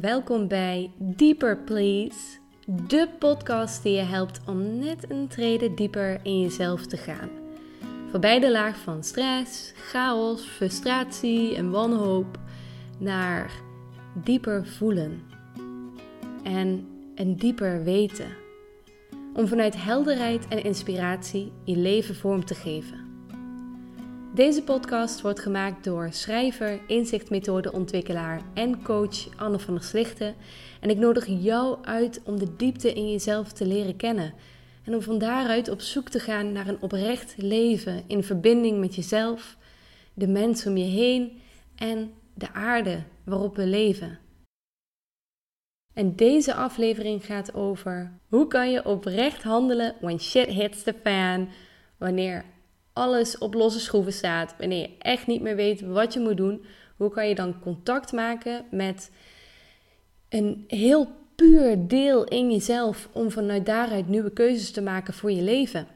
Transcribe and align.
welkom 0.00 0.48
bij 0.48 0.90
Deeper 0.98 1.58
Please, 1.58 2.38
de 2.66 3.08
podcast 3.18 3.82
die 3.82 3.92
je 3.92 4.02
helpt 4.02 4.40
om 4.46 4.78
net 4.78 5.10
een 5.10 5.28
trede 5.28 5.74
dieper 5.74 6.20
in 6.22 6.40
jezelf 6.40 6.86
te 6.86 6.96
gaan. 6.96 7.28
Voorbij 8.10 8.40
de 8.40 8.50
laag 8.50 8.76
van 8.76 9.04
stress, 9.04 9.72
chaos, 9.76 10.42
frustratie 10.42 11.54
en 11.54 11.70
wanhoop 11.70 12.38
naar 12.98 13.50
dieper 14.24 14.66
voelen 14.66 15.22
en 16.42 16.86
een 17.14 17.36
dieper 17.36 17.84
weten. 17.84 18.28
Om 19.34 19.46
vanuit 19.46 19.82
helderheid 19.82 20.48
en 20.48 20.64
inspiratie 20.64 21.52
je 21.64 21.76
leven 21.76 22.14
vorm 22.14 22.44
te 22.44 22.54
geven. 22.54 23.05
Deze 24.36 24.62
podcast 24.62 25.20
wordt 25.20 25.40
gemaakt 25.40 25.84
door 25.84 26.08
schrijver, 26.12 26.80
inzichtmethodeontwikkelaar 26.86 28.42
en 28.54 28.82
coach 28.82 29.36
Anne 29.36 29.58
van 29.58 29.74
der 29.74 29.82
Slichten. 29.82 30.34
En 30.80 30.90
ik 30.90 30.98
nodig 30.98 31.26
jou 31.26 31.84
uit 31.84 32.20
om 32.24 32.38
de 32.38 32.56
diepte 32.56 32.92
in 32.92 33.10
jezelf 33.10 33.52
te 33.52 33.66
leren 33.66 33.96
kennen. 33.96 34.34
En 34.84 34.94
om 34.94 35.02
van 35.02 35.18
daaruit 35.18 35.68
op 35.68 35.80
zoek 35.80 36.08
te 36.08 36.20
gaan 36.20 36.52
naar 36.52 36.68
een 36.68 36.80
oprecht 36.82 37.34
leven 37.36 38.04
in 38.06 38.22
verbinding 38.22 38.80
met 38.80 38.94
jezelf, 38.94 39.56
de 40.14 40.28
mensen 40.28 40.70
om 40.70 40.76
je 40.76 40.84
heen 40.84 41.40
en 41.76 42.12
de 42.34 42.52
aarde 42.52 43.02
waarop 43.24 43.56
we 43.56 43.66
leven. 43.66 44.18
En 45.94 46.16
deze 46.16 46.54
aflevering 46.54 47.24
gaat 47.24 47.54
over 47.54 48.12
hoe 48.28 48.46
kan 48.46 48.70
je 48.70 48.84
oprecht 48.84 49.42
handelen 49.42 49.94
when 50.00 50.20
shit 50.20 50.48
hits 50.48 50.82
the 50.82 50.94
fan, 51.02 51.48
wanneer 51.98 52.44
alles 52.96 53.38
op 53.38 53.54
losse 53.54 53.80
schroeven 53.80 54.12
staat, 54.12 54.54
wanneer 54.58 54.80
je 54.80 54.96
echt 54.98 55.26
niet 55.26 55.42
meer 55.42 55.56
weet 55.56 55.80
wat 55.80 56.12
je 56.12 56.20
moet 56.20 56.36
doen, 56.36 56.64
hoe 56.96 57.10
kan 57.10 57.28
je 57.28 57.34
dan 57.34 57.60
contact 57.60 58.12
maken 58.12 58.64
met 58.70 59.10
een 60.28 60.64
heel 60.66 61.08
puur 61.34 61.88
deel 61.88 62.24
in 62.24 62.50
jezelf 62.50 63.08
om 63.12 63.30
vanuit 63.30 63.66
daaruit 63.66 64.08
nieuwe 64.08 64.32
keuzes 64.32 64.70
te 64.70 64.82
maken 64.82 65.14
voor 65.14 65.30
je 65.30 65.42
leven? 65.42 65.86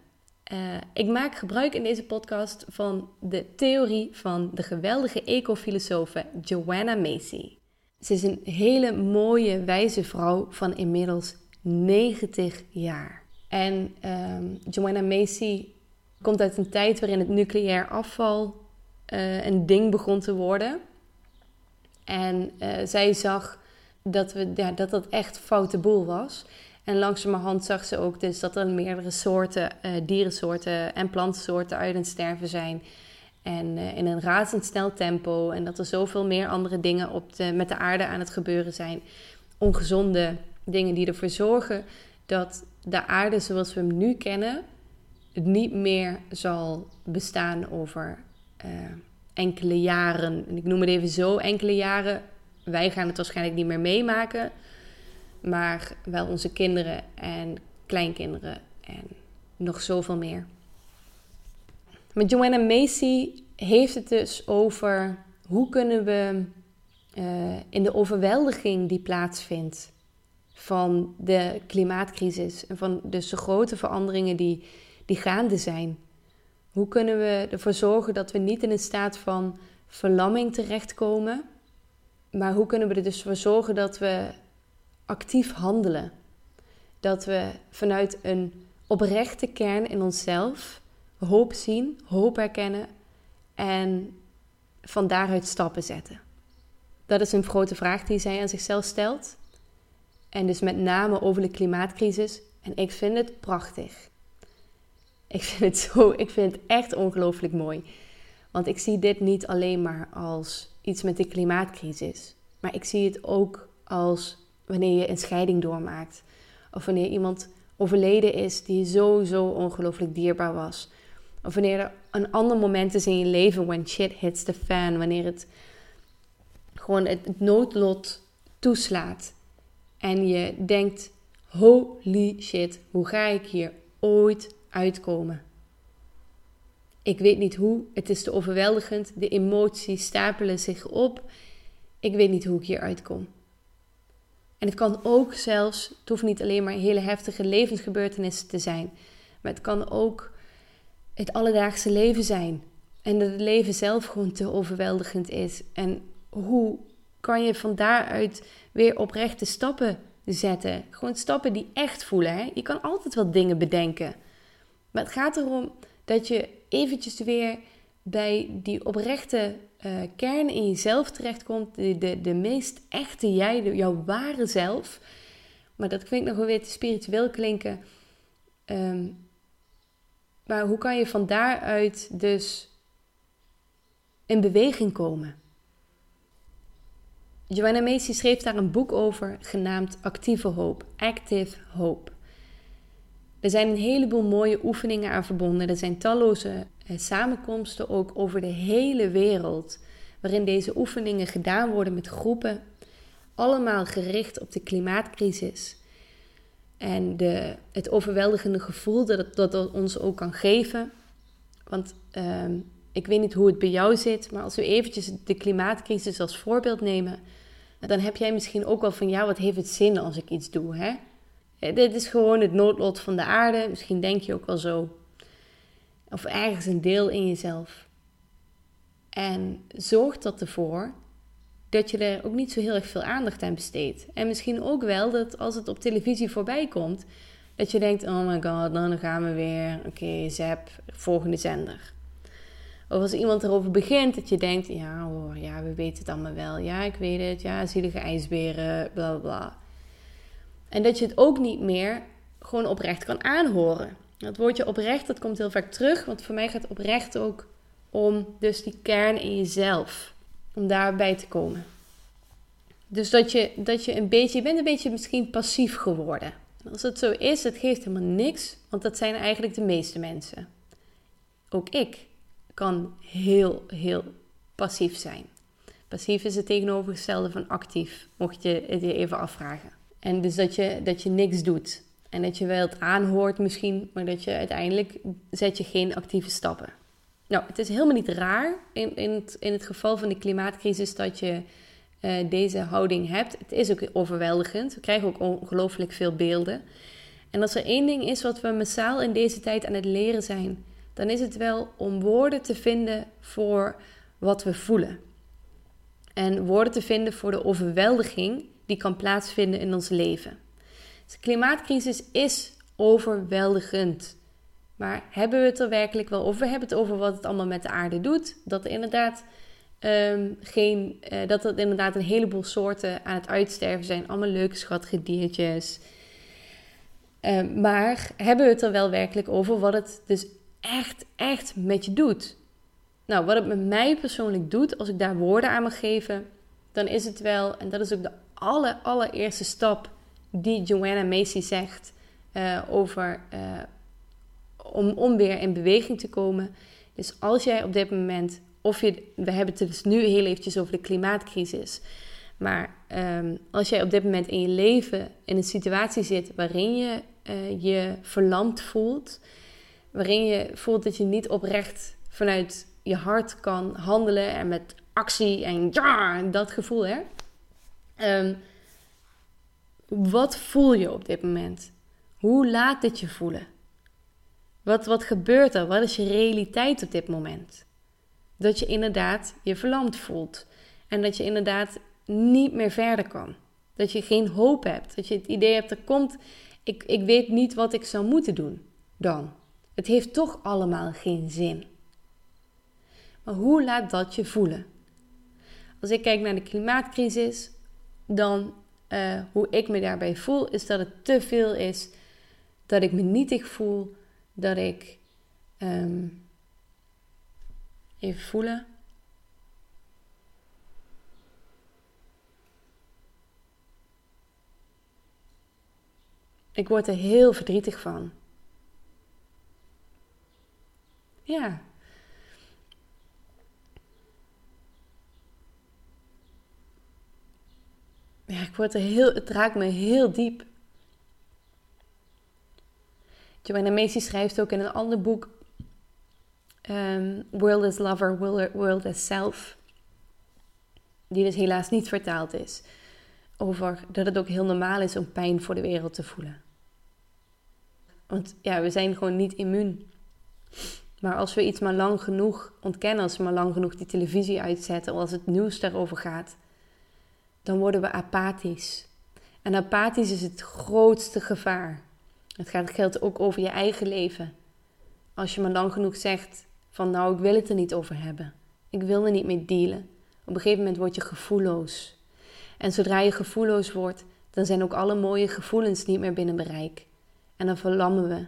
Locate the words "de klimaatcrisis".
71.19-72.66, 101.43-102.41, 111.17-112.35, 204.52-205.76, 215.25-216.20, 290.08-290.94, 311.12-312.02, 350.72-351.81, 396.35-397.50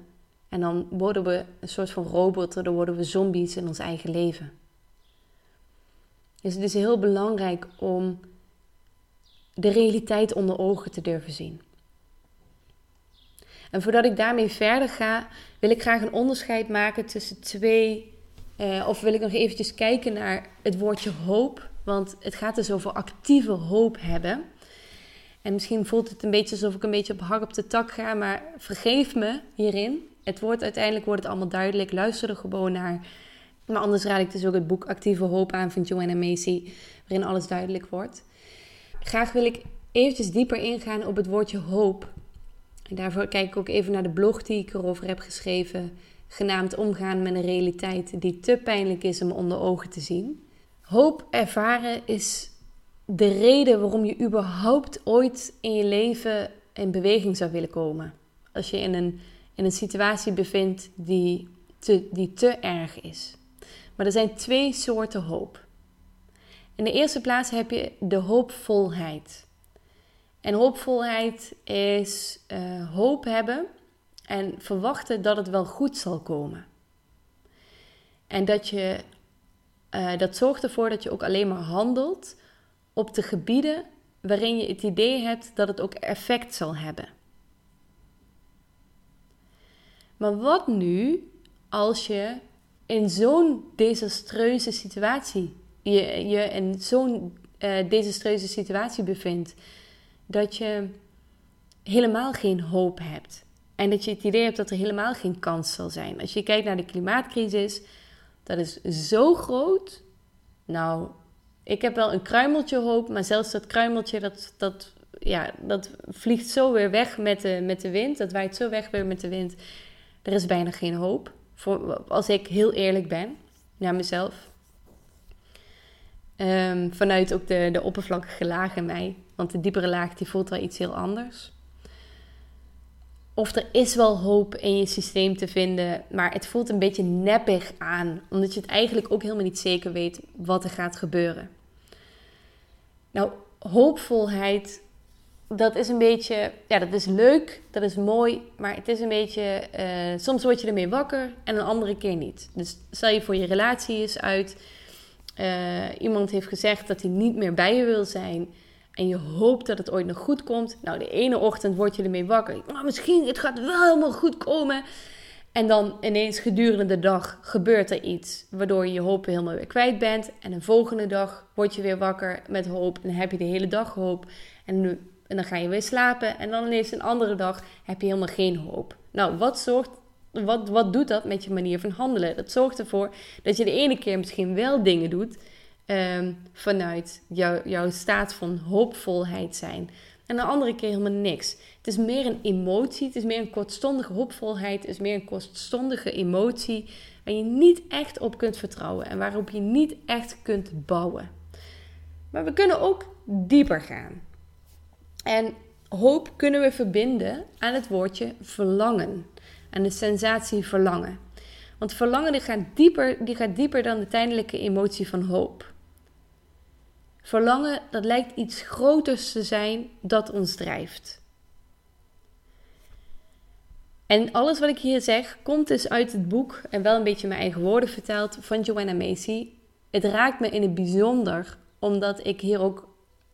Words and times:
En 0.49 0.61
dan 0.61 0.87
worden 0.91 1.25
we 1.25 1.45
een 1.61 1.69
soort 1.69 1.91
van 1.91 2.05
robotten, 2.05 2.65
dan 2.65 2.75
worden 2.75 2.97
we 2.97 3.05
zombies 3.05 3.57
in 3.57 3.67
ons 3.67 3.79
eigen 3.79 4.11
leven. 4.11 4.53
Dus 6.41 6.55
het 6.55 6.63
is 6.63 6.75
heel 6.75 6.99
belangrijk 6.99 7.67
om 7.79 8.21
de 9.55 9.71
realiteit 9.71 10.33
onder 10.33 10.59
ogen 10.59 10.91
te 10.91 11.01
durven 11.01 11.33
zien. 11.33 11.61
En 13.71 13.83
voordat 13.83 14.05
ik 14.05 14.17
daarmee 14.17 14.49
verder 14.49 14.89
ga, 14.89 15.29
wil 15.59 15.71
ik 15.71 15.83
graag 15.83 16.03
een 16.03 16.13
onderscheid 16.13 16.69
maken 16.69 17.07
tussen 17.07 17.41
twee, 17.41 18.15
eh, 18.57 18.87
of 18.89 19.01
wil 19.01 19.15
ik 19.15 19.21
nog 19.21 19.33
eventjes 19.33 19.75
kijken 19.75 20.13
naar 20.13 20.47
het 20.63 20.79
woordje 20.79 21.11
hoop, 21.11 21.69
want 21.85 22.17
het 22.21 22.35
gaat 22.35 22.55
dus 22.55 22.71
over 22.71 22.93
actieve 22.93 23.51
hoop 23.51 23.97
hebben. 24.01 24.45
En 25.43 25.53
misschien 25.53 25.87
voelt 25.87 26.09
het 26.09 26.23
een 26.23 26.31
beetje 26.31 26.55
alsof 26.55 26.75
ik 26.75 26.83
een 26.83 26.91
beetje 26.91 27.13
op 27.13 27.21
hak 27.21 27.43
op 27.43 27.55
de 27.55 27.67
tak 27.67 27.91
ga, 27.91 28.15
maar 28.15 28.43
vergeef 28.57 29.15
me 29.15 29.41
hierin. 29.55 30.09
Het 30.23 30.41
wordt 30.41 30.63
uiteindelijk 30.63 31.05
wordt 31.05 31.23
het 31.23 31.31
allemaal 31.31 31.49
duidelijk. 31.49 31.93
Luister 31.93 32.29
er 32.29 32.37
gewoon 32.37 32.73
naar. 32.73 33.07
Maar 33.67 33.83
anders 33.83 34.05
raad 34.05 34.21
ik 34.21 34.33
dus 34.33 34.47
ook 34.47 34.55
het 34.55 34.67
boek 34.67 34.85
Actieve 34.85 35.25
Hoop 35.25 35.53
aan 35.53 35.71
van 35.71 35.83
Joanna 35.83 36.15
Macy, 36.15 36.73
waarin 37.09 37.27
alles 37.27 37.47
duidelijk 37.47 37.87
wordt 37.91 38.23
graag 39.03 39.33
wil 39.33 39.45
ik 39.45 39.63
eventjes 39.93 40.31
dieper 40.31 40.57
ingaan 40.57 41.07
op 41.07 41.17
het 41.17 41.27
woordje 41.27 41.59
hoop. 41.59 42.13
En 42.89 42.97
daarvoor 42.97 43.27
kijk 43.27 43.47
ik 43.47 43.57
ook 43.57 43.69
even 43.69 43.93
naar 43.93 44.03
de 44.03 44.11
blog 44.11 44.43
die 44.43 44.59
ik 44.59 44.75
erover 44.75 45.07
heb 45.07 45.19
geschreven, 45.19 45.93
genaamd 46.29 46.77
Omgaan 46.77 47.23
met 47.23 47.35
een 47.35 47.43
realiteit 47.43 48.21
die 48.21 48.41
te 48.41 48.61
pijnlijk 48.65 49.05
is 49.05 49.23
om 49.23 49.31
onder 49.31 49.61
ogen 49.61 49.91
te 49.91 50.01
zien. 50.01 50.47
Hoop 50.81 51.27
ervaren 51.31 52.01
is 52.05 52.51
de 53.05 53.39
reden 53.39 53.81
waarom 53.81 54.05
je 54.05 54.21
überhaupt 54.21 55.01
ooit 55.05 55.53
in 55.61 55.75
je 55.75 55.85
leven 55.85 56.51
in 56.73 56.91
beweging 56.91 57.37
zou 57.37 57.53
willen 57.53 57.71
komen. 57.71 58.15
Als 58.53 58.71
je 58.71 58.79
in 58.79 58.95
een, 58.95 59.21
in 59.55 59.65
een 59.65 59.73
situatie 59.73 60.33
bevindt 60.33 60.91
die 60.95 61.49
te, 61.79 62.09
die 62.13 62.33
te 62.33 62.49
erg 62.49 63.01
is. 63.01 63.37
Maar 63.95 64.07
er 64.07 64.13
zijn 64.13 64.35
twee 64.35 64.73
soorten 64.73 65.23
hoop. 65.23 65.62
In 66.75 66.85
de 66.85 66.93
eerste 66.93 67.21
plaats 67.21 67.51
heb 67.51 67.71
je 67.71 67.93
de 68.01 68.17
hoopvolheid. 68.17 69.47
En 70.41 70.55
hoopvolheid 70.55 71.55
is 71.65 72.39
uh, 72.53 72.95
hoop 72.95 73.25
hebben 73.25 73.67
en 74.27 74.55
verwachten 74.59 75.23
dat 75.23 75.37
het 75.37 75.49
wel 75.49 75.65
goed 75.65 75.97
zal 75.97 76.21
komen. 76.21 76.67
En 78.27 78.45
dat, 78.45 78.69
je, 78.69 79.05
uh, 79.91 80.19
dat 80.19 80.37
zorgt 80.37 80.63
ervoor 80.63 80.89
dat 80.89 81.03
je 81.03 81.11
ook 81.11 81.23
alleen 81.23 81.49
maar 81.49 81.63
handelt 81.63 82.37
op 82.93 83.15
de 83.15 83.23
gebieden 83.23 83.85
waarin 84.21 84.59
je 84.59 84.67
het 84.67 84.83
idee 84.83 85.23
hebt 85.23 85.51
dat 85.55 85.69
het 85.69 85.81
ook 85.81 85.95
effect 85.95 86.55
zal 86.55 86.77
hebben. 86.77 87.09
Maar 90.17 90.37
wat 90.37 90.67
nu 90.67 91.31
als 91.69 92.07
je 92.07 92.37
in 92.87 93.11
zo'n 93.11 93.65
desastreuze 93.77 94.71
situatie, 94.71 95.57
je, 95.83 96.29
je 96.29 96.43
in 96.43 96.75
zo'n 96.81 97.39
uh, 97.59 97.89
desastreuze 97.89 98.49
situatie 98.49 99.05
bevindt, 99.05 99.55
dat 100.27 100.57
je 100.57 100.89
helemaal 101.83 102.33
geen 102.33 102.61
hoop 102.61 102.99
hebt. 103.03 103.45
En 103.75 103.91
dat 103.91 104.05
je 104.05 104.11
het 104.11 104.23
idee 104.23 104.43
hebt 104.43 104.57
dat 104.57 104.71
er 104.71 104.77
helemaal 104.77 105.15
geen 105.15 105.39
kans 105.39 105.73
zal 105.73 105.91
zijn. 105.91 106.21
Als 106.21 106.33
je 106.33 106.43
kijkt 106.43 106.65
naar 106.65 106.77
de 106.77 106.85
klimaatcrisis, 106.85 107.83
dat 108.43 108.59
is 108.59 108.81
zo 109.09 109.35
groot. 109.35 110.03
Nou, 110.65 111.09
ik 111.63 111.83
heb 111.83 111.95
wel 111.95 112.13
een 112.13 112.23
kruimeltje 112.23 112.79
hoop, 112.79 113.09
maar 113.09 113.25
zelfs 113.25 113.51
dat 113.51 113.67
kruimeltje, 113.67 114.21
dat, 114.21 114.55
dat, 114.57 114.93
ja, 115.19 115.51
dat 115.61 115.91
vliegt 116.09 116.49
zo 116.49 116.73
weer 116.73 116.91
weg 116.91 117.19
met 117.19 117.41
de, 117.41 117.61
met 117.63 117.81
de 117.81 117.91
wind. 117.91 118.19
Dat 118.19 118.33
waait 118.33 118.57
zo 118.57 118.71
weg 118.71 118.91
weer 118.91 119.07
met 119.07 119.21
de 119.21 119.29
wind. 119.29 119.55
Er 120.23 120.33
is 120.33 120.47
bijna 120.47 120.71
geen 120.71 120.95
hoop. 120.95 121.33
Voor, 121.55 122.05
als 122.09 122.29
ik 122.29 122.47
heel 122.47 122.73
eerlijk 122.73 123.09
ben 123.09 123.37
naar 123.77 123.95
mezelf. 123.95 124.51
Ehm, 126.43 126.91
vanuit 126.91 127.35
ook 127.35 127.47
de, 127.47 127.69
de 127.73 127.83
oppervlakkige 127.83 128.47
laag 128.47 128.77
in 128.77 128.85
mij. 128.85 129.17
Want 129.35 129.51
de 129.51 129.61
diepere 129.61 129.89
laag 129.89 130.15
die 130.15 130.29
voelt 130.29 130.49
wel 130.49 130.63
iets 130.63 130.79
heel 130.79 130.95
anders. 130.95 131.53
Of 133.35 133.55
er 133.55 133.67
is 133.73 133.95
wel 133.95 134.19
hoop 134.19 134.55
in 134.55 134.79
je 134.79 134.87
systeem 134.87 135.37
te 135.37 135.49
vinden, 135.49 136.05
maar 136.11 136.33
het 136.33 136.47
voelt 136.47 136.69
een 136.69 136.79
beetje 136.79 137.03
neppig 137.03 137.73
aan, 137.79 138.21
omdat 138.31 138.55
je 138.55 138.61
het 138.61 138.69
eigenlijk 138.71 139.13
ook 139.13 139.23
helemaal 139.23 139.45
niet 139.45 139.59
zeker 139.59 139.93
weet 139.93 140.21
wat 140.37 140.65
er 140.65 140.71
gaat 140.71 140.97
gebeuren. 140.97 141.51
Nou, 143.11 143.31
hoopvolheid, 143.59 144.83
dat 145.49 145.77
is 145.77 145.89
een 145.89 145.99
beetje, 145.99 146.53
ja, 146.69 146.79
dat 146.79 146.93
is 146.93 147.05
leuk, 147.05 147.61
dat 147.71 147.83
is 147.83 147.95
mooi, 147.95 148.43
maar 148.57 148.75
het 148.75 148.89
is 148.89 149.01
een 149.01 149.09
beetje, 149.09 149.63
uh, 149.79 150.19
soms 150.19 150.43
word 150.43 150.61
je 150.61 150.67
ermee 150.67 150.89
wakker 150.89 151.33
en 151.45 151.57
een 151.57 151.65
andere 151.65 151.97
keer 151.97 152.17
niet. 152.17 152.51
Dus 152.55 152.77
stel 152.91 153.11
je 153.11 153.23
voor 153.23 153.37
je 153.37 153.47
relatie 153.47 154.03
is 154.03 154.19
uit, 154.19 154.57
uh, 155.41 155.85
iemand 155.99 156.31
heeft 156.31 156.47
gezegd 156.47 156.89
dat 156.89 157.03
hij 157.03 157.11
niet 157.11 157.37
meer 157.37 157.55
bij 157.55 157.77
je 157.77 157.85
wil 157.85 158.05
zijn 158.05 158.49
en 158.93 159.09
je 159.09 159.17
hoopt 159.17 159.67
dat 159.67 159.79
het 159.79 159.91
ooit 159.91 160.07
nog 160.07 160.17
goed 160.17 160.43
komt. 160.43 160.79
Nou, 160.83 160.99
de 160.99 161.11
ene 161.11 161.39
ochtend 161.39 161.77
word 161.77 161.97
je 161.97 162.03
ermee 162.03 162.27
wakker. 162.27 162.63
Maar 162.73 162.85
misschien, 162.85 163.27
het 163.27 163.39
gaat 163.39 163.61
wel 163.61 163.83
helemaal 163.83 164.13
goed 164.13 164.37
komen. 164.37 164.85
En 165.53 165.67
dan 165.67 165.97
ineens 166.01 166.39
gedurende 166.39 166.87
de 166.87 166.99
dag 166.99 167.39
gebeurt 167.41 167.91
er 167.91 168.03
iets 168.03 168.47
waardoor 168.51 168.87
je 168.87 168.93
je 168.93 169.01
hoop 169.01 169.27
helemaal 169.27 169.55
weer 169.55 169.67
kwijt 169.67 169.99
bent. 169.99 170.31
En 170.41 170.51
de 170.51 170.61
volgende 170.61 171.07
dag 171.07 171.47
word 171.55 171.75
je 171.75 171.83
weer 171.83 171.99
wakker 171.99 172.43
met 172.49 172.67
hoop 172.67 172.97
en 172.97 173.09
dan 173.09 173.19
heb 173.19 173.31
je 173.31 173.37
de 173.37 173.45
hele 173.45 173.69
dag 173.69 173.95
hoop. 173.95 174.27
En 174.65 174.99
dan 175.27 175.45
ga 175.45 175.57
je 175.57 175.69
weer 175.69 175.83
slapen 175.83 176.39
en 176.39 176.51
dan 176.51 176.67
ineens 176.67 176.93
een 176.93 177.03
andere 177.03 177.35
dag 177.35 177.65
heb 177.85 178.01
je 178.01 178.07
helemaal 178.07 178.35
geen 178.35 178.57
hoop. 178.57 178.97
Nou, 179.11 179.37
wat, 179.37 179.59
zorgt, 179.59 179.91
wat, 180.33 180.69
wat 180.69 180.93
doet 180.93 181.09
dat 181.09 181.25
met 181.25 181.45
je 181.45 181.51
manier 181.51 181.81
van 181.81 181.91
handelen? 181.91 182.37
Dat 182.37 182.51
zorgt 182.51 182.79
ervoor 182.79 183.15
dat 183.43 183.57
je 183.57 183.65
de 183.65 183.73
ene 183.73 183.99
keer 183.99 184.19
misschien 184.19 184.55
wel 184.55 184.83
dingen 184.83 185.11
doet 185.11 185.37
um, 185.87 186.39
vanuit 186.53 187.23
jouw 187.65 187.91
staat 187.91 188.35
van 188.35 188.59
hoopvolheid 188.59 189.57
zijn. 189.57 189.91
En 190.27 190.37
de 190.37 190.43
andere 190.43 190.75
keer 190.75 190.89
helemaal 190.89 191.13
niks. 191.13 191.51
Het 191.77 191.87
is 191.87 191.97
meer 191.97 192.27
een 192.27 192.39
emotie, 192.43 193.07
het 193.07 193.17
is 193.17 193.25
meer 193.25 193.39
een 193.39 193.51
kortstondige 193.51 194.13
hoopvolheid, 194.13 194.81
het 194.81 194.91
is 194.91 194.99
meer 194.99 195.15
een 195.15 195.25
kortstondige 195.25 196.13
emotie 196.13 196.91
waar 197.25 197.35
je 197.35 197.43
niet 197.43 197.83
echt 197.89 198.19
op 198.19 198.39
kunt 198.39 198.57
vertrouwen 198.57 199.07
en 199.07 199.19
waarop 199.19 199.51
je 199.51 199.61
niet 199.61 199.95
echt 200.07 200.37
kunt 200.43 200.87
bouwen. 200.87 201.31
Maar 202.31 202.45
we 202.45 202.53
kunnen 202.53 202.81
ook 202.81 203.15
dieper 203.25 203.81
gaan. 203.81 204.23
En 205.25 205.55
hoop 205.89 206.33
kunnen 206.37 206.61
we 206.61 206.73
verbinden 206.73 207.45
aan 207.59 207.75
het 207.75 207.89
woordje 207.89 208.35
verlangen, 208.41 209.27
aan 209.73 209.83
de 209.83 209.91
sensatie 209.91 210.67
verlangen. 210.67 211.19
Want 211.79 211.95
verlangen 211.95 212.33
die 212.33 212.41
gaat, 212.41 212.61
dieper, 212.75 213.25
die 213.25 213.37
gaat 213.37 213.57
dieper 213.57 213.83
dan 213.83 213.99
de 213.99 214.07
tijdelijke 214.07 214.59
emotie 214.59 215.09
van 215.09 215.23
hoop. 215.23 215.73
Verlangen, 217.23 217.81
dat 217.91 218.05
lijkt 218.05 218.37
iets 218.37 218.63
groters 218.63 219.33
te 219.33 219.43
zijn 219.43 219.89
dat 220.01 220.31
ons 220.31 220.55
drijft. 220.55 221.21
En 224.07 224.33
alles 224.33 224.59
wat 224.59 224.69
ik 224.69 224.79
hier 224.79 225.01
zeg, 225.01 225.39
komt 225.43 225.69
dus 225.69 225.89
uit 225.89 226.13
het 226.13 226.29
boek, 226.29 226.61
en 226.71 226.83
wel 226.83 226.97
een 226.97 227.05
beetje 227.05 227.29
mijn 227.29 227.41
eigen 227.41 227.61
woorden 227.61 227.89
verteld, 227.89 228.39
van 228.41 228.61
Joanna 228.61 228.93
Macy. 228.93 229.49
Het 229.91 230.05
raakt 230.05 230.41
me 230.41 230.49
in 230.49 230.63
het 230.63 230.75
bijzonder, 230.75 231.57
omdat 231.79 232.27
ik 232.27 232.41
hier 232.41 232.61
ook 232.61 232.89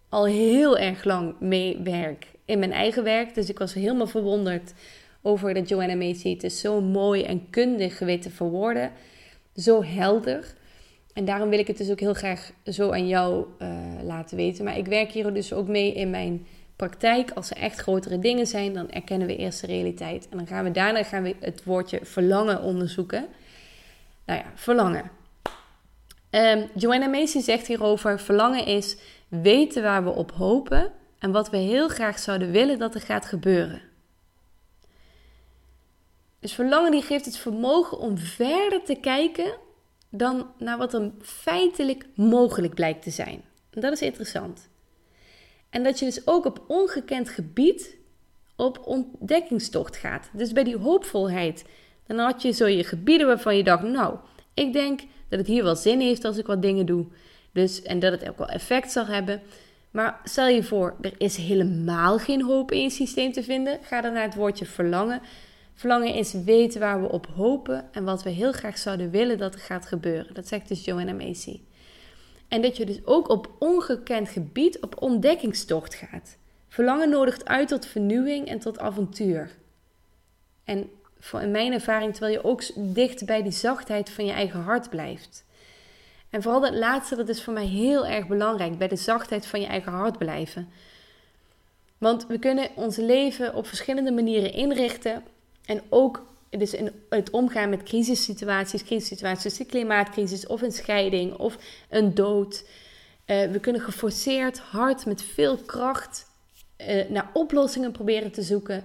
al 0.08 0.26
heel 0.26 0.78
erg 0.78 1.04
lang 1.04 1.40
mee 1.40 1.80
werk. 1.82 2.26
In 2.44 2.58
mijn 2.58 2.72
eigen 2.72 3.04
werk, 3.04 3.34
dus 3.34 3.48
ik 3.48 3.58
was 3.58 3.74
helemaal 3.74 4.06
verwonderd 4.06 4.72
over 5.22 5.54
dat 5.54 5.68
Joanna 5.68 5.94
Macy 5.94 6.32
het 6.32 6.44
is 6.44 6.60
zo 6.60 6.80
mooi 6.80 7.22
en 7.22 7.50
kundig 7.50 7.98
weten 7.98 8.30
verwoorden. 8.30 8.92
Zo 9.56 9.82
helder. 9.82 10.54
En 11.12 11.24
daarom 11.24 11.48
wil 11.48 11.58
ik 11.58 11.66
het 11.66 11.76
dus 11.76 11.90
ook 11.90 12.00
heel 12.00 12.14
graag 12.14 12.52
zo 12.64 12.90
aan 12.90 13.08
jou 13.08 13.46
uh, 13.58 13.68
laten 14.02 14.36
weten. 14.36 14.64
Maar 14.64 14.78
ik 14.78 14.86
werk 14.86 15.10
hier 15.10 15.34
dus 15.34 15.52
ook 15.52 15.68
mee 15.68 15.92
in 15.92 16.10
mijn 16.10 16.46
praktijk. 16.76 17.30
Als 17.30 17.50
er 17.50 17.56
echt 17.56 17.78
grotere 17.78 18.18
dingen 18.18 18.46
zijn, 18.46 18.72
dan 18.72 18.90
erkennen 18.90 19.26
we 19.26 19.36
eerst 19.36 19.60
de 19.60 19.66
realiteit. 19.66 20.28
En 20.30 20.36
dan 20.36 20.46
gaan 20.46 20.64
we 20.64 20.70
daarna 20.70 21.04
gaan 21.04 21.22
we 21.22 21.36
het 21.40 21.64
woordje 21.64 22.00
verlangen 22.02 22.62
onderzoeken. 22.62 23.26
Nou 24.26 24.38
ja, 24.40 24.52
verlangen. 24.54 25.10
Um, 26.30 26.68
Joanna 26.74 27.06
Macy 27.06 27.40
zegt 27.40 27.66
hierover: 27.66 28.20
verlangen 28.20 28.66
is 28.66 28.96
weten 29.28 29.82
waar 29.82 30.04
we 30.04 30.10
op 30.10 30.30
hopen 30.32 30.92
en 31.18 31.30
wat 31.30 31.50
we 31.50 31.56
heel 31.56 31.88
graag 31.88 32.18
zouden 32.18 32.50
willen 32.50 32.78
dat 32.78 32.94
er 32.94 33.00
gaat 33.00 33.26
gebeuren. 33.26 33.87
Dus 36.40 36.52
verlangen 36.52 36.90
die 36.90 37.02
geeft 37.02 37.24
het 37.24 37.36
vermogen 37.36 37.98
om 37.98 38.18
verder 38.18 38.82
te 38.82 38.94
kijken 38.94 39.52
dan 40.10 40.50
naar 40.58 40.78
wat 40.78 40.94
er 40.94 41.10
feitelijk 41.22 42.06
mogelijk 42.14 42.74
blijkt 42.74 43.02
te 43.02 43.10
zijn. 43.10 43.44
En 43.70 43.80
dat 43.80 43.92
is 43.92 44.02
interessant. 44.02 44.68
En 45.70 45.82
dat 45.82 45.98
je 45.98 46.04
dus 46.04 46.26
ook 46.26 46.44
op 46.44 46.64
ongekend 46.68 47.28
gebied 47.28 47.96
op 48.56 48.86
ontdekkingstocht 48.86 49.96
gaat. 49.96 50.30
Dus 50.32 50.52
bij 50.52 50.64
die 50.64 50.76
hoopvolheid, 50.76 51.64
dan 52.06 52.18
had 52.18 52.42
je 52.42 52.50
zo 52.50 52.66
je 52.66 52.84
gebieden 52.84 53.26
waarvan 53.26 53.56
je 53.56 53.64
dacht, 53.64 53.82
nou, 53.82 54.16
ik 54.54 54.72
denk 54.72 55.00
dat 55.28 55.38
het 55.38 55.48
hier 55.48 55.62
wel 55.62 55.76
zin 55.76 56.00
heeft 56.00 56.24
als 56.24 56.36
ik 56.36 56.46
wat 56.46 56.62
dingen 56.62 56.86
doe. 56.86 57.06
Dus, 57.52 57.82
en 57.82 57.98
dat 57.98 58.12
het 58.12 58.28
ook 58.28 58.38
wel 58.38 58.48
effect 58.48 58.92
zal 58.92 59.06
hebben. 59.06 59.42
Maar 59.90 60.20
stel 60.24 60.46
je 60.48 60.62
voor, 60.62 60.96
er 61.00 61.14
is 61.18 61.36
helemaal 61.36 62.18
geen 62.18 62.42
hoop 62.42 62.72
in 62.72 62.82
je 62.82 62.90
systeem 62.90 63.32
te 63.32 63.42
vinden. 63.42 63.78
Ga 63.82 64.00
dan 64.00 64.12
naar 64.12 64.22
het 64.22 64.34
woordje 64.34 64.66
verlangen. 64.66 65.20
Verlangen 65.78 66.14
is 66.14 66.32
weten 66.32 66.80
waar 66.80 67.00
we 67.02 67.08
op 67.08 67.26
hopen 67.26 67.88
en 67.92 68.04
wat 68.04 68.22
we 68.22 68.30
heel 68.30 68.52
graag 68.52 68.78
zouden 68.78 69.10
willen 69.10 69.38
dat 69.38 69.54
er 69.54 69.60
gaat 69.60 69.86
gebeuren. 69.86 70.34
Dat 70.34 70.48
zegt 70.48 70.68
dus 70.68 70.84
Joanna 70.84 71.12
Macy. 71.12 71.60
En 72.48 72.62
dat 72.62 72.76
je 72.76 72.86
dus 72.86 73.04
ook 73.04 73.28
op 73.28 73.50
ongekend 73.58 74.28
gebied 74.28 74.80
op 74.80 75.02
ontdekkingstocht 75.02 75.94
gaat. 75.94 76.36
Verlangen 76.68 77.10
nodigt 77.10 77.44
uit 77.44 77.68
tot 77.68 77.86
vernieuwing 77.86 78.46
en 78.46 78.58
tot 78.58 78.78
avontuur. 78.78 79.50
En 80.64 80.90
in 81.32 81.50
mijn 81.50 81.72
ervaring, 81.72 82.12
terwijl 82.12 82.32
je 82.32 82.44
ook 82.44 82.62
dicht 82.94 83.26
bij 83.26 83.42
die 83.42 83.52
zachtheid 83.52 84.10
van 84.10 84.26
je 84.26 84.32
eigen 84.32 84.60
hart 84.60 84.90
blijft. 84.90 85.44
En 86.30 86.42
vooral 86.42 86.60
dat 86.60 86.74
laatste, 86.74 87.16
dat 87.16 87.28
is 87.28 87.42
voor 87.42 87.52
mij 87.52 87.66
heel 87.66 88.06
erg 88.06 88.26
belangrijk, 88.26 88.78
bij 88.78 88.88
de 88.88 88.96
zachtheid 88.96 89.46
van 89.46 89.60
je 89.60 89.66
eigen 89.66 89.92
hart 89.92 90.18
blijven. 90.18 90.68
Want 91.98 92.26
we 92.26 92.38
kunnen 92.38 92.68
ons 92.74 92.96
leven 92.96 93.54
op 93.54 93.66
verschillende 93.66 94.12
manieren 94.12 94.52
inrichten 94.52 95.22
en 95.68 95.82
ook 95.88 96.26
dus 96.50 96.74
in 96.74 96.92
het 97.08 97.30
omgaan 97.30 97.70
met 97.70 97.82
crisissituaties, 97.82 98.84
crisissituaties, 98.84 99.56
de 99.56 99.64
klimaatcrisis 99.64 100.46
of 100.46 100.62
een 100.62 100.72
scheiding 100.72 101.34
of 101.34 101.58
een 101.88 102.14
dood. 102.14 102.64
Uh, 103.26 103.50
we 103.50 103.60
kunnen 103.60 103.80
geforceerd, 103.80 104.58
hard, 104.58 105.06
met 105.06 105.22
veel 105.22 105.56
kracht 105.56 106.26
uh, 106.88 107.08
naar 107.08 107.30
oplossingen 107.32 107.92
proberen 107.92 108.30
te 108.30 108.42
zoeken. 108.42 108.84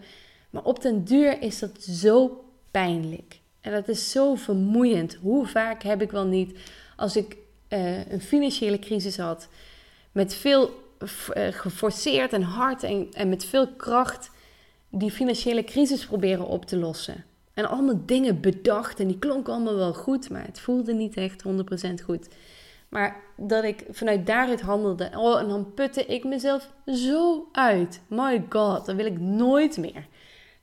Maar 0.50 0.64
op 0.64 0.82
den 0.82 1.04
duur 1.04 1.42
is 1.42 1.60
dat 1.60 1.84
zo 1.84 2.46
pijnlijk. 2.72 3.40
En 3.62 3.72
dat 3.72 3.88
is 3.88 4.12
zo 4.12 4.36
vermoeiend. 4.36 5.14
Hoe 5.14 5.48
vaak 5.48 5.84
heb 5.84 6.02
ik 6.02 6.12
wel 6.12 6.26
niet, 6.26 6.58
als 6.96 7.16
ik 7.16 7.38
uh, 7.70 8.12
een 8.12 8.22
financiële 8.22 8.80
crisis 8.80 9.18
had, 9.18 9.48
met 10.12 10.34
veel 10.36 10.82
geforceerd 11.52 12.34
en 12.34 12.42
hard 12.42 12.84
en, 12.84 13.08
en 13.14 13.30
met 13.30 13.46
veel 13.46 13.68
kracht 13.68 14.32
die 14.96 15.12
financiële 15.12 15.64
crisis 15.64 16.06
proberen 16.06 16.48
op 16.48 16.66
te 16.66 16.78
lossen. 16.78 17.24
En 17.54 17.70
allemaal 17.70 18.02
dingen 18.06 18.42
bedacht 18.42 19.00
en 19.00 19.08
die 19.08 19.20
klonken 19.20 19.54
allemaal 19.54 19.76
wel 19.76 19.94
goed, 19.94 20.30
maar 20.30 20.46
het 20.46 20.60
voelde 20.60 20.94
niet 20.94 21.18
echt 21.18 21.44
100% 21.48 22.04
goed. 22.04 22.28
Maar 22.90 23.22
dat 23.38 23.64
ik 23.64 23.86
vanuit 23.90 24.28
daaruit 24.28 24.62
handelde. 24.62 25.10
Oh, 25.16 25.40
en 25.40 25.48
dan 25.48 25.74
putte 25.74 26.06
ik 26.06 26.24
mezelf 26.24 26.72
zo 26.86 27.48
uit. 27.52 28.02
My 28.08 28.46
god, 28.50 28.86
dat 28.86 28.96
wil 28.96 29.06
ik 29.06 29.20
nooit 29.20 29.78
meer. 29.78 30.08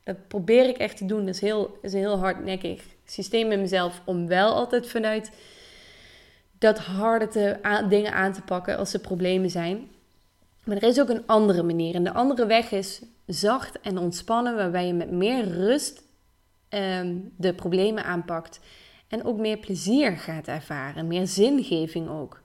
Dat 0.04 0.28
probeer 0.28 0.68
ik 0.68 0.76
echt 0.76 0.96
te 0.96 1.06
doen. 1.06 1.26
Dat 1.26 1.34
is, 1.34 1.40
heel, 1.40 1.78
is 1.82 1.92
een 1.92 1.98
heel 1.98 2.18
hardnekkig 2.18 2.82
systeem 3.04 3.52
in 3.52 3.60
mezelf. 3.60 4.02
Om 4.04 4.26
wel 4.26 4.54
altijd 4.54 4.86
vanuit 4.86 5.30
dat 6.58 6.78
harde 6.78 7.28
te, 7.28 7.58
dingen 7.88 8.12
aan 8.12 8.32
te 8.32 8.42
pakken 8.42 8.76
als 8.76 8.92
er 8.92 9.00
problemen 9.00 9.50
zijn. 9.50 9.88
Maar 10.64 10.76
er 10.76 10.88
is 10.88 11.00
ook 11.00 11.08
een 11.08 11.26
andere 11.26 11.62
manier. 11.62 11.94
En 11.94 12.04
de 12.04 12.12
andere 12.12 12.46
weg 12.46 12.70
is 12.70 13.02
zacht 13.34 13.80
en 13.80 13.98
ontspannen. 13.98 14.56
Waarbij 14.56 14.86
je 14.86 14.92
met 14.92 15.10
meer 15.10 15.44
rust 15.44 16.02
Ehm, 16.70 17.16
de 17.36 17.54
problemen 17.54 18.04
aanpakt. 18.04 18.60
En 19.08 19.24
ook 19.24 19.38
meer 19.38 19.56
plezier 19.56 20.12
gaat 20.12 20.46
ervaren, 20.46 21.06
meer 21.06 21.26
zingeving 21.26 22.08
ook. 22.08 22.40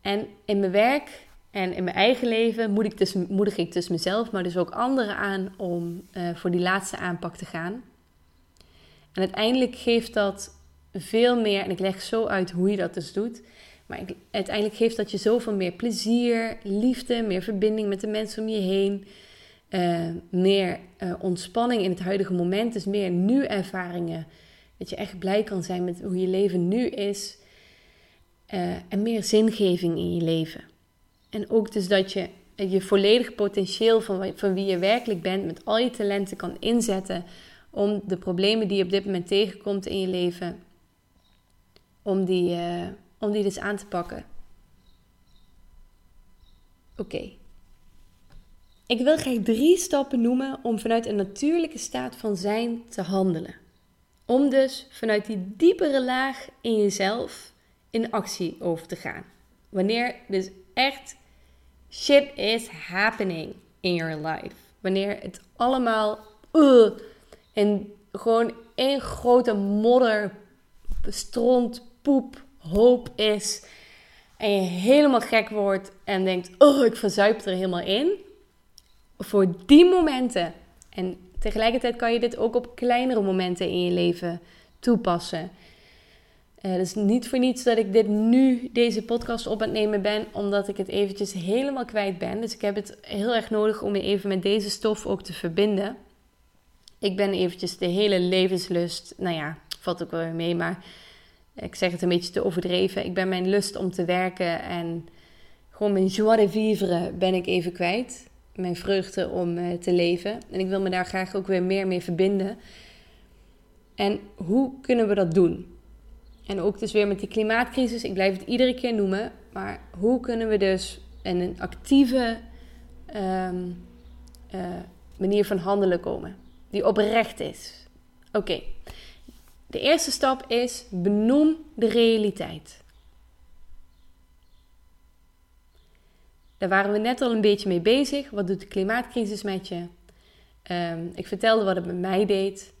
En 0.00 0.26
in 0.44 0.60
mijn 0.60 0.72
werk 0.72 1.26
en 1.50 1.72
in 1.72 1.84
mijn 1.84 1.96
eigen 1.96 2.28
leven 2.28 2.70
moedig 2.70 2.92
ik 2.92 2.98
dus, 2.98 3.12
moedig 3.12 3.56
ik 3.56 3.72
dus 3.72 3.88
mezelf, 3.88 4.30
maar 4.30 4.42
dus 4.42 4.56
ook 4.56 4.70
anderen 4.70 5.16
aan 5.16 5.54
om 5.56 6.02
eh, 6.12 6.34
voor 6.34 6.50
die 6.50 6.60
laatste 6.60 6.96
aanpak 6.96 7.36
te 7.36 7.44
gaan. 7.44 7.72
En 9.12 9.22
uiteindelijk 9.22 9.74
geeft 9.74 10.14
dat 10.14 10.54
veel 10.92 11.40
meer, 11.40 11.62
en 11.62 11.70
ik 11.70 11.78
leg 11.78 12.02
zo 12.02 12.26
uit 12.26 12.50
hoe 12.50 12.70
je 12.70 12.76
dat 12.76 12.94
dus 12.94 13.12
doet. 13.12 13.42
Maar 13.86 14.00
uiteindelijk 14.30 14.76
geeft 14.76 14.96
dat 14.96 15.10
je 15.10 15.16
zoveel 15.16 15.54
meer 15.54 15.72
plezier, 15.72 16.56
liefde, 16.62 17.22
meer 17.22 17.42
verbinding 17.42 17.88
met 17.88 18.00
de 18.00 18.06
mensen 18.06 18.42
om 18.42 18.48
je 18.48 18.60
heen. 18.60 19.06
Eh, 19.68 20.08
meer 20.30 20.78
uh, 20.98 21.14
ontspanning 21.18 21.82
in 21.82 21.90
het 21.90 22.00
huidige 22.00 22.32
moment. 22.32 22.72
Dus 22.72 22.84
meer 22.84 23.10
nu-ervaringen. 23.10 24.26
Dat 24.76 24.90
je 24.90 24.96
echt 24.96 25.18
blij 25.18 25.42
kan 25.42 25.62
zijn 25.62 25.84
met 25.84 26.02
hoe 26.02 26.20
je 26.20 26.28
leven 26.28 26.68
nu 26.68 26.86
is. 26.86 27.38
Uh, 28.54 28.74
en 28.88 29.02
meer 29.02 29.24
zingeving 29.24 29.96
in 29.96 30.14
je 30.14 30.22
leven. 30.22 30.64
En 31.30 31.50
ook 31.50 31.72
dus 31.72 31.88
dat 31.88 32.12
je 32.12 32.28
je 32.54 32.80
volledige 32.80 33.32
potentieel 33.32 34.00
van, 34.00 34.32
van 34.34 34.54
wie 34.54 34.64
je 34.64 34.78
werkelijk 34.78 35.22
bent, 35.22 35.44
met 35.44 35.64
al 35.64 35.78
je 35.78 35.90
talenten 35.90 36.36
kan 36.36 36.56
inzetten 36.60 37.24
om 37.70 38.02
de 38.06 38.16
problemen 38.16 38.68
die 38.68 38.76
je 38.76 38.82
op 38.82 38.90
dit 38.90 39.04
moment 39.04 39.26
tegenkomt 39.26 39.86
in 39.86 40.00
je 40.00 40.08
leven, 40.08 40.58
om 42.02 42.24
die, 42.24 42.56
om 43.26 43.32
die 43.32 43.42
dus 43.42 43.58
aan 43.58 43.76
te 43.76 43.86
pakken. 43.86 44.24
Oké, 46.96 47.32
ik 48.86 49.00
wil 49.00 49.16
graag 49.16 49.38
drie 49.42 49.76
stappen 49.76 50.20
noemen 50.20 50.58
om 50.62 50.78
vanuit 50.78 51.06
een 51.06 51.16
natuurlijke 51.16 51.78
staat 51.78 52.16
van 52.16 52.36
zijn 52.36 52.82
te 52.88 53.02
handelen. 53.02 53.54
Om 54.24 54.50
dus 54.50 54.86
vanuit 54.90 55.26
die 55.26 55.52
diepere 55.56 56.04
laag 56.04 56.48
in 56.60 56.76
jezelf 56.76 57.52
in 57.90 58.10
actie 58.10 58.56
over 58.60 58.86
te 58.86 58.96
gaan. 58.96 59.24
Wanneer 59.68 60.14
dus 60.28 60.50
echt 60.74 61.16
shit 61.90 62.28
is 62.34 62.68
happening 62.68 63.54
in 63.80 63.94
your 63.94 64.26
life. 64.26 64.56
Wanneer 64.80 65.18
het 65.20 65.40
allemaal 65.56 66.18
uh, 66.52 66.90
en 67.52 67.92
gewoon 68.12 68.54
één 68.74 69.00
grote 69.00 69.54
modder, 69.54 70.34
stront, 71.08 71.82
poep, 72.02 72.44
hoop 72.72 73.10
is. 73.14 73.64
En 74.36 74.50
je 74.50 74.68
helemaal 74.68 75.20
gek 75.20 75.48
wordt 75.48 75.92
en 76.04 76.24
denkt, 76.24 76.50
oh, 76.58 76.84
ik 76.84 76.96
verzuip 76.96 77.40
er 77.40 77.54
helemaal 77.54 77.80
in 77.80 78.24
voor 79.18 79.54
die 79.66 79.84
momenten. 79.84 80.52
En 80.88 81.16
tegelijkertijd 81.38 81.96
kan 81.96 82.12
je 82.12 82.20
dit 82.20 82.36
ook 82.36 82.54
op 82.54 82.76
kleinere 82.76 83.22
momenten 83.22 83.68
in 83.68 83.84
je 83.84 83.92
leven 83.92 84.40
toepassen. 84.78 85.50
Uh, 86.62 86.74
dus 86.74 86.94
niet 86.94 87.28
voor 87.28 87.38
niets 87.38 87.62
dat 87.62 87.78
ik 87.78 87.92
dit 87.92 88.08
nu, 88.08 88.68
deze 88.72 89.02
podcast 89.02 89.46
op 89.46 89.62
aan 89.62 89.68
het 89.68 89.78
nemen 89.78 90.02
ben, 90.02 90.26
omdat 90.32 90.68
ik 90.68 90.76
het 90.76 90.88
eventjes 90.88 91.32
helemaal 91.32 91.84
kwijt 91.84 92.18
ben. 92.18 92.40
Dus 92.40 92.54
ik 92.54 92.60
heb 92.60 92.74
het 92.74 92.96
heel 93.00 93.34
erg 93.34 93.50
nodig 93.50 93.82
om 93.82 93.92
me 93.92 94.00
even 94.00 94.28
met 94.28 94.42
deze 94.42 94.70
stof 94.70 95.06
ook 95.06 95.22
te 95.22 95.32
verbinden. 95.32 95.96
Ik 96.98 97.16
ben 97.16 97.32
eventjes 97.32 97.78
de 97.78 97.86
hele 97.86 98.20
levenslust, 98.20 99.14
nou 99.16 99.36
ja, 99.36 99.58
valt 99.80 100.02
ook 100.02 100.10
wel 100.10 100.20
weer 100.20 100.34
mee, 100.34 100.54
maar 100.54 100.84
ik 101.56 101.74
zeg 101.74 101.92
het 101.92 102.02
een 102.02 102.08
beetje 102.08 102.32
te 102.32 102.44
overdreven. 102.44 103.04
Ik 103.04 103.14
ben 103.14 103.28
mijn 103.28 103.48
lust 103.48 103.76
om 103.76 103.90
te 103.90 104.04
werken 104.04 104.62
en 104.62 105.08
gewoon 105.70 105.92
mijn 105.92 106.06
joie 106.06 106.36
de 106.36 106.48
vivre 106.48 107.12
ben 107.12 107.34
ik 107.34 107.46
even 107.46 107.72
kwijt 107.72 108.26
mijn 108.56 108.76
vreugde 108.76 109.28
om 109.28 109.58
uh, 109.58 109.72
te 109.72 109.92
leven. 109.92 110.40
En 110.50 110.60
ik 110.60 110.68
wil 110.68 110.80
me 110.80 110.90
daar 110.90 111.06
graag 111.06 111.34
ook 111.34 111.46
weer 111.46 111.62
meer 111.62 111.86
mee 111.86 112.02
verbinden. 112.02 112.56
En 113.94 114.20
hoe 114.34 114.72
kunnen 114.80 115.08
we 115.08 115.14
dat 115.14 115.34
doen? 115.34 115.74
En 116.46 116.60
ook 116.60 116.78
dus 116.78 116.92
weer 116.92 117.06
met 117.06 117.18
die 117.18 117.28
klimaatcrisis, 117.28 118.04
ik 118.04 118.14
blijf 118.14 118.38
het 118.38 118.48
iedere 118.48 118.74
keer 118.74 118.94
noemen, 118.94 119.32
maar 119.52 119.80
hoe 119.98 120.20
kunnen 120.20 120.48
we 120.48 120.56
dus 120.56 121.00
in 121.22 121.40
een 121.40 121.56
actieve 121.58 122.38
um, 123.16 123.86
uh, 124.54 124.60
manier 125.16 125.44
van 125.44 125.58
handelen 125.58 126.00
komen, 126.00 126.36
die 126.70 126.86
oprecht 126.86 127.40
is? 127.40 127.86
Oké, 128.32 128.60
de 129.66 129.80
eerste 129.80 130.10
stap 130.10 130.44
is 130.48 130.84
benoem 130.90 131.56
de 131.74 131.88
realiteit. 131.88 132.84
Daar 136.58 136.68
waren 136.68 136.92
we 136.92 136.98
net 136.98 137.20
al 137.20 137.32
een 137.32 137.40
beetje 137.40 137.68
mee 137.68 137.80
bezig. 137.80 138.30
Wat 138.30 138.46
doet 138.46 138.60
de 138.60 138.66
klimaatcrisis 138.66 139.42
met 139.42 139.68
je? 139.68 139.86
Um, 140.70 141.10
ik 141.14 141.26
vertelde 141.26 141.64
wat 141.64 141.76
het 141.76 141.86
met 141.86 141.98
mij 141.98 142.26
deed. 142.26 142.72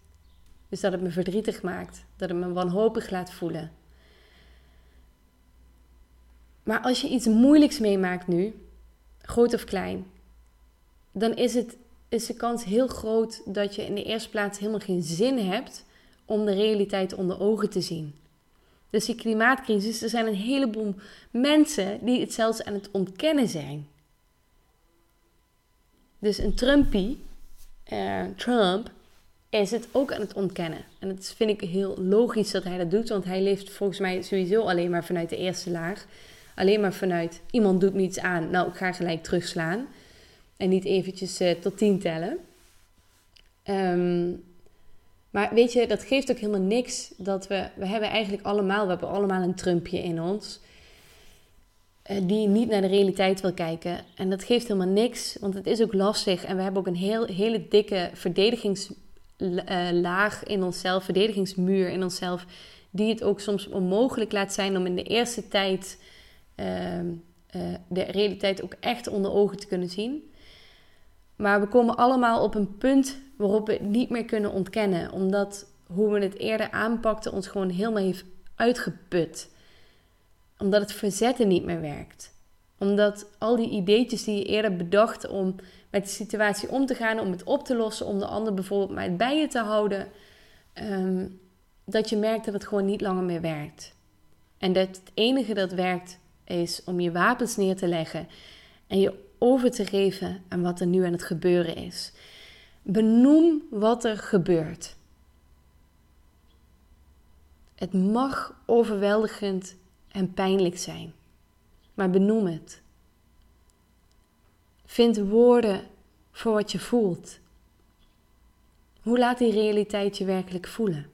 Dus 0.68 0.80
dat 0.80 0.92
het 0.92 1.00
me 1.00 1.10
verdrietig 1.10 1.62
maakt. 1.62 2.04
Dat 2.16 2.28
het 2.28 2.38
me 2.38 2.52
wanhopig 2.52 3.10
laat 3.10 3.32
voelen. 3.32 3.72
Maar 6.62 6.80
als 6.80 7.00
je 7.00 7.08
iets 7.08 7.26
moeilijks 7.26 7.78
meemaakt 7.78 8.26
nu, 8.26 8.54
groot 9.18 9.54
of 9.54 9.64
klein, 9.64 10.06
dan 11.12 11.36
is, 11.36 11.54
het, 11.54 11.76
is 12.08 12.26
de 12.26 12.34
kans 12.34 12.64
heel 12.64 12.86
groot 12.86 13.54
dat 13.54 13.74
je 13.74 13.86
in 13.86 13.94
de 13.94 14.02
eerste 14.02 14.30
plaats 14.30 14.58
helemaal 14.58 14.80
geen 14.80 15.02
zin 15.02 15.38
hebt 15.38 15.84
om 16.26 16.44
de 16.44 16.54
realiteit 16.54 17.14
onder 17.14 17.40
ogen 17.40 17.70
te 17.70 17.80
zien. 17.80 18.14
Dus 18.90 19.04
die 19.04 19.14
klimaatcrisis, 19.14 20.02
er 20.02 20.08
zijn 20.08 20.26
een 20.26 20.34
heleboel 20.34 20.94
mensen 21.30 21.98
die 22.02 22.20
het 22.20 22.32
zelfs 22.32 22.64
aan 22.64 22.74
het 22.74 22.90
ontkennen 22.90 23.48
zijn. 23.48 23.86
Dus 26.18 26.38
een 26.38 26.54
Trumpie, 26.54 27.22
uh, 27.92 28.24
Trump, 28.36 28.90
is 29.48 29.70
het 29.70 29.88
ook 29.92 30.12
aan 30.12 30.20
het 30.20 30.32
ontkennen. 30.32 30.84
En 30.98 31.08
dat 31.08 31.34
vind 31.36 31.50
ik 31.50 31.60
heel 31.60 31.96
logisch 31.98 32.50
dat 32.50 32.64
hij 32.64 32.78
dat 32.78 32.90
doet, 32.90 33.08
want 33.08 33.24
hij 33.24 33.42
leeft 33.42 33.70
volgens 33.70 33.98
mij 33.98 34.22
sowieso 34.22 34.62
alleen 34.62 34.90
maar 34.90 35.04
vanuit 35.04 35.28
de 35.28 35.36
eerste 35.36 35.70
laag. 35.70 36.06
Alleen 36.54 36.80
maar 36.80 36.92
vanuit 36.92 37.40
iemand 37.50 37.80
doet 37.80 37.94
me 37.94 38.02
iets 38.02 38.18
aan, 38.18 38.50
nou 38.50 38.68
ik 38.68 38.74
ga 38.74 38.92
gelijk 38.92 39.22
terugslaan. 39.22 39.86
En 40.56 40.68
niet 40.68 40.84
eventjes 40.84 41.40
uh, 41.40 41.50
tot 41.50 41.78
tien 41.78 41.98
tellen. 41.98 42.38
Um, 43.64 44.44
maar 45.36 45.54
weet 45.54 45.72
je, 45.72 45.86
dat 45.86 46.02
geeft 46.02 46.30
ook 46.30 46.38
helemaal 46.38 46.66
niks 46.66 47.12
dat 47.16 47.46
we... 47.46 47.68
We 47.74 47.86
hebben 47.86 48.08
eigenlijk 48.08 48.46
allemaal, 48.46 48.82
we 48.82 48.90
hebben 48.90 49.08
allemaal 49.08 49.42
een 49.42 49.54
Trumpje 49.54 50.02
in 50.02 50.22
ons... 50.22 50.60
Eh, 52.02 52.16
die 52.22 52.48
niet 52.48 52.68
naar 52.68 52.80
de 52.80 52.86
realiteit 52.86 53.40
wil 53.40 53.52
kijken. 53.52 53.98
En 54.14 54.30
dat 54.30 54.44
geeft 54.44 54.68
helemaal 54.68 54.92
niks, 54.92 55.36
want 55.40 55.54
het 55.54 55.66
is 55.66 55.82
ook 55.82 55.92
lastig. 55.92 56.44
En 56.44 56.56
we 56.56 56.62
hebben 56.62 56.80
ook 56.80 56.86
een 56.86 56.96
heel, 56.96 57.24
hele 57.24 57.68
dikke 57.68 58.10
verdedigingslaag 58.12 60.44
in 60.44 60.62
onszelf, 60.62 61.04
verdedigingsmuur 61.04 61.88
in 61.88 62.02
onszelf, 62.02 62.46
die 62.90 63.08
het 63.08 63.22
ook 63.22 63.40
soms 63.40 63.68
onmogelijk 63.68 64.32
laat 64.32 64.52
zijn 64.52 64.76
om 64.76 64.86
in 64.86 64.96
de 64.96 65.02
eerste 65.02 65.48
tijd 65.48 65.98
ehm, 66.54 67.06
eh, 67.46 67.60
de 67.88 68.02
realiteit 68.02 68.62
ook 68.62 68.74
echt 68.80 69.08
onder 69.08 69.32
ogen 69.32 69.56
te 69.56 69.66
kunnen 69.66 69.88
zien. 69.88 70.30
Maar 71.36 71.60
we 71.60 71.66
komen 71.66 71.96
allemaal 71.96 72.42
op 72.42 72.54
een 72.54 72.76
punt 72.76 73.18
waarop 73.36 73.66
we 73.66 73.72
het 73.72 73.82
niet 73.82 74.10
meer 74.10 74.24
kunnen 74.24 74.52
ontkennen. 74.52 75.12
Omdat 75.12 75.66
hoe 75.86 76.12
we 76.12 76.20
het 76.20 76.38
eerder 76.38 76.70
aanpakten 76.70 77.32
ons 77.32 77.46
gewoon 77.46 77.68
helemaal 77.68 78.02
heeft 78.02 78.24
uitgeput. 78.54 79.50
Omdat 80.58 80.80
het 80.80 80.92
verzetten 80.92 81.48
niet 81.48 81.64
meer 81.64 81.80
werkt. 81.80 82.34
Omdat 82.78 83.26
al 83.38 83.56
die 83.56 83.70
ideetjes 83.70 84.24
die 84.24 84.36
je 84.38 84.44
eerder 84.44 84.76
bedacht 84.76 85.28
om 85.28 85.54
met 85.90 86.04
de 86.04 86.10
situatie 86.10 86.68
om 86.68 86.86
te 86.86 86.94
gaan, 86.94 87.20
om 87.20 87.30
het 87.30 87.44
op 87.44 87.64
te 87.64 87.76
lossen, 87.76 88.06
om 88.06 88.18
de 88.18 88.26
ander 88.26 88.54
bijvoorbeeld 88.54 88.90
maar 88.90 89.16
bij 89.16 89.38
je 89.38 89.46
te 89.46 89.58
houden, 89.58 90.08
ehm, 90.72 91.26
dat 91.84 92.08
je 92.08 92.16
merkt 92.16 92.44
dat 92.44 92.54
het 92.54 92.66
gewoon 92.66 92.84
niet 92.84 93.00
langer 93.00 93.22
meer 93.22 93.40
werkt. 93.40 93.94
En 94.58 94.72
dat 94.72 94.86
het 94.86 95.10
enige 95.14 95.54
dat 95.54 95.72
werkt 95.72 96.18
is 96.44 96.82
om 96.84 97.00
je 97.00 97.12
wapens 97.12 97.56
neer 97.56 97.76
te 97.76 97.86
leggen 97.86 98.28
en 98.86 99.00
je 99.00 99.25
over 99.38 99.70
te 99.70 99.86
geven 99.86 100.42
aan 100.48 100.62
wat 100.62 100.80
er 100.80 100.86
nu 100.86 101.04
aan 101.04 101.12
het 101.12 101.22
gebeuren 101.22 101.76
is. 101.76 102.12
Benoem 102.82 103.62
wat 103.70 104.04
er 104.04 104.18
gebeurt. 104.18 104.96
Het 107.74 107.92
mag 107.92 108.54
overweldigend 108.66 109.76
en 110.08 110.34
pijnlijk 110.34 110.78
zijn. 110.78 111.12
maar 111.94 112.10
benoem 112.10 112.46
het. 112.46 112.82
Vind 114.84 115.16
woorden 115.16 115.80
voor 116.32 116.52
wat 116.52 116.72
je 116.72 116.78
voelt. 116.78 117.38
Hoe 119.02 119.18
laat 119.18 119.38
die 119.38 119.52
realiteit 119.52 120.18
je 120.18 120.24
werkelijk 120.24 120.66
voelen? 120.66 121.10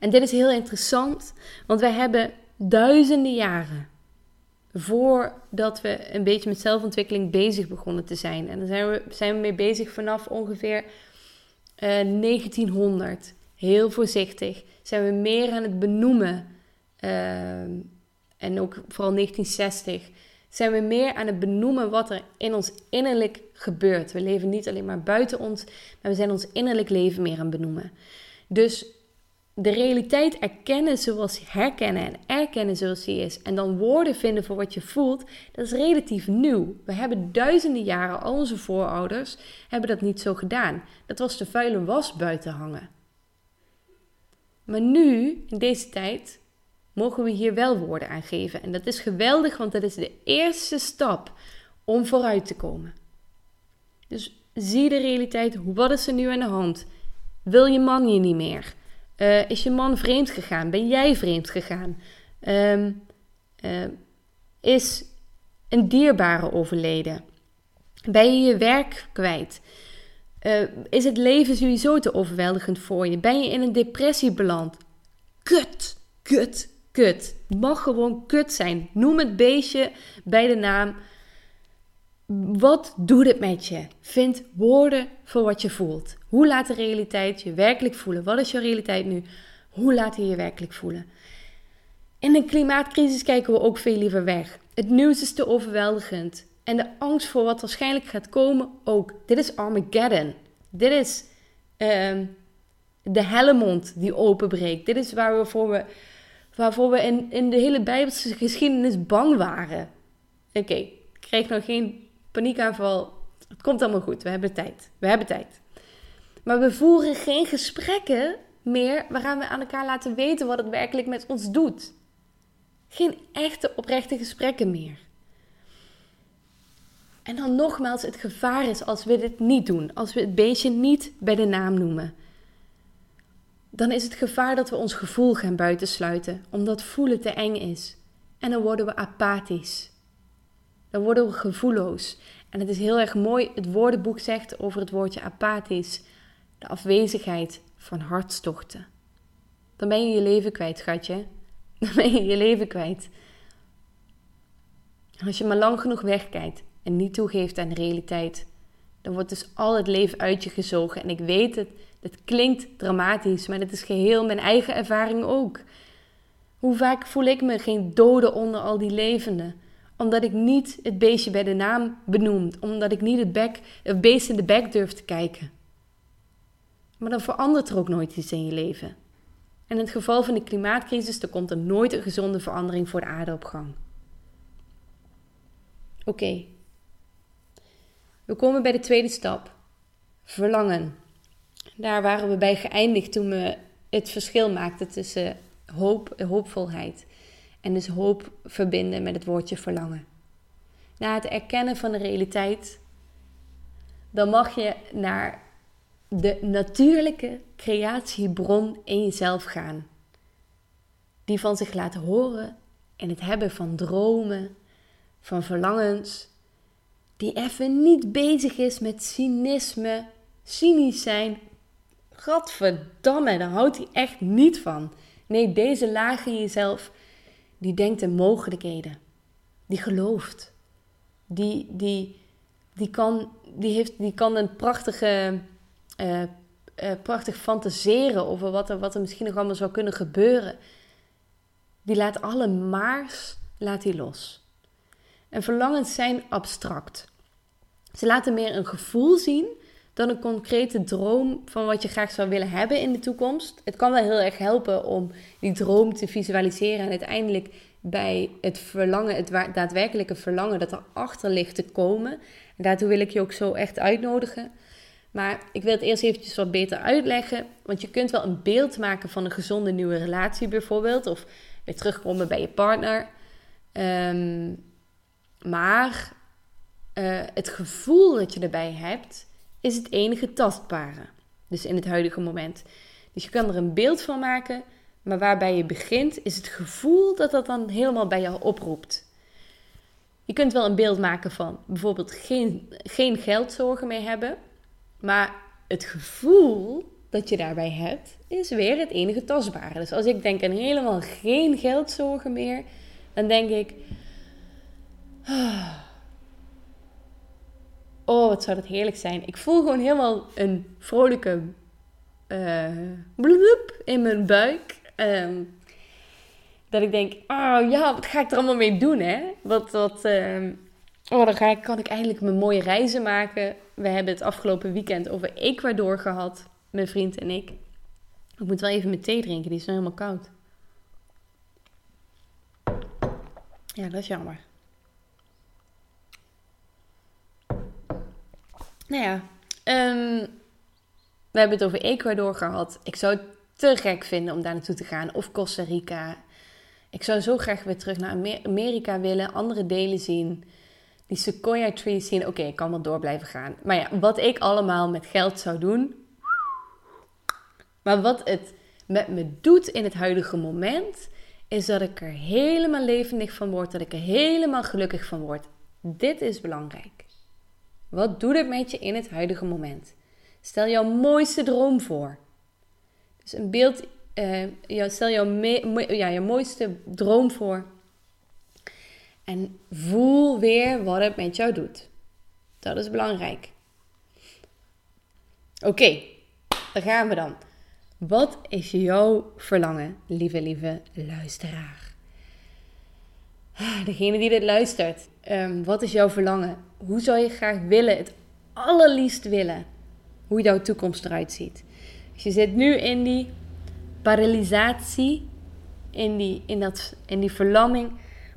En 0.00 0.10
dit 0.10 0.22
is 0.22 0.30
heel 0.30 0.50
interessant, 0.50 1.32
want 1.66 1.80
wij 1.80 1.92
hebben 1.92 2.32
duizenden 2.56 3.34
jaren 3.34 3.88
voordat 4.78 5.80
we 5.80 6.14
een 6.14 6.24
beetje 6.24 6.48
met 6.48 6.60
zelfontwikkeling 6.60 7.30
bezig 7.30 7.68
begonnen 7.68 8.04
te 8.04 8.14
zijn. 8.14 8.48
En 8.48 8.58
daar 8.58 8.66
zijn 8.66 8.90
we, 8.90 9.02
zijn 9.08 9.34
we 9.34 9.40
mee 9.40 9.54
bezig 9.54 9.90
vanaf 9.90 10.26
ongeveer 10.26 10.84
1900. 11.76 13.18
Eh, 13.18 13.32
heel 13.54 13.90
voorzichtig 13.90 14.62
zijn 14.82 15.04
we 15.04 15.10
meer 15.10 15.50
aan 15.50 15.62
het 15.62 15.78
benoemen. 15.78 16.46
Uh, 17.00 17.60
en 18.36 18.60
ook 18.60 18.74
vooral 18.88 19.14
1960 19.14 20.10
zijn 20.48 20.72
we 20.72 20.80
meer 20.80 21.14
aan 21.14 21.26
het 21.26 21.38
benoemen 21.38 21.90
wat 21.90 22.10
er 22.10 22.22
in 22.36 22.54
ons 22.54 22.72
innerlijk 22.90 23.40
gebeurt. 23.52 24.12
We 24.12 24.20
leven 24.20 24.48
niet 24.48 24.68
alleen 24.68 24.84
maar 24.84 25.02
buiten 25.02 25.38
ons, 25.38 25.64
maar 26.00 26.10
we 26.10 26.14
zijn 26.14 26.30
ons 26.30 26.46
innerlijk 26.52 26.88
leven 26.88 27.22
meer 27.22 27.38
aan 27.38 27.46
het 27.46 27.60
benoemen. 27.60 27.92
Dus 28.46 28.86
de 29.58 29.70
realiteit 29.70 30.38
erkennen 30.38 30.98
zoals 30.98 31.40
herkennen 31.52 32.02
en 32.02 32.16
erkennen 32.26 32.76
zoals 32.76 33.04
die 33.04 33.20
is. 33.20 33.42
En 33.42 33.54
dan 33.54 33.78
woorden 33.78 34.14
vinden 34.14 34.44
voor 34.44 34.56
wat 34.56 34.74
je 34.74 34.80
voelt, 34.80 35.24
dat 35.52 35.64
is 35.64 35.72
relatief 35.72 36.26
nieuw. 36.26 36.76
We 36.84 36.92
hebben 36.92 37.32
duizenden 37.32 37.82
jaren, 37.82 38.20
al 38.20 38.32
onze 38.32 38.58
voorouders 38.58 39.36
hebben 39.68 39.88
dat 39.88 40.00
niet 40.00 40.20
zo 40.20 40.34
gedaan. 40.34 40.82
Dat 41.06 41.18
was 41.18 41.36
de 41.36 41.46
vuile 41.46 41.84
was 41.84 42.12
buiten 42.12 42.52
hangen. 42.52 42.88
Maar 44.64 44.80
nu, 44.80 45.44
in 45.46 45.58
deze 45.58 45.88
tijd, 45.88 46.40
mogen 46.92 47.24
we 47.24 47.30
hier 47.30 47.54
wel 47.54 47.78
woorden 47.78 48.08
aan 48.08 48.22
geven. 48.22 48.62
En 48.62 48.72
dat 48.72 48.86
is 48.86 49.00
geweldig, 49.00 49.56
want 49.56 49.72
dat 49.72 49.82
is 49.82 49.94
de 49.94 50.12
eerste 50.24 50.78
stap 50.78 51.32
om 51.84 52.06
vooruit 52.06 52.46
te 52.46 52.56
komen. 52.56 52.94
Dus 54.08 54.42
zie 54.54 54.88
de 54.88 54.98
realiteit. 54.98 55.58
Wat 55.64 55.90
is 55.90 56.06
er 56.06 56.14
nu 56.14 56.30
aan 56.30 56.38
de 56.38 56.44
hand? 56.44 56.86
Wil 57.42 57.66
je 57.66 57.80
man 57.80 58.08
je 58.08 58.20
niet 58.20 58.36
meer? 58.36 58.74
Uh, 59.16 59.50
is 59.50 59.62
je 59.62 59.70
man 59.70 59.98
vreemd 59.98 60.30
gegaan? 60.30 60.70
Ben 60.70 60.88
jij 60.88 61.16
vreemd 61.16 61.50
gegaan? 61.50 62.00
Um, 62.48 63.02
uh, 63.64 63.84
is 64.60 65.04
een 65.68 65.88
dierbare 65.88 66.52
overleden? 66.52 67.24
Ben 68.10 68.40
je 68.40 68.46
je 68.46 68.56
werk 68.56 69.08
kwijt? 69.12 69.60
Uh, 70.42 70.62
is 70.90 71.04
het 71.04 71.16
leven 71.16 71.56
sowieso 71.56 71.98
te 71.98 72.14
overweldigend 72.14 72.78
voor 72.78 73.06
je? 73.06 73.18
Ben 73.18 73.42
je 73.42 73.50
in 73.50 73.62
een 73.62 73.72
depressie 73.72 74.32
beland? 74.32 74.76
Kut, 75.42 75.96
kut, 76.22 76.68
kut. 76.90 77.34
Mag 77.58 77.82
gewoon 77.82 78.26
kut 78.26 78.52
zijn. 78.52 78.88
Noem 78.92 79.18
het 79.18 79.36
beestje 79.36 79.92
bij 80.24 80.46
de 80.46 80.56
naam. 80.56 80.96
Wat 82.58 82.94
doet 82.96 83.26
het 83.26 83.38
met 83.38 83.66
je? 83.66 83.86
Vind 84.00 84.42
woorden 84.54 85.08
voor 85.24 85.42
wat 85.42 85.62
je 85.62 85.70
voelt. 85.70 86.16
Hoe 86.28 86.46
laat 86.46 86.66
de 86.66 86.74
realiteit 86.74 87.42
je 87.42 87.54
werkelijk 87.54 87.94
voelen? 87.94 88.24
Wat 88.24 88.38
is 88.38 88.50
jouw 88.50 88.60
realiteit 88.60 89.06
nu? 89.06 89.22
Hoe 89.70 89.94
laat 89.94 90.16
hij 90.16 90.24
je 90.24 90.36
werkelijk 90.36 90.72
voelen? 90.72 91.06
In 92.18 92.34
een 92.34 92.46
klimaatcrisis 92.46 93.22
kijken 93.22 93.52
we 93.52 93.60
ook 93.60 93.78
veel 93.78 93.96
liever 93.96 94.24
weg. 94.24 94.58
Het 94.74 94.90
nieuws 94.90 95.22
is 95.22 95.32
te 95.32 95.46
overweldigend. 95.46 96.46
En 96.64 96.76
de 96.76 96.86
angst 96.98 97.28
voor 97.28 97.44
wat 97.44 97.60
waarschijnlijk 97.60 98.04
gaat 98.04 98.28
komen 98.28 98.68
ook. 98.84 99.14
Dit 99.26 99.38
is 99.38 99.56
Armageddon. 99.56 100.34
Dit 100.70 100.92
is 100.92 101.24
uh, 101.78 102.18
de 103.02 103.22
hellemond 103.22 103.92
die 103.96 104.16
openbreekt. 104.16 104.86
Dit 104.86 104.96
is 104.96 105.12
waar 105.12 105.38
we 105.38 105.44
voor 105.44 105.68
we, 105.68 105.84
waarvoor 106.54 106.90
we 106.90 107.02
in, 107.02 107.26
in 107.30 107.50
de 107.50 107.56
hele 107.56 107.82
Bijbelse 107.82 108.34
geschiedenis 108.34 109.06
bang 109.06 109.36
waren. 109.36 109.90
Oké, 110.52 110.74
ik 110.74 111.16
krijg 111.20 111.48
nog 111.48 111.64
geen 111.64 112.05
paniekaanval. 112.36 113.12
Het 113.48 113.62
komt 113.62 113.82
allemaal 113.82 114.00
goed. 114.00 114.22
We 114.22 114.28
hebben 114.28 114.52
tijd. 114.52 114.90
We 114.98 115.06
hebben 115.06 115.26
tijd. 115.26 115.60
Maar 116.44 116.60
we 116.60 116.72
voeren 116.72 117.14
geen 117.14 117.46
gesprekken 117.46 118.36
meer 118.62 119.06
waaraan 119.08 119.38
we 119.38 119.48
aan 119.48 119.60
elkaar 119.60 119.84
laten 119.84 120.14
weten 120.14 120.46
wat 120.46 120.58
het 120.58 120.68
werkelijk 120.68 121.06
met 121.06 121.26
ons 121.28 121.50
doet. 121.50 121.92
Geen 122.88 123.18
echte 123.32 123.72
oprechte 123.76 124.18
gesprekken 124.18 124.70
meer. 124.70 124.98
En 127.22 127.36
dan 127.36 127.54
nogmaals, 127.54 128.02
het 128.02 128.16
gevaar 128.16 128.68
is 128.68 128.84
als 128.84 129.04
we 129.04 129.18
dit 129.18 129.38
niet 129.38 129.66
doen, 129.66 129.90
als 129.94 130.14
we 130.14 130.20
het 130.20 130.34
beestje 130.34 130.70
niet 130.70 131.12
bij 131.18 131.34
de 131.34 131.44
naam 131.44 131.74
noemen. 131.78 132.14
Dan 133.70 133.90
is 133.90 134.04
het 134.04 134.14
gevaar 134.14 134.56
dat 134.56 134.70
we 134.70 134.76
ons 134.76 134.94
gevoel 134.94 135.34
gaan 135.34 135.56
buitensluiten, 135.56 136.44
omdat 136.50 136.82
voelen 136.82 137.20
te 137.20 137.30
eng 137.30 137.54
is. 137.54 137.96
En 138.38 138.50
dan 138.50 138.62
worden 138.62 138.86
we 138.86 138.96
apathisch. 138.96 139.90
Dan 140.96 141.04
worden 141.04 141.26
we 141.26 141.32
gevoelloos. 141.32 142.18
En 142.50 142.60
het 142.60 142.68
is 142.68 142.78
heel 142.78 143.00
erg 143.00 143.14
mooi, 143.14 143.50
het 143.54 143.72
woordenboek 143.72 144.18
zegt 144.18 144.60
over 144.60 144.80
het 144.80 144.90
woordje 144.90 145.20
apathisch 145.20 146.02
de 146.58 146.68
afwezigheid 146.68 147.62
van 147.76 148.00
hartstochten. 148.00 148.86
Dan 149.76 149.88
ben 149.88 150.08
je 150.08 150.14
je 150.14 150.20
leven 150.20 150.52
kwijt, 150.52 150.78
schatje. 150.78 151.24
Dan 151.78 151.90
ben 151.94 152.12
je 152.12 152.24
je 152.24 152.36
leven 152.36 152.66
kwijt. 152.66 153.08
Als 155.26 155.38
je 155.38 155.44
maar 155.44 155.56
lang 155.56 155.80
genoeg 155.80 156.00
wegkijkt 156.00 156.62
en 156.82 156.96
niet 156.96 157.14
toegeeft 157.14 157.58
aan 157.58 157.68
de 157.68 157.74
realiteit, 157.74 158.46
dan 159.00 159.12
wordt 159.12 159.28
dus 159.28 159.50
al 159.54 159.76
het 159.76 159.86
leven 159.86 160.18
uit 160.18 160.44
je 160.44 160.50
gezogen. 160.50 161.02
En 161.02 161.10
ik 161.10 161.18
weet 161.18 161.56
het, 161.56 161.68
het 162.00 162.18
klinkt 162.24 162.78
dramatisch, 162.78 163.46
maar 163.46 163.58
het 163.58 163.72
is 163.72 163.82
geheel 163.82 164.24
mijn 164.24 164.38
eigen 164.38 164.74
ervaring 164.74 165.22
ook. 165.22 165.60
Hoe 166.58 166.76
vaak 166.76 167.06
voel 167.06 167.24
ik 167.24 167.42
me 167.42 167.58
geen 167.58 167.94
dode 167.94 168.32
onder 168.32 168.60
al 168.60 168.78
die 168.78 168.90
levenden? 168.90 169.64
Omdat 169.96 170.22
ik 170.22 170.32
niet 170.32 170.78
het 170.82 170.98
beestje 170.98 171.30
bij 171.30 171.42
de 171.42 171.54
naam 171.54 171.98
benoem, 172.04 172.50
omdat 172.60 172.92
ik 172.92 173.00
niet 173.00 173.18
het, 173.18 173.32
bek, 173.32 173.60
het 173.82 174.00
beest 174.00 174.28
in 174.28 174.36
de 174.36 174.44
bek 174.44 174.72
durf 174.72 174.92
te 174.92 175.04
kijken. 175.04 175.50
Maar 176.98 177.10
dan 177.10 177.20
verandert 177.20 177.68
er 177.68 177.78
ook 177.78 177.88
nooit 177.88 178.16
iets 178.16 178.32
in 178.32 178.46
je 178.46 178.52
leven. 178.52 178.88
En 179.66 179.76
in 179.76 179.78
het 179.78 179.90
geval 179.90 180.22
van 180.22 180.34
de 180.34 180.42
klimaatcrisis, 180.42 181.22
er 181.22 181.28
komt 181.28 181.50
er 181.50 181.56
nooit 181.56 181.92
een 181.92 182.02
gezonde 182.02 182.40
verandering 182.40 182.88
voor 182.88 183.00
de 183.00 183.06
aarde 183.06 183.32
op 183.32 183.44
gang. 183.44 183.74
Oké. 186.04 186.44
We 188.24 188.34
komen 188.34 188.62
bij 188.62 188.72
de 188.72 188.78
tweede 188.78 189.08
stap. 189.08 189.54
Verlangen. 190.24 190.94
Daar 191.76 192.02
waren 192.02 192.28
we 192.28 192.36
bij 192.36 192.56
geëindigd 192.56 193.12
toen 193.12 193.28
we 193.28 193.56
het 193.90 194.10
verschil 194.10 194.52
maakten 194.52 194.88
tussen 194.88 195.36
hoop, 195.66 196.22
hoopvolheid 196.28 197.06
en 197.66 197.74
dus 197.74 197.86
hoop 197.86 198.30
verbinden 198.44 199.02
met 199.02 199.14
het 199.14 199.24
woordje 199.24 199.56
verlangen. 199.56 200.06
Na 200.98 201.14
het 201.14 201.24
erkennen 201.24 201.76
van 201.76 201.92
de 201.92 201.98
realiteit, 201.98 202.78
dan 204.10 204.28
mag 204.28 204.54
je 204.54 204.74
naar 204.92 205.42
de 206.08 206.38
natuurlijke 206.40 207.40
creatiebron 207.56 208.76
in 208.84 209.04
jezelf 209.04 209.44
gaan. 209.44 209.86
Die 211.24 211.40
van 211.40 211.56
zich 211.56 211.74
laat 211.74 211.94
horen 211.94 212.56
in 212.96 213.08
het 213.08 213.20
hebben 213.20 213.50
van 213.50 213.76
dromen, 213.76 214.56
van 215.20 215.42
verlangens. 215.42 216.28
Die 217.16 217.32
even 217.32 217.82
niet 217.82 218.12
bezig 218.12 218.56
is 218.56 218.78
met 218.78 219.02
cynisme, 219.02 220.06
cynisch 220.44 221.02
zijn. 221.02 221.38
Gadverdamme, 222.12 223.38
daar 223.38 223.50
houdt 223.50 223.76
hij 223.76 223.88
echt 223.92 224.20
niet 224.20 224.60
van. 224.60 224.92
Nee, 225.26 225.52
deze 225.52 225.92
laag 225.92 226.26
in 226.26 226.38
jezelf, 226.38 226.90
die 227.58 227.74
denkt 227.74 228.02
in 228.02 228.14
mogelijkheden. 228.14 228.98
Die 229.66 229.78
gelooft. 229.78 230.52
Die, 231.26 231.66
die, 231.70 232.20
die, 232.72 232.90
kan, 232.90 233.30
die, 233.54 233.74
heeft, 233.74 233.98
die 233.98 234.14
kan 234.14 234.36
een 234.36 234.56
prachtige 234.56 235.40
uh, 236.00 236.22
prachtig 237.02 237.36
fantaseren 237.36 238.26
over 238.26 238.50
wat 238.50 238.70
er, 238.70 238.78
wat 238.78 238.94
er 238.94 239.00
misschien 239.00 239.26
nog 239.26 239.36
allemaal 239.36 239.54
zou 239.54 239.70
kunnen 239.70 239.92
gebeuren. 239.92 240.56
Die 241.82 241.96
laat 241.96 242.20
alle 242.20 242.48
maars 242.48 243.36
laat 243.58 243.82
die 243.82 243.96
los. 243.96 244.44
En 245.28 245.42
verlangens 245.42 245.94
zijn 245.94 246.22
abstract. 246.28 247.08
Ze 247.94 248.06
laten 248.06 248.34
meer 248.34 248.56
een 248.56 248.66
gevoel 248.66 249.16
zien 249.16 249.46
dan 249.96 250.08
een 250.08 250.18
concrete 250.18 250.84
droom 250.84 251.42
van 251.44 251.66
wat 251.66 251.82
je 251.82 251.88
graag 251.88 252.10
zou 252.10 252.28
willen 252.28 252.50
hebben 252.50 252.80
in 252.80 252.92
de 252.92 252.98
toekomst. 252.98 253.60
Het 253.64 253.76
kan 253.76 253.92
wel 253.92 254.02
heel 254.02 254.20
erg 254.20 254.38
helpen 254.38 254.84
om 254.84 255.10
die 255.40 255.52
droom 255.52 255.94
te 255.94 256.06
visualiseren 256.06 256.84
en 256.84 256.90
uiteindelijk 256.90 257.48
bij 257.80 258.30
het 258.40 258.58
verlangen, 258.58 259.16
het 259.16 259.28
daadwerkelijke 259.54 260.14
verlangen 260.14 260.58
dat 260.58 260.72
erachter 260.72 261.30
ligt 261.30 261.54
te 261.54 261.64
komen. 261.64 262.12
En 262.56 262.62
daartoe 262.62 262.88
wil 262.88 263.00
ik 263.00 263.10
je 263.10 263.20
ook 263.20 263.32
zo 263.32 263.52
echt 263.52 263.78
uitnodigen. 263.78 264.50
Maar 265.10 265.40
ik 265.52 265.62
wil 265.62 265.72
het 265.72 265.82
eerst 265.82 266.02
eventjes 266.02 266.34
wat 266.34 266.50
beter 266.50 266.78
uitleggen. 266.78 267.46
Want 267.62 267.80
je 267.80 267.90
kunt 267.90 268.10
wel 268.10 268.24
een 268.24 268.42
beeld 268.42 268.78
maken 268.78 269.08
van 269.08 269.24
een 269.24 269.30
gezonde 269.30 269.72
nieuwe 269.72 269.96
relatie 269.96 270.48
bijvoorbeeld. 270.48 271.06
Of 271.06 271.26
weer 271.64 271.76
terugkomen 271.76 272.28
bij 272.28 272.40
je 272.40 272.48
partner. 272.48 273.06
Ehm, 273.72 274.52
maar 275.42 276.12
uh, 276.94 277.20
het 277.34 277.48
gevoel 277.48 278.14
dat 278.14 278.34
je 278.34 278.40
erbij 278.40 278.72
hebt, 278.72 279.26
is 279.66 279.76
het 279.76 279.92
enige 279.92 280.32
tastbare. 280.32 281.06
Dus 281.48 281.64
in 281.64 281.74
het 281.74 281.84
huidige 281.84 282.20
moment. 282.20 282.62
Dus 283.12 283.24
je 283.24 283.30
kan 283.30 283.48
er 283.48 283.56
een 283.56 283.74
beeld 283.74 284.02
van 284.02 284.18
maken. 284.18 284.62
Maar 285.02 285.18
waarbij 285.18 285.56
je 285.56 285.64
begint, 285.64 286.24
is 286.24 286.36
het 286.36 286.46
gevoel 286.46 287.16
dat 287.16 287.30
dat 287.30 287.46
dan 287.46 287.68
helemaal 287.68 288.06
bij 288.06 288.20
jou 288.20 288.42
oproept. 288.42 289.04
Je 290.24 290.32
kunt 290.32 290.52
wel 290.52 290.64
een 290.64 290.74
beeld 290.74 290.98
maken 290.98 291.30
van 291.30 291.58
bijvoorbeeld 291.66 292.12
geen, 292.12 292.72
geen 292.82 293.16
geldzorgen 293.16 293.86
meer 293.86 294.02
hebben. 294.02 294.36
Maar 295.00 295.34
het 295.68 295.84
gevoel 295.84 296.92
dat 297.10 297.28
je 297.28 297.36
daarbij 297.36 297.70
hebt, 297.70 298.16
is 298.28 298.50
weer 298.50 298.78
het 298.78 298.90
enige 298.90 299.24
tastbare. 299.24 299.78
Dus 299.78 299.92
als 299.92 300.06
ik 300.06 300.22
denk 300.22 300.44
aan 300.44 300.50
helemaal 300.50 301.00
geen 301.00 301.58
geldzorgen 301.58 302.32
meer, 302.32 302.62
dan 303.14 303.28
denk 303.28 303.50
ik. 303.50 303.74
Oh, 305.28 305.85
wat 308.14 308.42
zou 308.42 308.56
dat 308.56 308.66
heerlijk 308.66 308.96
zijn. 308.96 309.26
Ik 309.26 309.36
voel 309.36 309.60
gewoon 309.60 309.78
helemaal 309.78 310.26
een 310.34 310.76
vrolijke 310.78 311.42
uh, 312.28 312.70
bloep 313.14 313.80
in 313.84 314.02
mijn 314.02 314.26
buik. 314.26 314.80
Ehm, 314.94 315.42
dat 316.68 316.82
ik 316.82 316.90
denk, 316.90 317.12
oh 317.12 317.70
ja, 317.70 317.94
wat 317.94 318.06
ga 318.06 318.20
ik 318.20 318.30
er 318.30 318.36
allemaal 318.36 318.56
mee 318.56 318.78
doen, 318.78 319.00
hè? 319.00 319.22
Wat, 319.42 319.70
wat, 319.70 320.04
uh, 320.04 320.50
oh, 321.08 321.24
dan 321.24 321.36
ga 321.36 321.50
ik, 321.50 321.62
kan 321.62 321.78
ik 321.78 321.86
eindelijk 321.86 322.20
mijn 322.20 322.38
mooie 322.38 322.60
reizen 322.60 323.02
maken. 323.02 323.56
We 323.74 323.88
hebben 323.88 324.14
het 324.14 324.22
afgelopen 324.22 324.72
weekend 324.72 325.08
over 325.08 325.34
Ecuador 325.34 325.98
gehad, 325.98 326.48
mijn 326.70 326.88
vriend 326.88 327.18
en 327.18 327.30
ik. 327.30 327.50
Ik 328.38 328.46
moet 328.46 328.60
wel 328.60 328.70
even 328.70 328.88
mijn 328.88 329.00
thee 329.00 329.22
drinken, 329.22 329.50
die 329.50 329.58
is 329.58 329.66
nou 329.66 329.78
helemaal 329.78 329.98
koud. 329.98 330.30
Ja, 333.74 333.88
dat 333.88 334.00
is 334.00 334.06
jammer. 334.06 334.45
Nou 338.88 339.02
ja, 339.02 339.14
um, 339.90 340.28
we 341.30 341.38
hebben 341.38 341.58
het 341.58 341.66
over 341.66 341.80
Ecuador 341.80 342.34
gehad. 342.34 342.78
Ik 342.82 342.96
zou 342.96 343.16
het 343.16 343.24
te 343.56 343.76
gek 343.76 344.04
vinden 344.04 344.34
om 344.34 344.42
daar 344.42 344.54
naartoe 344.54 344.74
te 344.74 344.84
gaan. 344.84 345.14
Of 345.14 345.32
Costa 345.32 345.62
Rica. 345.62 346.16
Ik 346.90 347.02
zou 347.02 347.20
zo 347.20 347.36
graag 347.36 347.62
weer 347.62 347.76
terug 347.76 347.96
naar 347.96 348.40
Amerika 348.44 349.00
willen. 349.00 349.32
Andere 349.32 349.66
delen 349.66 349.98
zien. 349.98 350.44
Die 351.06 351.16
sequoia 351.16 351.72
trees 351.72 352.08
zien. 352.08 352.26
Oké, 352.26 352.42
ik 352.42 352.56
kan 352.56 352.70
wel 352.70 352.82
door 352.82 352.98
blijven 352.98 353.26
gaan. 353.26 353.54
Maar 353.62 353.76
ja, 353.76 353.98
wat 353.98 354.18
ik 354.18 354.38
allemaal 354.38 354.90
met 354.90 355.06
geld 355.06 355.40
zou 355.40 355.58
doen. 355.58 356.06
Maar 357.82 358.02
wat 358.02 358.20
het 358.28 358.54
met 358.86 359.08
me 359.08 359.40
doet 359.40 359.68
in 359.68 359.84
het 359.84 359.94
huidige 359.94 360.36
moment. 360.36 361.08
Is 361.48 361.66
dat 361.66 361.80
ik 361.80 362.00
er 362.00 362.12
helemaal 362.12 362.84
levendig 362.84 363.32
van 363.32 363.50
word. 363.50 363.72
Dat 363.72 363.80
ik 363.80 363.92
er 363.92 363.98
helemaal 363.98 364.62
gelukkig 364.62 365.04
van 365.04 365.20
word. 365.20 365.46
Dit 365.80 366.20
is 366.20 366.40
belangrijk. 366.40 367.05
Wat 367.88 368.20
doet 368.20 368.36
het 368.36 368.48
met 368.48 368.70
je 368.70 368.78
in 368.78 368.94
het 368.94 369.10
huidige 369.10 369.44
moment? 369.44 369.94
Stel 370.40 370.68
jouw 370.68 370.84
mooiste 370.84 371.42
droom 371.42 371.80
voor. 371.80 372.18
Dus 373.22 373.32
een 373.32 373.50
beeld, 373.50 373.82
uh, 374.14 374.88
stel 374.88 375.10
jouw 375.10 375.42
ja, 375.88 376.08
je 376.08 376.20
mooiste 376.20 376.76
droom 376.84 377.30
voor. 377.30 377.66
En 379.24 379.58
voel 379.70 380.38
weer 380.38 380.84
wat 380.84 381.00
het 381.00 381.16
met 381.16 381.36
jou 381.36 381.52
doet. 381.52 381.88
Dat 382.58 382.76
is 382.76 382.90
belangrijk. 382.90 383.50
Oké, 385.64 386.02
daar 386.48 386.82
gaan 386.82 387.08
we 387.08 387.14
dan. 387.14 387.36
Wat 387.98 388.38
is 388.48 388.70
jouw 388.70 389.32
verlangen, 389.36 389.96
lieve, 390.06 390.42
lieve 390.42 390.80
luisteraar? 390.92 391.94
Ah, 393.54 393.84
degene 393.84 394.18
die 394.18 394.28
dit 394.28 394.42
luistert, 394.42 395.08
um, 395.28 395.64
wat 395.64 395.82
is 395.82 395.92
jouw 395.92 396.10
verlangen? 396.10 396.64
Hoe 396.76 397.00
zou 397.00 397.18
je 397.18 397.28
graag 397.28 397.58
willen, 397.68 397.96
het 397.96 398.12
allerliefst 398.52 399.28
willen, 399.28 399.64
hoe 400.26 400.42
jouw 400.42 400.60
toekomst 400.60 401.04
eruit 401.04 401.32
ziet. 401.32 401.64
Dus 402.14 402.22
je 402.22 402.30
zit 402.30 402.54
nu 402.54 402.74
in 402.74 403.02
die 403.02 403.28
paralysatie, 404.02 405.28
in 405.90 406.16
die, 406.16 406.42
in, 406.46 406.60
dat, 406.60 406.94
in 407.06 407.20
die 407.20 407.32
verlamming. 407.32 407.90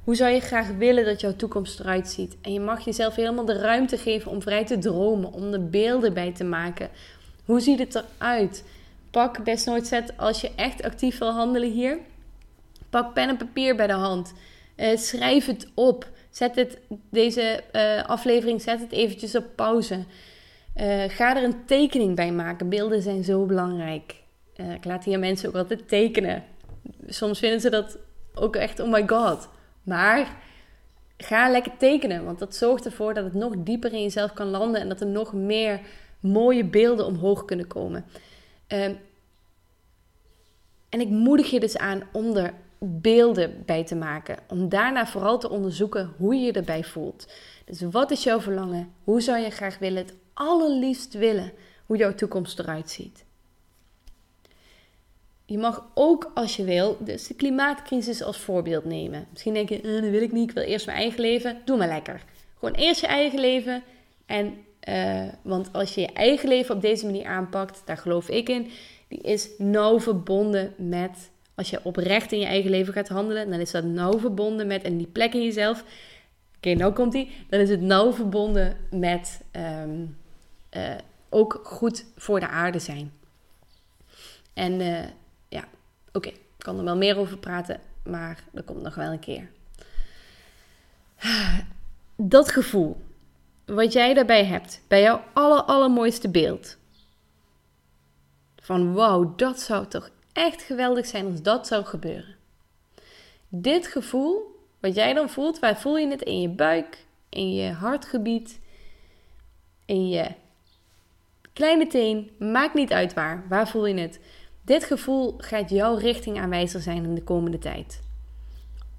Hoe 0.03 0.15
zou 0.15 0.31
je 0.31 0.39
graag 0.39 0.67
willen 0.67 1.05
dat 1.05 1.21
jouw 1.21 1.35
toekomst 1.35 1.79
eruit 1.79 2.07
ziet? 2.07 2.37
En 2.41 2.53
je 2.53 2.59
mag 2.59 2.85
jezelf 2.85 3.15
helemaal 3.15 3.45
de 3.45 3.59
ruimte 3.59 3.97
geven 3.97 4.31
om 4.31 4.41
vrij 4.41 4.65
te 4.65 4.77
dromen, 4.77 5.33
om 5.33 5.53
er 5.53 5.69
beelden 5.69 6.13
bij 6.13 6.31
te 6.33 6.43
maken. 6.43 6.89
Hoe 7.45 7.59
ziet 7.59 7.79
het 7.79 8.03
eruit? 8.17 8.63
Pak 9.11 9.43
best 9.43 9.65
nooit 9.65 9.87
zet 9.87 10.17
als 10.17 10.41
je 10.41 10.51
echt 10.55 10.83
actief 10.83 11.17
wil 11.17 11.31
handelen 11.31 11.71
hier. 11.71 11.97
Pak 12.89 13.13
pen 13.13 13.29
en 13.29 13.37
papier 13.37 13.75
bij 13.75 13.87
de 13.87 13.93
hand. 13.93 14.33
Uh, 14.77 14.97
schrijf 14.97 15.45
het 15.45 15.67
op. 15.73 16.07
Zet 16.29 16.55
het, 16.55 16.79
deze 17.09 17.63
uh, 17.71 18.03
aflevering, 18.05 18.61
zet 18.61 18.79
het 18.79 18.91
eventjes 18.91 19.35
op 19.35 19.45
pauze. 19.55 19.95
Uh, 19.95 21.03
ga 21.07 21.35
er 21.37 21.43
een 21.43 21.65
tekening 21.65 22.15
bij 22.15 22.31
maken. 22.31 22.69
Beelden 22.69 23.01
zijn 23.01 23.23
zo 23.23 23.45
belangrijk. 23.45 24.15
Uh, 24.55 24.73
ik 24.73 24.85
laat 24.85 25.03
hier 25.03 25.19
mensen 25.19 25.49
ook 25.49 25.55
altijd 25.55 25.87
tekenen. 25.87 26.43
Soms 27.07 27.39
vinden 27.39 27.61
ze 27.61 27.69
dat 27.69 27.97
ook 28.33 28.55
echt, 28.55 28.79
oh 28.79 28.91
my 28.91 29.07
god. 29.07 29.49
Maar 29.83 30.37
ga 31.17 31.49
lekker 31.49 31.71
tekenen, 31.77 32.25
want 32.25 32.39
dat 32.39 32.55
zorgt 32.55 32.85
ervoor 32.85 33.13
dat 33.13 33.23
het 33.23 33.33
nog 33.33 33.53
dieper 33.57 33.93
in 33.93 34.01
jezelf 34.01 34.33
kan 34.33 34.47
landen 34.47 34.81
en 34.81 34.89
dat 34.89 35.01
er 35.01 35.07
nog 35.07 35.33
meer 35.33 35.79
mooie 36.19 36.65
beelden 36.65 37.05
omhoog 37.05 37.45
kunnen 37.45 37.67
komen. 37.67 38.05
Uh, 38.67 38.83
en 40.89 40.99
ik 40.99 41.09
moedig 41.09 41.49
je 41.49 41.59
dus 41.59 41.77
aan 41.77 42.01
om 42.11 42.35
er 42.35 42.53
beelden 42.79 43.63
bij 43.65 43.85
te 43.85 43.95
maken. 43.95 44.37
Om 44.47 44.69
daarna 44.69 45.07
vooral 45.07 45.39
te 45.39 45.49
onderzoeken 45.49 46.13
hoe 46.17 46.35
je 46.35 46.41
je 46.41 46.51
erbij 46.51 46.83
voelt. 46.83 47.27
Dus 47.65 47.81
wat 47.81 48.11
is 48.11 48.23
jouw 48.23 48.41
verlangen? 48.41 48.93
Hoe 49.03 49.21
zou 49.21 49.39
je 49.39 49.49
graag 49.49 49.77
willen 49.77 50.05
het 50.05 50.13
allerliefst 50.33 51.13
willen 51.13 51.51
hoe 51.89 51.97
jouw 51.97 52.15
toekomst 52.15 52.59
eruit 52.59 52.89
ziet. 52.89 53.25
Je 55.45 55.57
mag 55.57 55.85
ook 55.93 56.31
als 56.33 56.55
je 56.55 56.63
wil 56.63 56.97
dus 56.99 57.27
de 57.27 57.33
klimaatcrisis 57.33 58.23
als 58.23 58.37
voorbeeld 58.37 58.85
nemen. 58.85 59.27
Misschien 59.31 59.53
denk 59.53 59.69
je, 59.69 59.81
eh, 59.81 60.01
dat 60.01 60.09
wil 60.11 60.21
ik 60.21 60.31
niet, 60.31 60.49
ik 60.49 60.55
wil 60.55 60.63
eerst 60.63 60.85
mijn 60.85 60.97
eigen 60.97 61.21
leven. 61.21 61.61
Doe 61.65 61.77
maar 61.77 61.87
lekker. 61.87 62.23
Gewoon 62.59 62.75
eerst 62.75 63.01
je 63.01 63.07
eigen 63.07 63.39
leven. 63.39 63.83
En, 64.25 64.57
uh, 64.89 65.27
want 65.41 65.73
als 65.73 65.95
je 65.95 66.01
je 66.01 66.13
eigen 66.13 66.49
leven 66.49 66.75
op 66.75 66.81
deze 66.81 67.05
manier 67.05 67.25
aanpakt, 67.25 67.81
daar 67.85 67.97
geloof 67.97 68.29
ik 68.29 68.49
in, 68.49 68.71
die 69.07 69.21
is 69.21 69.49
nauw 69.57 69.99
verbonden 69.99 70.73
met, 70.77 71.29
als 71.59 71.69
je 71.69 71.79
oprecht 71.83 72.31
in 72.31 72.39
je 72.39 72.45
eigen 72.45 72.69
leven 72.69 72.93
gaat 72.93 73.07
handelen, 73.07 73.49
dan 73.49 73.59
is 73.59 73.71
dat 73.71 73.83
nauw 73.83 74.19
verbonden 74.19 74.67
met, 74.67 74.83
en 74.83 74.97
die 74.97 75.07
plek 75.07 75.33
in 75.33 75.43
jezelf, 75.43 75.83
oké, 76.57 76.73
nou 76.73 76.93
komt 76.93 77.11
die, 77.11 77.45
dan 77.49 77.59
is 77.59 77.69
het 77.69 77.81
nauw 77.81 78.13
verbonden 78.13 78.77
met 78.91 79.41
um, 79.51 80.17
uh, 80.71 80.95
ook 81.29 81.59
goed 81.63 82.05
voor 82.15 82.39
de 82.39 82.47
aarde 82.47 82.79
zijn. 82.79 83.13
En 84.53 84.81
uh, 84.81 85.03
ja, 85.49 85.67
oké, 86.13 86.29
ik 86.29 86.41
kan 86.57 86.77
er 86.77 86.83
wel 86.83 86.97
meer 86.97 87.17
over 87.17 87.37
praten, 87.37 87.79
maar 88.03 88.43
dat 88.51 88.65
komt 88.65 88.81
nog 88.81 88.95
wel 88.95 89.11
een 89.11 89.19
keer. 89.19 89.49
Dat 92.15 92.51
gevoel, 92.51 93.01
wat 93.65 93.93
jij 93.93 94.13
daarbij 94.13 94.45
hebt, 94.45 94.81
bij 94.87 95.01
jouw 95.01 95.23
aller, 95.33 95.61
allermooiste 95.61 96.29
beeld. 96.29 96.77
Van 98.55 98.93
wauw, 98.93 99.33
dat 99.35 99.59
zou 99.59 99.87
toch 99.87 100.09
echt 100.39 100.61
geweldig 100.61 101.05
zijn 101.05 101.25
als 101.25 101.41
dat 101.41 101.67
zou 101.67 101.85
gebeuren. 101.85 102.35
Dit 103.49 103.87
gevoel, 103.87 104.59
wat 104.79 104.95
jij 104.95 105.13
dan 105.13 105.29
voelt, 105.29 105.59
waar 105.59 105.79
voel 105.79 105.97
je 105.97 106.07
het 106.07 106.21
in 106.21 106.41
je 106.41 106.49
buik, 106.49 107.05
in 107.29 107.53
je 107.53 107.71
hartgebied, 107.71 108.59
in 109.85 110.09
je 110.09 110.31
Kleine 111.53 111.87
teen, 111.87 112.31
maakt 112.37 112.73
niet 112.73 112.91
uit 112.91 113.13
waar. 113.13 113.45
Waar 113.49 113.67
voel 113.67 113.85
je 113.85 113.99
het? 113.99 114.19
Dit 114.61 114.83
gevoel 114.83 115.35
gaat 115.37 115.69
jouw 115.69 115.95
richting 115.95 116.39
aanwijzer 116.39 116.81
zijn 116.81 117.03
in 117.03 117.15
de 117.15 117.23
komende 117.23 117.57
tijd. 117.57 118.01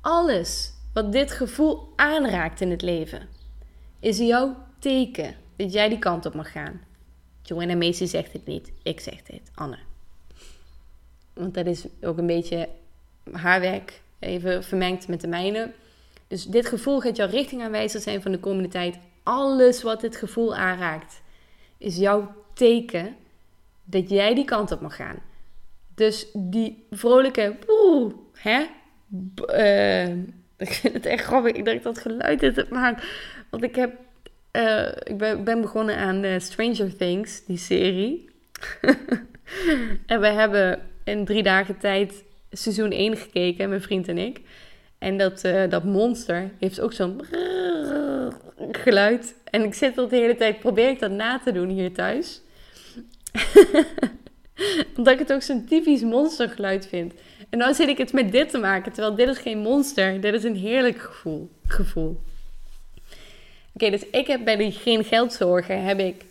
Alles 0.00 0.72
wat 0.92 1.12
dit 1.12 1.30
gevoel 1.30 1.92
aanraakt 1.96 2.60
in 2.60 2.70
het 2.70 2.82
leven, 2.82 3.28
is 4.00 4.18
jouw 4.18 4.56
teken 4.78 5.34
dat 5.56 5.72
jij 5.72 5.88
die 5.88 5.98
kant 5.98 6.26
op 6.26 6.34
mag 6.34 6.52
gaan. 6.52 6.80
Joanna 7.42 7.74
Macy 7.74 8.04
zegt 8.04 8.32
het 8.32 8.46
niet, 8.46 8.72
ik 8.82 9.00
zeg 9.00 9.22
dit, 9.22 9.50
Anne. 9.54 9.89
Want 11.32 11.54
dat 11.54 11.66
is 11.66 11.86
ook 12.00 12.18
een 12.18 12.26
beetje 12.26 12.68
haar 13.32 13.60
werk, 13.60 14.00
even 14.18 14.64
vermengd 14.64 15.08
met 15.08 15.20
de 15.20 15.28
mijne. 15.28 15.72
Dus 16.26 16.44
dit 16.44 16.66
gevoel 16.66 17.00
gaat 17.00 17.16
jouw 17.16 17.28
richting 17.28 17.62
aanwijzer 17.62 18.00
zijn 18.00 18.22
van 18.22 18.32
de 18.32 18.38
komende 18.38 18.68
tijd. 18.68 18.98
Alles 19.22 19.82
wat 19.82 20.00
dit 20.00 20.16
gevoel 20.16 20.56
aanraakt, 20.56 21.22
is 21.78 21.96
jouw 21.96 22.34
teken 22.54 23.16
dat 23.84 24.08
jij 24.08 24.34
die 24.34 24.44
kant 24.44 24.72
op 24.72 24.80
mag 24.80 24.96
gaan. 24.96 25.18
Dus 25.94 26.26
die 26.34 26.86
vrolijke, 26.90 27.56
oeh, 27.68 28.14
hè? 28.32 28.66
Uh, 29.46 30.08
ik 30.66 30.72
vind 30.72 30.94
het 30.94 31.06
echt 31.06 31.24
grappig. 31.24 31.52
Ik 31.52 31.64
denk 31.64 31.82
dat 31.82 31.98
geluid 31.98 32.42
is 32.42 32.56
het 32.56 32.70
maakt. 32.70 33.04
Want 33.50 33.62
ik 33.62 33.74
heb, 33.74 33.92
uh, 34.52 34.86
ik 34.86 35.18
ben, 35.18 35.44
ben, 35.44 35.60
begonnen 35.60 35.96
aan 35.96 36.24
uh, 36.24 36.38
Stranger 36.38 36.96
Things, 36.96 37.44
die 37.44 37.58
serie. 37.58 38.30
en 40.06 40.20
we 40.20 40.26
hebben 40.26 40.82
in 41.04 41.24
drie 41.24 41.42
dagen 41.42 41.78
tijd 41.78 42.24
seizoen 42.50 42.90
1 42.90 43.16
gekeken, 43.16 43.68
mijn 43.68 43.82
vriend 43.82 44.08
en 44.08 44.18
ik. 44.18 44.40
En 44.98 45.18
dat, 45.18 45.40
dat 45.68 45.84
monster 45.84 46.50
heeft 46.58 46.80
ook 46.80 46.92
zo'n 46.92 47.20
geluid. 48.72 49.34
En 49.44 49.62
ik 49.64 49.74
zit 49.74 49.98
al 49.98 50.08
de 50.08 50.16
hele 50.16 50.36
tijd, 50.36 50.58
probeer 50.58 50.88
ik 50.88 50.98
dat 50.98 51.10
na 51.10 51.38
te 51.38 51.52
doen 51.52 51.68
hier 51.68 51.92
thuis. 51.92 52.40
Omdat 54.96 55.12
ik 55.12 55.18
het 55.18 55.32
ook 55.32 55.42
zo'n 55.42 55.64
typisch 55.64 56.02
monstergeluid 56.02 56.86
vind. 56.86 57.12
En 57.50 57.58
dan 57.58 57.74
zit 57.74 57.88
ik 57.88 57.98
het 57.98 58.12
met 58.12 58.32
dit 58.32 58.50
te 58.50 58.58
maken, 58.58 58.92
terwijl 58.92 59.14
dit 59.14 59.28
is 59.28 59.38
geen 59.38 59.58
monster. 59.58 60.20
Dit 60.20 60.34
is 60.34 60.44
een 60.44 60.56
heerlijk 60.56 60.98
gevoel. 60.98 61.50
gevoel. 61.66 62.20
Oké, 63.72 63.90
dus 63.90 64.06
ik 64.10 64.26
heb 64.26 64.44
bij 64.44 64.56
die 64.56 64.72
geen 64.72 65.04
geldzorgen 65.04 65.84
heb 65.84 65.98
ik 65.98 66.24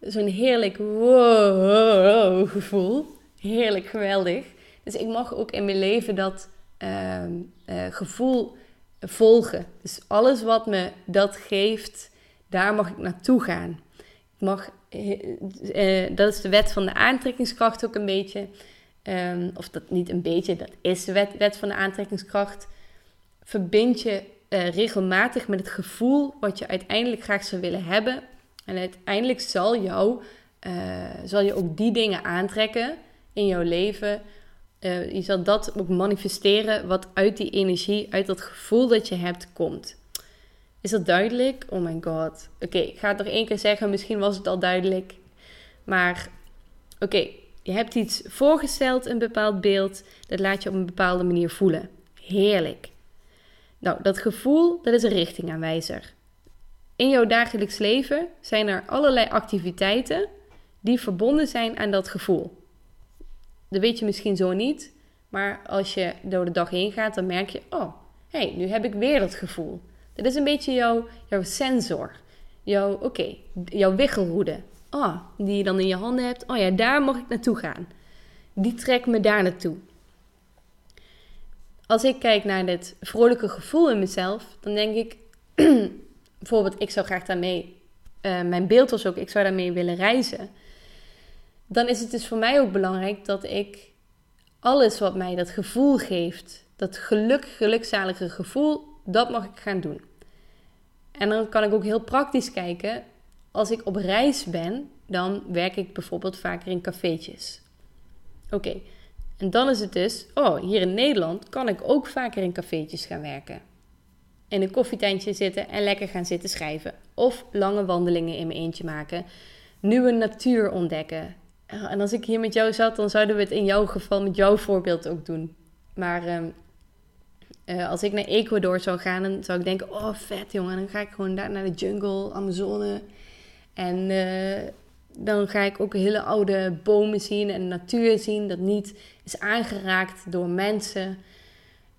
zo'n 0.00 0.26
heerlijk 0.26 0.76
wow 0.76 2.48
gevoel. 2.48 3.06
Heerlijk, 3.42 3.86
geweldig. 3.86 4.44
Dus 4.82 4.94
ik 4.94 5.06
mag 5.06 5.34
ook 5.34 5.50
in 5.50 5.64
mijn 5.64 5.78
leven 5.78 6.14
dat 6.14 6.48
ehm, 6.76 7.32
eh, 7.64 7.86
gevoel 7.90 8.56
volgen. 9.00 9.66
Dus 9.80 10.00
alles 10.06 10.42
wat 10.42 10.66
me 10.66 10.90
dat 11.04 11.36
geeft, 11.36 12.10
daar 12.46 12.74
mag 12.74 12.90
ik 12.90 12.98
naartoe 12.98 13.42
gaan. 13.42 13.80
Ik 14.36 14.40
mag, 14.46 14.70
uh, 14.90 16.16
dat 16.16 16.32
is 16.32 16.40
de 16.40 16.48
wet 16.48 16.72
van 16.72 16.84
de 16.84 16.94
aantrekkingskracht 16.94 17.84
ook 17.84 17.94
een 17.94 18.06
beetje. 18.06 18.46
Um, 19.02 19.50
of 19.54 19.68
dat 19.68 19.90
niet 19.90 20.10
een 20.10 20.22
beetje, 20.22 20.56
dat 20.56 20.70
is 20.80 21.04
de 21.04 21.12
wet, 21.12 21.36
wet 21.38 21.56
van 21.56 21.68
de 21.68 21.74
aantrekkingskracht. 21.74 22.68
Verbind 23.44 24.00
je 24.00 24.22
regelmatig 24.48 25.48
met 25.48 25.58
het 25.58 25.68
gevoel 25.68 26.34
wat 26.40 26.58
je 26.58 26.68
uiteindelijk 26.68 27.22
graag 27.22 27.44
zou 27.44 27.60
willen 27.60 27.84
hebben. 27.84 28.22
En 28.64 28.78
uiteindelijk 28.78 29.40
zal, 29.40 29.82
jou, 29.82 30.22
zal 31.24 31.40
je 31.40 31.54
ook 31.54 31.76
die 31.76 31.92
dingen 31.92 32.24
aantrekken 32.24 32.98
in 33.32 33.46
jouw 33.46 33.62
leven. 33.62 34.22
Uh, 34.80 35.12
je 35.12 35.22
zal 35.22 35.42
dat 35.42 35.78
ook 35.78 35.88
manifesteren 35.88 36.86
wat 36.86 37.06
uit 37.14 37.36
die 37.36 37.50
energie, 37.50 38.06
uit 38.10 38.26
dat 38.26 38.40
gevoel 38.40 38.88
dat 38.88 39.08
je 39.08 39.14
hebt, 39.14 39.52
komt. 39.52 39.96
Is 40.80 40.90
dat 40.90 41.06
duidelijk? 41.06 41.64
Oh 41.68 41.80
my 41.80 41.98
god. 42.00 42.48
Oké, 42.60 42.78
ik 42.78 42.98
ga 42.98 43.08
het 43.08 43.18
nog 43.18 43.26
één 43.26 43.46
keer 43.46 43.58
zeggen. 43.58 43.90
Misschien 43.90 44.18
was 44.18 44.36
het 44.36 44.46
al 44.46 44.58
duidelijk. 44.58 45.14
Maar 45.84 46.28
oké, 46.98 47.28
je 47.62 47.72
hebt 47.72 47.94
iets 47.94 48.22
voorgesteld, 48.24 49.06
een 49.06 49.18
bepaald 49.18 49.60
beeld. 49.60 50.02
Dat 50.26 50.40
laat 50.40 50.62
je 50.62 50.68
op 50.68 50.74
een 50.74 50.86
bepaalde 50.86 51.24
manier 51.24 51.50
voelen. 51.50 51.88
Heerlijk. 52.20 52.88
Nou, 53.78 54.02
dat 54.02 54.18
gevoel, 54.18 54.80
dat 54.82 54.94
is 54.94 55.02
een 55.02 55.12
richtingaanwijzer. 55.12 56.12
In 56.96 57.08
jouw 57.08 57.26
dagelijks 57.26 57.78
leven 57.78 58.28
zijn 58.40 58.68
er 58.68 58.82
allerlei 58.86 59.28
activiteiten 59.28 60.28
die 60.80 61.00
verbonden 61.00 61.46
zijn 61.46 61.78
aan 61.78 61.90
dat 61.90 62.08
gevoel. 62.08 62.61
Dat 63.72 63.80
weet 63.80 63.98
je 63.98 64.04
misschien 64.04 64.36
zo 64.36 64.52
niet, 64.52 64.92
maar 65.28 65.60
als 65.66 65.94
je 65.94 66.12
door 66.22 66.44
de 66.44 66.50
dag 66.50 66.70
heen 66.70 66.92
gaat, 66.92 67.14
dan 67.14 67.26
merk 67.26 67.48
je: 67.48 67.62
oh, 67.70 67.92
hey, 68.28 68.54
nu 68.56 68.66
heb 68.66 68.84
ik 68.84 68.94
weer 68.94 69.20
dat 69.20 69.34
gevoel. 69.34 69.80
Dat 70.14 70.26
is 70.26 70.34
een 70.34 70.44
beetje 70.44 70.72
jouw, 70.72 71.06
jouw 71.30 71.42
sensor. 71.42 72.12
Jouw, 72.62 72.92
oké, 72.92 73.36
jouw 73.64 73.94
wiggelroede. 73.94 74.60
Oh, 74.90 75.16
die 75.36 75.56
je 75.56 75.64
dan 75.64 75.80
in 75.80 75.86
je 75.86 75.96
handen 75.96 76.24
hebt. 76.24 76.44
Oh 76.46 76.56
ja, 76.56 76.70
daar 76.70 77.02
mag 77.02 77.16
ik 77.16 77.28
naartoe 77.28 77.56
gaan. 77.56 77.88
Die 78.52 78.74
trekt 78.74 79.06
me 79.06 79.20
daar 79.20 79.42
naartoe. 79.42 79.76
Als 81.86 82.04
ik 82.04 82.18
kijk 82.18 82.44
naar 82.44 82.66
dit 82.66 82.96
vrolijke 83.00 83.48
gevoel 83.48 83.90
in 83.90 83.98
mezelf, 83.98 84.56
dan 84.60 84.74
denk 84.74 84.96
ik, 84.96 85.16
bijvoorbeeld, 86.38 86.80
ik 86.80 86.90
zou 86.90 87.06
graag 87.06 87.24
daarmee, 87.24 87.76
uh, 88.22 88.42
mijn 88.42 88.66
beeld 88.66 88.90
was 88.90 89.06
ook, 89.06 89.16
ik 89.16 89.30
zou 89.30 89.44
daarmee 89.44 89.72
willen 89.72 89.94
reizen. 89.94 90.50
Dan 91.72 91.88
is 91.88 92.00
het 92.00 92.10
dus 92.10 92.26
voor 92.26 92.38
mij 92.38 92.60
ook 92.60 92.72
belangrijk 92.72 93.24
dat 93.24 93.44
ik 93.44 93.90
alles 94.60 94.98
wat 94.98 95.14
mij 95.14 95.34
dat 95.34 95.50
gevoel 95.50 95.96
geeft, 95.96 96.64
dat 96.76 96.98
geluk, 96.98 97.44
gelukzalige 97.44 98.28
gevoel, 98.28 98.84
dat 99.04 99.30
mag 99.30 99.44
ik 99.44 99.60
gaan 99.60 99.80
doen. 99.80 100.00
En 101.12 101.28
dan 101.28 101.48
kan 101.48 101.64
ik 101.64 101.72
ook 101.72 101.84
heel 101.84 102.00
praktisch 102.00 102.52
kijken. 102.52 103.04
Als 103.50 103.70
ik 103.70 103.86
op 103.86 103.96
reis 103.96 104.44
ben, 104.44 104.90
dan 105.06 105.42
werk 105.52 105.76
ik 105.76 105.94
bijvoorbeeld 105.94 106.38
vaker 106.38 106.68
in 106.68 106.80
cafeetjes. 106.80 107.60
Oké, 108.50 108.80
en 109.38 109.50
dan 109.50 109.68
is 109.68 109.80
het 109.80 109.92
dus, 109.92 110.26
oh, 110.34 110.60
hier 110.60 110.80
in 110.80 110.94
Nederland 110.94 111.48
kan 111.48 111.68
ik 111.68 111.80
ook 111.82 112.06
vaker 112.06 112.42
in 112.42 112.52
cafeetjes 112.52 113.06
gaan 113.06 113.22
werken. 113.22 113.60
In 114.48 114.62
een 114.62 114.70
koffietentje 114.70 115.32
zitten 115.32 115.68
en 115.68 115.84
lekker 115.84 116.08
gaan 116.08 116.26
zitten 116.26 116.48
schrijven. 116.48 116.94
Of 117.14 117.44
lange 117.52 117.84
wandelingen 117.84 118.36
in 118.36 118.46
mijn 118.46 118.58
eentje 118.58 118.84
maken. 118.84 119.24
Nieuwe 119.80 120.10
natuur 120.10 120.70
ontdekken. 120.70 121.40
En 121.80 122.00
als 122.00 122.12
ik 122.12 122.24
hier 122.24 122.40
met 122.40 122.54
jou 122.54 122.72
zat, 122.72 122.96
dan 122.96 123.10
zouden 123.10 123.36
we 123.36 123.42
het 123.42 123.50
in 123.50 123.64
jouw 123.64 123.86
geval 123.86 124.22
met 124.22 124.36
jouw 124.36 124.56
voorbeeld 124.56 125.08
ook 125.08 125.26
doen. 125.26 125.54
Maar 125.94 126.26
ehm, 126.26 126.44
uh, 127.66 127.90
als 127.90 128.02
ik 128.02 128.12
naar 128.12 128.24
Ecuador 128.24 128.80
zou 128.80 128.98
gaan, 128.98 129.22
dan 129.22 129.44
zou 129.44 129.58
ik 129.58 129.64
denken: 129.64 129.90
oh 129.90 130.14
vet 130.14 130.52
jongen, 130.52 130.76
dan 130.76 130.88
ga 130.88 131.00
ik 131.00 131.08
gewoon 131.08 131.34
daar 131.34 131.50
naar 131.50 131.64
de 131.64 131.70
jungle, 131.70 132.32
Amazone. 132.32 133.00
En 133.74 134.10
uh, 134.10 134.58
dan 135.18 135.48
ga 135.48 135.60
ik 135.60 135.80
ook 135.80 135.94
hele 135.94 136.22
oude 136.22 136.78
bomen 136.82 137.20
zien 137.20 137.50
en 137.50 137.68
natuur 137.68 138.18
zien 138.18 138.48
dat 138.48 138.58
niet 138.58 138.94
is 139.24 139.40
aangeraakt 139.40 140.32
door 140.32 140.48
mensen. 140.48 141.18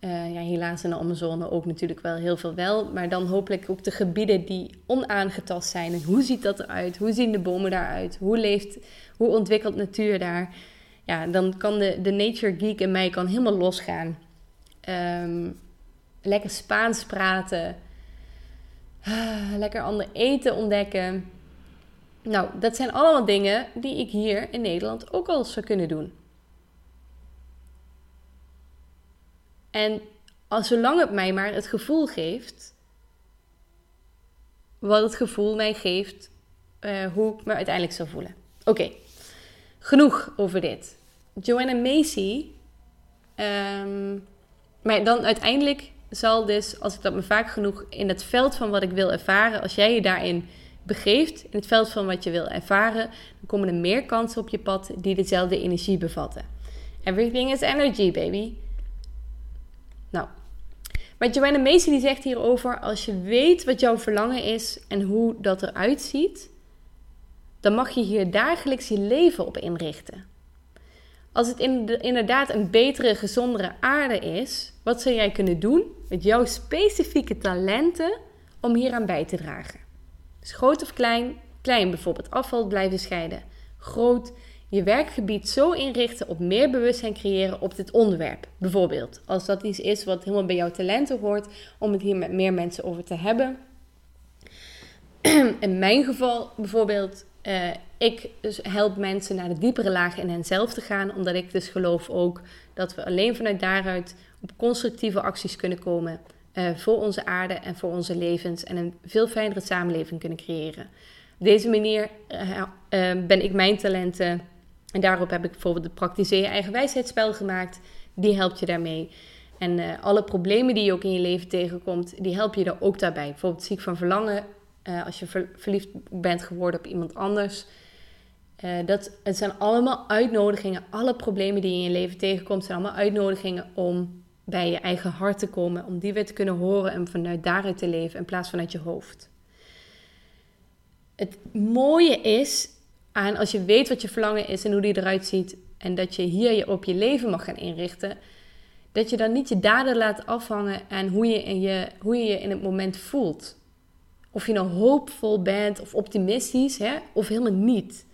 Uh, 0.04 0.34
ja, 0.34 0.42
helaas 0.42 0.84
in 0.84 0.90
de 0.90 0.96
Amazone 0.96 1.52
ook 1.52 1.66
natuurlijk 1.66 2.00
wel 2.00 2.16
heel 2.16 2.38
veel 2.38 2.54
wel. 2.54 2.92
Maar 2.92 3.10
dan 3.10 3.26
hopelijk 3.26 3.70
ook 3.70 3.84
de 3.84 3.92
gebieden 3.92 4.46
die 4.46 4.70
onaangetast 4.86 5.70
zijn. 5.70 5.94
En 5.94 6.04
hoe 6.04 6.22
ziet 6.22 6.42
dat 6.42 6.60
eruit? 6.60 6.98
Hoe 6.98 7.12
zien 7.12 7.32
de 7.32 7.40
bomen 7.40 7.72
daaruit? 7.72 8.18
Hoe 8.20 8.38
leeft, 8.38 8.78
hoe 9.18 9.28
ontwikkelt 9.28 9.76
natuur 9.76 10.20
daar? 10.20 10.56
Ja, 11.06 11.28
dan 11.28 11.58
kan 11.58 11.80
de, 11.80 12.02
de 12.02 12.12
nature 12.12 12.56
geek 12.58 12.80
in 12.80 12.92
mij 12.92 13.10
kan 13.10 13.28
helemaal 13.28 13.58
losgaan. 13.58 14.18
Um, 14.90 15.60
lekker 16.22 16.50
Spaans 16.50 17.06
praten. 17.06 17.76
Ah, 19.04 19.58
lekker 19.58 19.82
ander 19.82 20.08
eten 20.14 20.56
ontdekken. 20.56 21.32
Nou, 22.22 22.50
dat 22.60 22.76
zijn 22.76 22.92
allemaal 22.92 23.26
dingen 23.26 23.66
die 23.74 24.00
ik 24.00 24.10
hier 24.10 24.48
in 24.52 24.62
Nederland 24.62 25.14
ook 25.14 25.28
al 25.28 25.44
zou 25.44 25.66
kunnen 25.66 25.88
doen. 25.88 26.14
En 29.74 30.02
als, 30.48 30.68
zolang 30.68 31.00
het 31.00 31.12
mij 31.12 31.34
maar 31.34 31.54
het 31.54 31.68
gevoel 31.68 32.06
geeft, 32.06 32.74
wat 34.80 35.02
het 35.02 35.16
gevoel 35.16 35.56
mij 35.56 35.74
geeft, 35.74 36.30
uh, 36.82 37.14
hoe 37.14 37.40
ik 37.40 37.46
me 37.46 37.54
uiteindelijk 37.54 37.96
zou 37.96 38.10
voelen. 38.10 38.36
Oké, 38.64 38.92
genoeg 39.80 40.34
over 40.36 40.62
dit. 40.62 40.98
Joanna 41.34 41.74
Macy 41.74 42.46
um, 43.36 44.28
maar 44.82 45.04
dan 45.04 45.26
uiteindelijk 45.26 45.92
zal 46.10 46.46
dus, 46.46 46.80
als 46.80 46.96
ik 46.96 47.02
dat 47.02 47.14
me 47.14 47.22
vaak 47.24 47.50
genoeg 47.50 47.86
in 47.90 48.08
het 48.08 48.24
veld 48.24 48.56
van 48.56 48.70
wat 48.70 48.84
ik 48.84 48.92
wil 48.92 49.12
ervaren, 49.12 49.62
als 49.62 49.76
jij 49.76 49.94
je 49.94 50.02
daarin 50.02 50.50
begeeft, 50.84 51.44
in 51.44 51.58
het 51.58 51.68
veld 51.68 51.90
van 51.90 52.06
wat 52.06 52.24
je 52.24 52.32
wil 52.32 52.48
ervaren, 52.48 53.10
dan 53.40 53.46
komen 53.46 53.68
er 53.68 53.74
meer 53.74 54.06
kansen 54.06 54.42
op 54.42 54.50
je 54.50 54.60
pad 54.60 54.92
die 54.98 55.16
dezelfde 55.16 55.62
energie 55.62 55.98
bevatten. 55.98 56.46
Everything 57.04 57.52
is 57.52 57.62
energy, 57.62 58.12
baby. 58.12 58.54
Nou, 60.14 60.28
maar 61.18 61.30
Joanna 61.30 61.60
Macy 61.60 61.90
die 61.90 62.00
zegt 62.00 62.24
hierover, 62.24 62.80
als 62.80 63.06
je 63.06 63.22
weet 63.22 63.64
wat 63.64 63.80
jouw 63.80 63.98
verlangen 63.98 64.44
is 64.44 64.80
en 64.88 65.02
hoe 65.02 65.36
dat 65.38 65.64
eruit 65.64 66.02
ziet, 66.02 66.50
dan 67.60 67.74
mag 67.74 67.90
je 67.90 68.02
hier 68.02 68.32
dagelijks 68.32 68.88
je 68.88 69.00
leven 69.00 69.46
op 69.46 69.58
inrichten. 69.58 70.26
Als 71.32 71.48
het 71.48 71.60
inderdaad 72.02 72.54
een 72.54 72.70
betere, 72.70 73.16
gezondere 73.16 73.76
aarde 73.80 74.20
is, 74.20 74.74
wat 74.84 75.02
zou 75.02 75.16
jij 75.16 75.32
kunnen 75.32 75.60
doen 75.60 75.84
met 76.10 76.24
jouw 76.24 76.46
specifieke 76.46 77.38
talenten 77.38 78.18
om 78.60 78.76
hieraan 78.76 79.06
bij 79.06 79.26
te 79.26 79.38
dragen? 79.38 79.80
Dus 80.40 80.54
groot 80.54 80.82
of 80.82 80.94
klein, 80.94 81.36
klein 81.62 81.90
bijvoorbeeld 81.90 82.32
afval 82.32 82.68
blijven 82.68 83.00
scheiden. 83.00 83.44
Groot 83.78 84.34
je 84.74 84.84
werkgebied 84.84 85.50
zo 85.50 85.72
inrichten 85.72 86.28
op 86.28 86.40
meer 86.40 86.70
bewustzijn 86.70 87.14
creëren 87.14 87.62
op 87.62 87.76
dit 87.76 87.92
onderwerp. 87.92 88.48
Bijvoorbeeld, 88.58 89.22
als 89.26 89.46
dat 89.46 89.64
iets 89.64 89.80
is 89.80 90.04
wat 90.04 90.24
helemaal 90.24 90.46
bij 90.46 90.56
jouw 90.56 90.72
talenten 90.72 91.20
hoort, 91.20 91.48
om 91.78 91.92
het 91.92 92.02
hier 92.02 92.16
met 92.16 92.32
meer 92.32 92.54
mensen 92.54 92.84
over 92.84 93.04
te 93.04 93.16
hebben. 93.16 93.58
In 95.60 95.80
mijn 95.80 96.04
geval 96.04 96.50
bijvoorbeeld, 96.58 97.26
uh, 97.44 97.70
ik 97.98 98.30
dus 98.42 98.60
help 98.62 98.98
mensen 98.98 99.36
naar 99.36 99.48
de 99.48 99.58
diepere 99.58 99.92
lagen 99.92 100.22
in 100.22 100.30
henzelf 100.30 100.74
te 100.74 100.82
gaan, 100.82 101.16
omdat 101.16 101.36
ik 101.36 101.52
dus 101.52 101.68
geloof 101.68 102.10
ook 102.10 102.42
dat 102.74 102.96
we 102.96 103.06
alleen 103.06 103.36
vanuit 103.36 103.60
daaruit 103.60 104.16
op 104.42 104.52
constructieve 104.58 105.22
acties 105.22 105.56
kunnen 105.56 105.80
komen 105.80 106.20
uh, 106.54 106.76
voor 106.76 106.98
onze 107.02 107.26
aarde 107.26 107.54
en 107.54 107.76
voor 107.76 107.92
onze 107.92 108.16
levens 108.16 108.64
en 108.64 108.78
een 108.78 108.94
veel 109.06 109.28
fijnere 109.28 109.62
samenleving 109.62 110.20
kunnen 110.20 110.38
creëren. 110.38 110.84
Op 111.40 111.46
deze 111.46 111.70
manier 111.70 112.10
uh, 112.30 112.64
ben 113.28 113.44
ik 113.44 113.54
mijn 113.54 113.78
talenten 113.78 114.52
en 114.94 115.02
daarop 115.02 115.30
heb 115.30 115.44
ik 115.44 115.52
bijvoorbeeld 115.52 115.86
het 115.86 115.94
praktiseer 115.94 116.40
je 116.40 116.48
eigen 116.48 116.72
wijsheidsspel 116.72 117.34
gemaakt. 117.34 117.80
Die 118.14 118.36
helpt 118.36 118.60
je 118.60 118.66
daarmee. 118.66 119.12
En 119.58 120.02
alle 120.02 120.24
problemen 120.24 120.76
die 120.76 120.84
je 120.84 120.94
ook 120.94 121.04
in 121.04 121.14
je 121.14 121.20
leven 121.20 121.48
tegenkomt, 121.48 122.24
die 122.24 122.36
help 122.36 122.56
je 122.56 122.64
er 122.64 122.82
ook 122.82 123.00
daarbij. 123.00 123.30
Bijvoorbeeld 123.30 123.64
ziek 123.64 123.82
van 123.82 123.98
verlangen, 123.98 124.44
als 125.06 125.20
je 125.20 125.26
verliefd 125.56 125.88
bent 126.10 126.44
geworden 126.44 126.80
op 126.80 126.88
iemand 126.88 127.16
anders. 127.16 127.66
Uh, 128.64 128.86
dat, 128.86 129.12
het 129.24 129.38
zijn 129.38 129.60
allemaal 129.60 130.10
uitnodigingen. 130.10 130.84
Alle 130.90 131.16
problemen 131.16 131.62
die 131.62 131.72
je 131.72 131.78
in 131.78 131.84
je 131.84 131.90
leven 131.90 132.18
tegenkomt, 132.18 132.66
zijn 132.66 132.78
allemaal 132.78 132.98
uitnodigingen 132.98 133.66
om 133.74 134.24
bij 134.44 134.72
je 134.72 134.78
eigen 134.78 135.12
hart 135.12 135.40
te 135.40 135.48
komen. 135.48 135.86
Om 135.86 136.00
die 136.00 136.14
weer 136.14 136.26
te 136.26 136.34
kunnen 136.34 136.58
horen 136.58 136.92
en 136.92 137.08
vanuit 137.08 137.44
daaruit 137.44 137.78
te 137.78 137.88
leven 137.88 138.20
in 138.20 138.26
plaats 138.26 138.50
van 138.50 138.60
uit 138.60 138.72
je 138.72 138.80
hoofd. 138.80 139.30
Het 141.16 141.38
mooie 141.54 142.22
is 142.22 142.70
aan 143.14 143.38
als 143.38 143.52
je 143.52 143.64
weet 143.64 143.90
wat 143.90 144.02
je 144.02 144.10
verlangen 144.10 144.48
is 144.48 144.66
en 144.66 144.72
hoe 144.72 144.82
die 144.82 144.98
eruit 144.98 145.26
ziet. 145.26 145.56
En 145.78 145.96
dat 145.96 146.16
je 146.16 146.22
hier 146.22 146.52
je 146.52 146.68
op 146.68 146.84
je 146.84 146.94
leven 146.94 147.30
mag 147.30 147.44
gaan 147.44 147.58
inrichten. 147.58 148.18
Dat 148.92 149.10
je 149.10 149.18
dan 149.18 149.32
niet 149.32 149.50
je 149.50 149.60
daden 149.60 149.98
laat 149.98 150.26
afhangen 150.26 150.82
aan 150.90 151.08
hoe 151.08 151.26
je, 151.26 151.44
in 151.44 151.62
je, 151.62 151.88
hoe 152.00 152.16
je 152.16 152.24
je 152.24 152.40
in 152.40 152.50
het 152.50 152.62
moment 152.62 152.98
voelt. 152.98 153.58
Of 154.32 154.48
je 154.48 154.54
nou 154.54 154.68
hoopvol 154.68 155.42
bent 155.42 155.80
of 155.80 155.96
optimistisch, 155.96 156.78
hè, 156.78 156.98
of 157.14 157.28
helemaal 157.28 157.52
niet. 157.52 158.06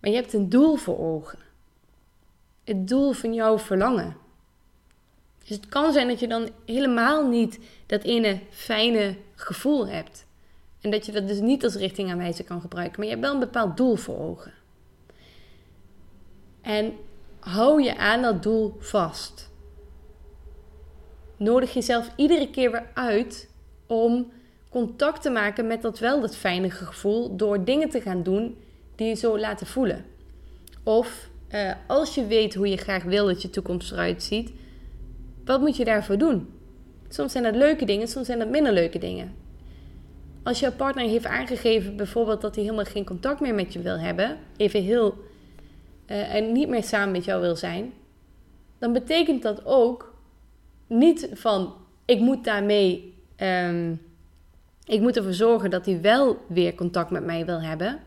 Maar 0.00 0.10
je 0.10 0.16
hebt 0.16 0.32
een 0.32 0.48
doel 0.48 0.76
voor 0.76 0.98
ogen. 0.98 1.38
Het 2.64 2.88
doel 2.88 3.12
van 3.12 3.34
jouw 3.34 3.58
verlangen. 3.58 4.16
Dus 5.38 5.56
het 5.56 5.68
kan 5.68 5.92
zijn 5.92 6.08
dat 6.08 6.20
je 6.20 6.28
dan 6.28 6.48
helemaal 6.64 7.28
niet 7.28 7.58
dat 7.86 8.02
ene 8.02 8.40
fijne 8.50 9.16
gevoel 9.34 9.88
hebt. 9.88 10.25
En 10.86 10.92
dat 10.92 11.06
je 11.06 11.12
dat 11.12 11.28
dus 11.28 11.40
niet 11.40 11.64
als 11.64 11.74
richtingaanwijzer 11.74 12.44
kan 12.44 12.60
gebruiken. 12.60 12.94
Maar 12.96 13.04
je 13.04 13.12
hebt 13.12 13.24
wel 13.24 13.34
een 13.34 13.40
bepaald 13.40 13.76
doel 13.76 13.96
voor 13.96 14.18
ogen. 14.18 14.52
En 16.60 16.92
hou 17.40 17.82
je 17.82 17.96
aan 17.96 18.22
dat 18.22 18.42
doel 18.42 18.76
vast. 18.78 19.50
Nodig 21.36 21.74
jezelf 21.74 22.10
iedere 22.16 22.50
keer 22.50 22.70
weer 22.70 22.86
uit 22.94 23.48
om 23.86 24.32
contact 24.70 25.22
te 25.22 25.30
maken 25.30 25.66
met 25.66 25.82
dat 25.82 25.98
wel 25.98 26.20
dat 26.20 26.36
fijne 26.36 26.70
gevoel 26.70 27.36
door 27.36 27.64
dingen 27.64 27.88
te 27.88 28.00
gaan 28.00 28.22
doen 28.22 28.58
die 28.94 29.08
je 29.08 29.14
zo 29.14 29.38
laten 29.38 29.66
voelen. 29.66 30.04
Of 30.82 31.28
uh, 31.50 31.72
als 31.86 32.14
je 32.14 32.26
weet 32.26 32.54
hoe 32.54 32.68
je 32.68 32.76
graag 32.76 33.02
wil 33.02 33.26
dat 33.26 33.42
je 33.42 33.50
toekomst 33.50 33.92
eruit 33.92 34.22
ziet, 34.22 34.52
wat 35.44 35.60
moet 35.60 35.76
je 35.76 35.84
daarvoor 35.84 36.18
doen? 36.18 36.48
Soms 37.08 37.32
zijn 37.32 37.44
dat 37.44 37.56
leuke 37.56 37.84
dingen, 37.84 38.08
soms 38.08 38.26
zijn 38.26 38.38
dat 38.38 38.50
minder 38.50 38.72
leuke 38.72 38.98
dingen. 38.98 39.44
Als 40.46 40.60
jouw 40.60 40.72
partner 40.72 41.08
heeft 41.08 41.24
aangegeven 41.24 41.96
bijvoorbeeld 41.96 42.40
dat 42.40 42.54
hij 42.54 42.64
helemaal 42.64 42.84
geen 42.84 43.04
contact 43.04 43.40
meer 43.40 43.54
met 43.54 43.72
je 43.72 43.80
wil 43.80 43.98
hebben, 43.98 44.38
even 44.56 44.82
heel 44.82 45.14
uh, 46.06 46.34
en 46.34 46.52
niet 46.52 46.68
meer 46.68 46.84
samen 46.84 47.10
met 47.10 47.24
jou 47.24 47.40
wil 47.40 47.56
zijn, 47.56 47.92
dan 48.78 48.92
betekent 48.92 49.42
dat 49.42 49.64
ook 49.64 50.14
niet 50.86 51.28
van 51.32 51.74
ik 52.04 52.18
moet 52.18 52.44
daarmee, 52.44 53.14
um, 53.36 54.02
ik 54.84 55.00
moet 55.00 55.16
ervoor 55.16 55.32
zorgen 55.32 55.70
dat 55.70 55.86
hij 55.86 56.00
wel 56.00 56.44
weer 56.46 56.74
contact 56.74 57.10
met 57.10 57.24
mij 57.24 57.44
wil 57.46 57.62
hebben. 57.62 58.00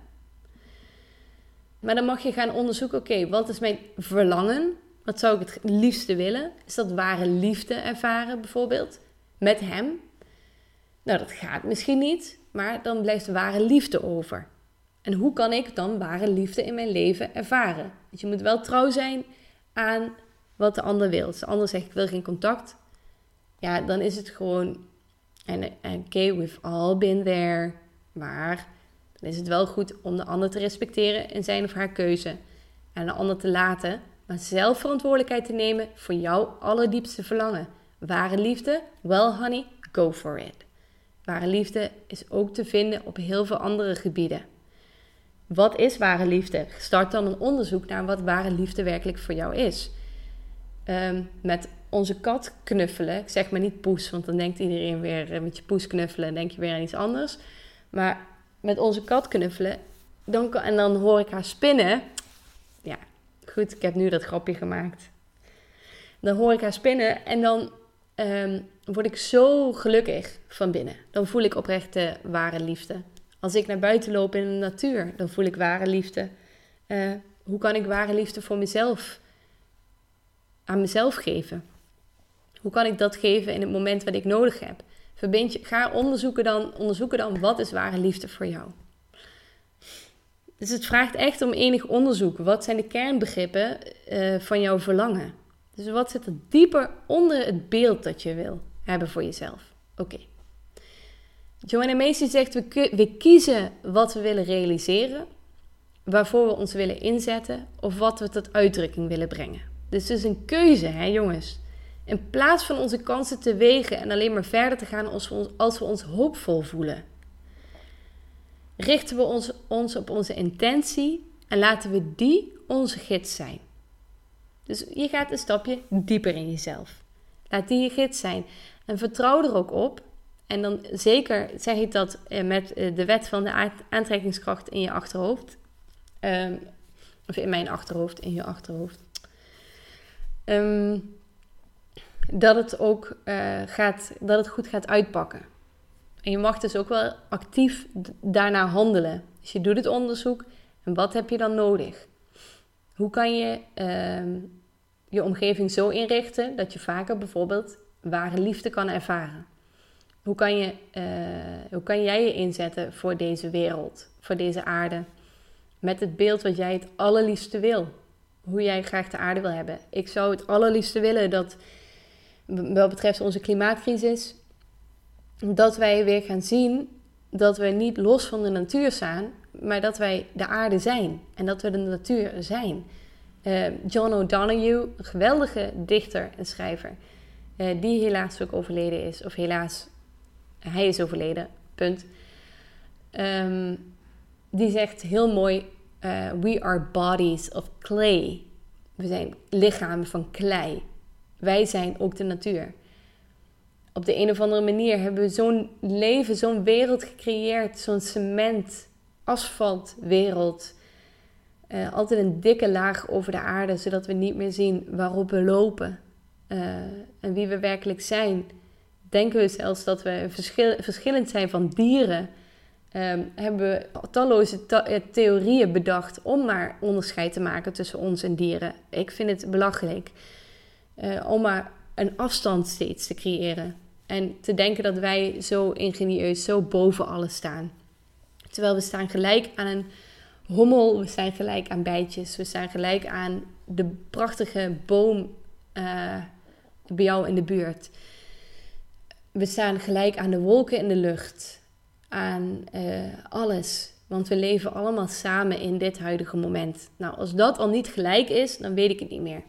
Maar 1.80 1.96
dan 1.96 2.06
mag 2.06 2.20
je 2.20 2.32
gaan 2.32 2.52
onderzoeken, 2.52 2.98
oké, 3.00 3.30
wat 3.30 3.50
is 3.50 3.60
mijn 3.60 3.78
verlangen? 3.98 4.74
Wat 5.04 5.20
zou 5.20 5.42
ik 5.42 5.48
het 5.48 5.60
liefste 5.64 6.16
willen? 6.16 6.52
Is 6.66 6.76
dat 6.76 6.92
ware 6.92 7.28
liefde 7.28 7.74
ervaren 7.74 8.42
bijvoorbeeld? 8.42 9.00
Met 9.38 9.60
hem? 9.60 10.00
Nou, 11.10 11.22
dat 11.22 11.32
gaat 11.32 11.64
misschien 11.64 11.98
niet, 11.98 12.40
maar 12.52 12.84
dan 12.84 13.02
blijft 13.02 13.28
ware 13.28 13.64
liefde 13.64 14.04
over. 14.04 14.48
En 15.02 15.14
hoe 15.14 15.34
kan 15.34 15.54
ik 15.54 15.76
dan 15.76 15.98
ware 15.98 16.30
liefde 16.32 16.64
in 16.64 16.74
mijn 16.74 16.92
leven 16.92 17.36
ervaren? 17.36 17.92
Dus 18.12 18.22
je 18.22 18.28
moet 18.28 18.42
wel 18.42 18.62
trouw 18.62 18.90
zijn 18.90 19.24
aan 19.74 20.14
wat 20.56 20.76
de 20.76 20.82
ander 20.82 21.10
wil. 21.10 21.26
Als 21.26 21.40
de 21.40 21.46
ander 21.46 21.68
zegt 21.68 21.86
ik 21.86 21.94
wil 21.94 22.08
geen 22.08 22.24
contact, 22.24 22.76
ja, 23.60 23.82
dan 23.82 24.02
is 24.02 24.16
het 24.16 24.30
gewoon. 24.30 24.86
En 25.46 25.64
okay, 25.82 26.36
we've 26.36 26.62
all 26.62 26.98
been 26.98 27.24
there. 27.24 27.74
Maar 28.12 28.68
dan 29.16 29.30
is 29.30 29.38
het 29.38 29.48
wel 29.48 29.68
goed 29.68 30.02
om 30.02 30.18
de 30.18 30.26
ander 30.26 30.50
te 30.50 30.60
respecteren 30.60 31.30
in 31.30 31.44
zijn 31.44 31.64
of 31.64 31.74
haar 31.74 31.92
keuze. 31.92 32.36
En 32.94 33.06
de 33.06 33.12
ander 33.12 33.38
te 33.38 33.50
laten, 33.50 34.02
maar 34.26 34.38
zelf 34.38 34.80
verantwoordelijkheid 34.80 35.46
te 35.46 35.54
nemen 35.54 35.88
voor 35.96 36.16
jouw 36.16 36.46
allerdiepste 36.60 37.24
verlangen. 37.24 37.68
Ware 38.00 38.38
liefde, 38.38 38.82
well 39.02 39.32
honey, 39.32 39.66
go 39.92 40.12
for 40.12 40.40
it. 40.40 40.68
Ware 41.30 41.48
liefde 41.48 41.92
is 42.08 42.30
ook 42.30 42.54
te 42.54 42.66
vinden 42.66 43.06
op 43.06 43.16
heel 43.16 43.46
veel 43.46 43.58
andere 43.58 43.96
gebieden. 43.96 44.42
Wat 45.48 45.80
is 45.80 45.98
ware 45.98 46.26
liefde? 46.26 46.66
Start 46.78 47.12
dan 47.12 47.26
een 47.26 47.40
onderzoek 47.40 47.86
naar 47.86 48.06
wat 48.06 48.22
ware 48.22 48.52
liefde 48.52 48.84
werkelijk 48.84 49.18
voor 49.18 49.36
jou 49.36 49.56
is. 49.56 49.92
Um, 50.86 51.30
met 51.42 51.68
onze 51.90 52.20
kat 52.20 52.54
knuffelen. 52.64 53.18
Ik 53.18 53.30
zeg 53.30 53.50
maar 53.50 53.60
niet 53.60 53.82
poes, 53.82 54.10
want 54.10 54.26
dan 54.26 54.38
denkt 54.38 54.60
iedereen 54.60 55.02
weer 55.02 55.34
eh, 55.34 55.42
met 55.42 55.58
je 55.58 55.64
poes 55.64 55.88
knuffelen 55.88 56.28
en 56.28 56.34
denk 56.34 56.52
je 56.52 56.62
weer 56.62 56.74
aan 56.74 56.82
iets 56.82 56.94
anders. 56.94 57.38
Maar 57.90 58.26
met 58.60 58.78
onze 58.78 59.04
kat 59.04 59.28
knuffelen 59.28 59.78
dan, 60.24 60.54
en 60.54 60.76
dan 60.76 60.96
hoor 60.96 61.20
ik 61.20 61.30
haar 61.30 61.46
spinnen. 61.46 62.02
Ja, 62.82 62.98
goed, 63.46 63.76
ik 63.76 63.82
heb 63.82 63.96
nu 63.96 64.10
dat 64.10 64.24
grapje 64.24 64.54
gemaakt. 64.54 65.10
Dan 66.20 66.38
hoor 66.38 66.54
ik 66.54 66.62
haar 66.62 66.74
spinnen 66.74 67.26
en 67.26 67.42
dan 67.42 67.72
um, 68.20 68.70
word 68.86 69.06
ik 69.06 69.16
zo 69.16 69.74
gelukkig 69.74 70.40
van 70.48 70.72
binnen. 70.72 70.96
Dan 71.12 71.28
voel 71.28 71.42
ik 71.42 71.56
oprechte 71.56 72.18
ware 72.24 72.60
liefde. 72.60 73.02
Als 73.40 73.56
ik 73.56 73.68
naar 73.68 73.80
buiten 73.80 74.12
loop 74.12 74.36
in 74.36 74.44
de 74.44 74.58
natuur, 74.58 75.14
dan 75.18 75.30
voel 75.30 75.46
ik 75.46 75.56
ware 75.56 75.88
liefde. 75.88 76.30
Uh, 76.88 77.12
hoe 77.44 77.60
kan 77.60 77.76
ik 77.76 77.86
ware 77.86 78.14
liefde 78.14 78.42
voor 78.42 78.58
mezelf 78.58 79.20
aan 80.66 80.82
mezelf 80.82 81.16
geven? 81.16 81.66
Hoe 82.62 82.72
kan 82.72 82.86
ik 82.86 82.98
dat 82.98 83.16
geven 83.16 83.54
in 83.54 83.62
het 83.62 83.72
moment 83.72 84.04
wat 84.04 84.16
ik 84.16 84.26
nodig 84.26 84.60
heb? 84.60 84.84
Verbind 85.16 85.54
je, 85.54 85.60
ga 85.64 85.92
onderzoeken 85.92 86.44
dan, 86.44 86.74
onderzoeken 86.76 87.18
dan 87.18 87.40
wat 87.40 87.60
is 87.60 87.72
ware 87.72 87.98
liefde 87.98 88.28
voor 88.28 88.46
jou. 88.46 88.70
Dus 90.58 90.70
het 90.70 90.86
vraagt 90.86 91.16
echt 91.16 91.42
om 91.42 91.54
enig 91.54 91.86
onderzoek. 91.86 92.38
Wat 92.38 92.64
zijn 92.64 92.78
de 92.78 92.88
kernbegrippen 92.88 93.78
uh, 94.12 94.40
van 94.40 94.62
jouw 94.62 94.80
verlangen? 94.80 95.34
Dus 95.80 95.90
wat 95.90 96.12
zit 96.12 96.26
er 96.26 96.34
dieper 96.50 96.90
onder 97.06 97.46
het 97.46 97.70
beeld 97.70 98.04
dat 98.04 98.24
je 98.24 98.36
wil 98.36 98.62
hebben 98.84 99.10
voor 99.10 99.24
jezelf? 99.24 99.62
Oké. 99.98 100.18
Joanna 101.60 101.94
Macy 101.94 102.28
zegt, 102.28 102.54
we, 102.54 102.90
we 102.96 103.16
kiezen 103.18 103.72
wat 103.82 104.14
we 104.14 104.22
willen 104.22 104.44
realiseren, 104.44 105.28
waarvoor 106.04 106.48
we 106.48 106.56
ons 106.56 106.74
willen 106.74 107.00
inzetten 107.00 107.68
of 107.80 107.98
wat 107.98 108.20
we 108.20 108.30
tot 108.30 108.54
uitdrukking 108.54 109.08
willen 109.08 109.28
brengen. 109.28 109.62
Dus 109.90 110.08
het 110.08 110.18
is 110.18 110.24
een 110.24 110.46
keuze, 110.46 110.86
hè 110.86 111.06
jongens. 111.06 111.60
In 112.06 112.30
plaats 112.30 112.64
van 112.64 112.78
onze 112.78 112.98
kansen 112.98 113.40
te 113.40 113.56
wegen 113.56 113.98
en 113.98 114.12
alleen 114.12 114.34
maar 114.34 114.46
verder 114.46 114.78
te 114.78 114.86
gaan 114.86 115.08
als 115.08 115.30
we 115.30 115.36
ons, 115.36 115.50
als 115.58 115.80
we 115.80 115.86
ons 115.86 116.02
hoopvol 116.02 116.62
voelen, 116.62 117.04
richten 118.78 119.18
we 119.18 119.24
ons, 119.24 119.52
ons 119.68 119.96
op 119.96 120.10
onze 120.10 120.34
intentie 120.34 121.32
en 121.48 121.60
laten 121.60 121.92
we 121.92 122.16
die 122.16 122.54
onze 122.68 123.00
gids 123.00 123.36
zijn. 123.36 123.68
Dus 124.70 124.86
je 124.94 125.08
gaat 125.08 125.32
een 125.32 125.38
stapje 125.38 125.80
dieper 125.88 126.36
in 126.36 126.50
jezelf. 126.50 127.04
Laat 127.48 127.68
die 127.68 127.82
je 127.82 127.90
gids 127.90 128.20
zijn. 128.20 128.46
En 128.86 128.98
vertrouw 128.98 129.44
er 129.44 129.56
ook 129.56 129.72
op. 129.72 130.02
En 130.48 130.62
dan 130.62 130.86
zeker 130.92 131.50
zeg 131.56 131.78
ik 131.78 131.92
dat 131.92 132.18
eh, 132.28 132.44
met 132.44 132.74
eh, 132.74 132.96
de 132.96 133.06
wet 133.06 133.28
van 133.28 133.44
de 133.44 133.72
aantrekkingskracht 133.90 134.70
in 134.70 134.82
je 134.82 134.92
achterhoofd. 134.92 135.58
Ehm, 136.20 136.56
of 137.28 137.38
in 137.38 137.50
mijn 137.50 137.70
achterhoofd, 137.70 138.20
in 138.20 138.34
je 138.34 138.44
achterhoofd. 138.44 139.04
Um, 140.46 141.16
dat 142.32 142.56
het 142.56 142.80
ook 142.80 143.18
uh, 143.26 143.62
gaat, 143.66 144.12
dat 144.20 144.38
het 144.38 144.48
goed 144.48 144.68
gaat 144.68 144.88
uitpakken. 144.88 145.42
En 146.22 146.32
je 146.32 146.38
mag 146.38 146.58
dus 146.58 146.76
ook 146.76 146.90
wel 146.90 147.14
actief 147.30 147.88
daarna 148.22 148.68
handelen. 148.68 149.24
Dus 149.42 149.52
je 149.52 149.62
doet 149.62 149.78
het 149.78 149.88
onderzoek 149.88 150.46
en 150.84 150.94
wat 150.94 151.14
heb 151.14 151.30
je 151.30 151.38
dan 151.38 151.56
nodig? 151.56 152.08
Hoe 152.96 153.10
kan 153.10 153.38
je 153.38 153.60
uh, 153.76 154.42
je 155.10 155.24
omgeving 155.24 155.72
zo 155.72 155.90
inrichten 155.90 156.56
dat 156.56 156.74
je 156.74 156.80
vaker 156.80 157.18
bijvoorbeeld 157.18 157.78
ware 158.02 158.40
liefde 158.40 158.70
kan 158.70 158.90
ervaren? 158.90 159.46
Hoe 160.24 160.36
kan, 160.36 160.58
je, 160.58 160.74
uh, 160.94 161.04
hoe 161.72 161.84
kan 161.84 162.04
jij 162.04 162.24
je 162.24 162.34
inzetten 162.34 162.94
voor 162.94 163.18
deze 163.18 163.50
wereld, 163.50 164.08
voor 164.20 164.36
deze 164.36 164.66
aarde? 164.66 165.04
Met 165.80 166.00
het 166.00 166.16
beeld 166.16 166.42
wat 166.42 166.58
jij 166.58 166.74
het 166.74 166.88
allerliefste 166.96 167.60
wil. 167.60 167.88
Hoe 168.42 168.62
jij 168.62 168.84
graag 168.84 169.10
de 169.10 169.18
aarde 169.18 169.42
wil 169.42 169.52
hebben. 169.52 169.80
Ik 169.90 170.08
zou 170.08 170.32
het 170.32 170.48
allerliefste 170.48 171.00
willen 171.00 171.30
dat 171.30 171.56
wat 172.46 172.90
betreft 172.90 173.22
onze 173.22 173.40
klimaatcrisis, 173.40 174.36
dat 175.40 175.78
wij 175.78 176.06
weer 176.06 176.22
gaan 176.22 176.42
zien 176.42 177.00
dat 177.30 177.58
we 177.58 177.66
niet 177.66 177.98
los 177.98 178.26
van 178.26 178.44
de 178.44 178.50
natuur 178.50 178.92
staan, 178.92 179.32
maar 179.52 179.82
dat 179.82 179.98
wij 179.98 180.26
de 180.34 180.48
aarde 180.48 180.80
zijn 180.80 181.22
en 181.36 181.46
dat 181.46 181.62
we 181.62 181.72
de 181.72 181.78
natuur 181.78 182.32
zijn. 182.40 182.84
Uh, 183.44 183.86
John 183.88 184.14
O'Donoghue, 184.14 184.88
een 184.98 185.06
geweldige 185.06 185.72
dichter 185.76 186.30
en 186.38 186.46
schrijver, 186.46 186.96
uh, 187.58 187.82
die 187.82 188.04
helaas 188.04 188.42
ook 188.42 188.54
overleden 188.54 189.04
is, 189.04 189.24
of 189.24 189.34
helaas, 189.34 189.88
hij 190.60 190.88
is 190.88 191.02
overleden, 191.02 191.48
punt. 191.76 192.06
Um, 193.12 193.94
die 194.50 194.72
zegt 194.72 195.02
heel 195.02 195.34
mooi: 195.34 195.66
uh, 196.06 196.32
We 196.32 196.62
are 196.62 196.82
bodies 196.92 197.52
of 197.52 197.70
clay. 197.80 198.42
We 198.96 199.08
zijn 199.08 199.36
lichamen 199.50 200.08
van 200.08 200.32
klei. 200.32 200.84
Wij 201.38 201.66
zijn 201.66 202.00
ook 202.00 202.16
de 202.16 202.24
natuur. 202.24 202.74
Op 203.94 204.06
de 204.06 204.16
een 204.16 204.30
of 204.30 204.40
andere 204.40 204.62
manier 204.62 205.00
hebben 205.00 205.24
we 205.24 205.30
zo'n 205.30 205.70
leven, 205.82 206.36
zo'n 206.36 206.64
wereld 206.64 207.04
gecreëerd, 207.04 207.80
zo'n 207.80 208.02
cement, 208.02 208.88
asfaltwereld. 209.24 210.74
Uh, 211.74 211.94
altijd 211.94 212.20
een 212.20 212.40
dikke 212.40 212.70
laag 212.70 213.10
over 213.10 213.32
de 213.32 213.40
aarde, 213.40 213.78
zodat 213.78 214.06
we 214.06 214.14
niet 214.14 214.36
meer 214.36 214.52
zien 214.52 214.88
waarop 214.90 215.30
we 215.30 215.44
lopen 215.44 216.00
uh, 216.48 216.60
en 217.20 217.34
wie 217.34 217.48
we 217.48 217.60
werkelijk 217.60 218.02
zijn. 218.02 218.46
Denken 219.10 219.40
we 219.40 219.48
zelfs 219.48 219.84
dat 219.84 220.04
we 220.04 220.26
verschil, 220.30 220.76
verschillend 220.80 221.30
zijn 221.30 221.50
van 221.50 221.68
dieren. 221.68 222.30
Um, 222.94 223.32
hebben 223.36 223.60
we 223.60 223.86
talloze 224.12 224.60
eh, 224.68 225.00
theorieën 225.12 225.72
bedacht 225.72 226.22
om 226.22 226.46
maar 226.46 226.78
onderscheid 226.82 227.34
te 227.34 227.40
maken 227.40 227.74
tussen 227.74 228.00
ons 228.00 228.24
en 228.24 228.36
dieren. 228.36 228.74
Ik 228.90 229.12
vind 229.12 229.30
het 229.30 229.52
belachelijk 229.52 230.12
om 231.26 231.42
maar 231.42 231.72
een 231.96 232.18
afstand 232.18 232.68
steeds 232.68 233.08
te 233.08 233.14
creëren. 233.14 233.76
En 234.06 234.38
te 234.42 234.54
denken 234.54 234.84
dat 234.84 234.98
wij 234.98 235.42
zo 235.42 235.72
ingenieus, 235.72 236.44
zo 236.44 236.62
boven 236.62 237.08
alles 237.08 237.36
staan. 237.36 237.72
Terwijl 238.52 238.76
we 238.76 238.82
staan 238.82 239.10
gelijk 239.10 239.50
aan 239.56 239.68
een 239.68 239.86
hommel, 240.50 241.00
we 241.00 241.08
staan 241.08 241.32
gelijk 241.32 241.68
aan 241.68 241.84
bijtjes, 241.84 242.36
we 242.36 242.44
staan 242.44 242.70
gelijk 242.70 243.08
aan 243.08 243.44
de 243.66 243.86
prachtige 244.10 244.78
boom 244.86 245.36
uh, 245.74 246.24
bij 246.88 247.06
jou 247.06 247.28
in 247.28 247.36
de 247.36 247.44
buurt. 247.44 247.90
We 249.32 249.46
staan 249.46 249.80
gelijk 249.80 250.18
aan 250.18 250.30
de 250.30 250.40
wolken 250.40 250.78
in 250.78 250.88
de 250.88 250.96
lucht, 250.96 251.62
aan 252.08 252.64
uh, 252.76 253.04
alles. 253.30 253.94
Want 254.08 254.28
we 254.28 254.36
leven 254.36 254.74
allemaal 254.74 255.08
samen 255.08 255.60
in 255.60 255.78
dit 255.78 256.00
huidige 256.00 256.38
moment. 256.38 256.90
Nou, 256.98 257.18
als 257.18 257.34
dat 257.34 257.58
al 257.58 257.70
niet 257.70 257.88
gelijk 257.88 258.30
is, 258.30 258.58
dan 258.58 258.74
weet 258.74 258.92
ik 258.92 259.00
het 259.00 259.10
niet 259.10 259.22
meer. 259.22 259.42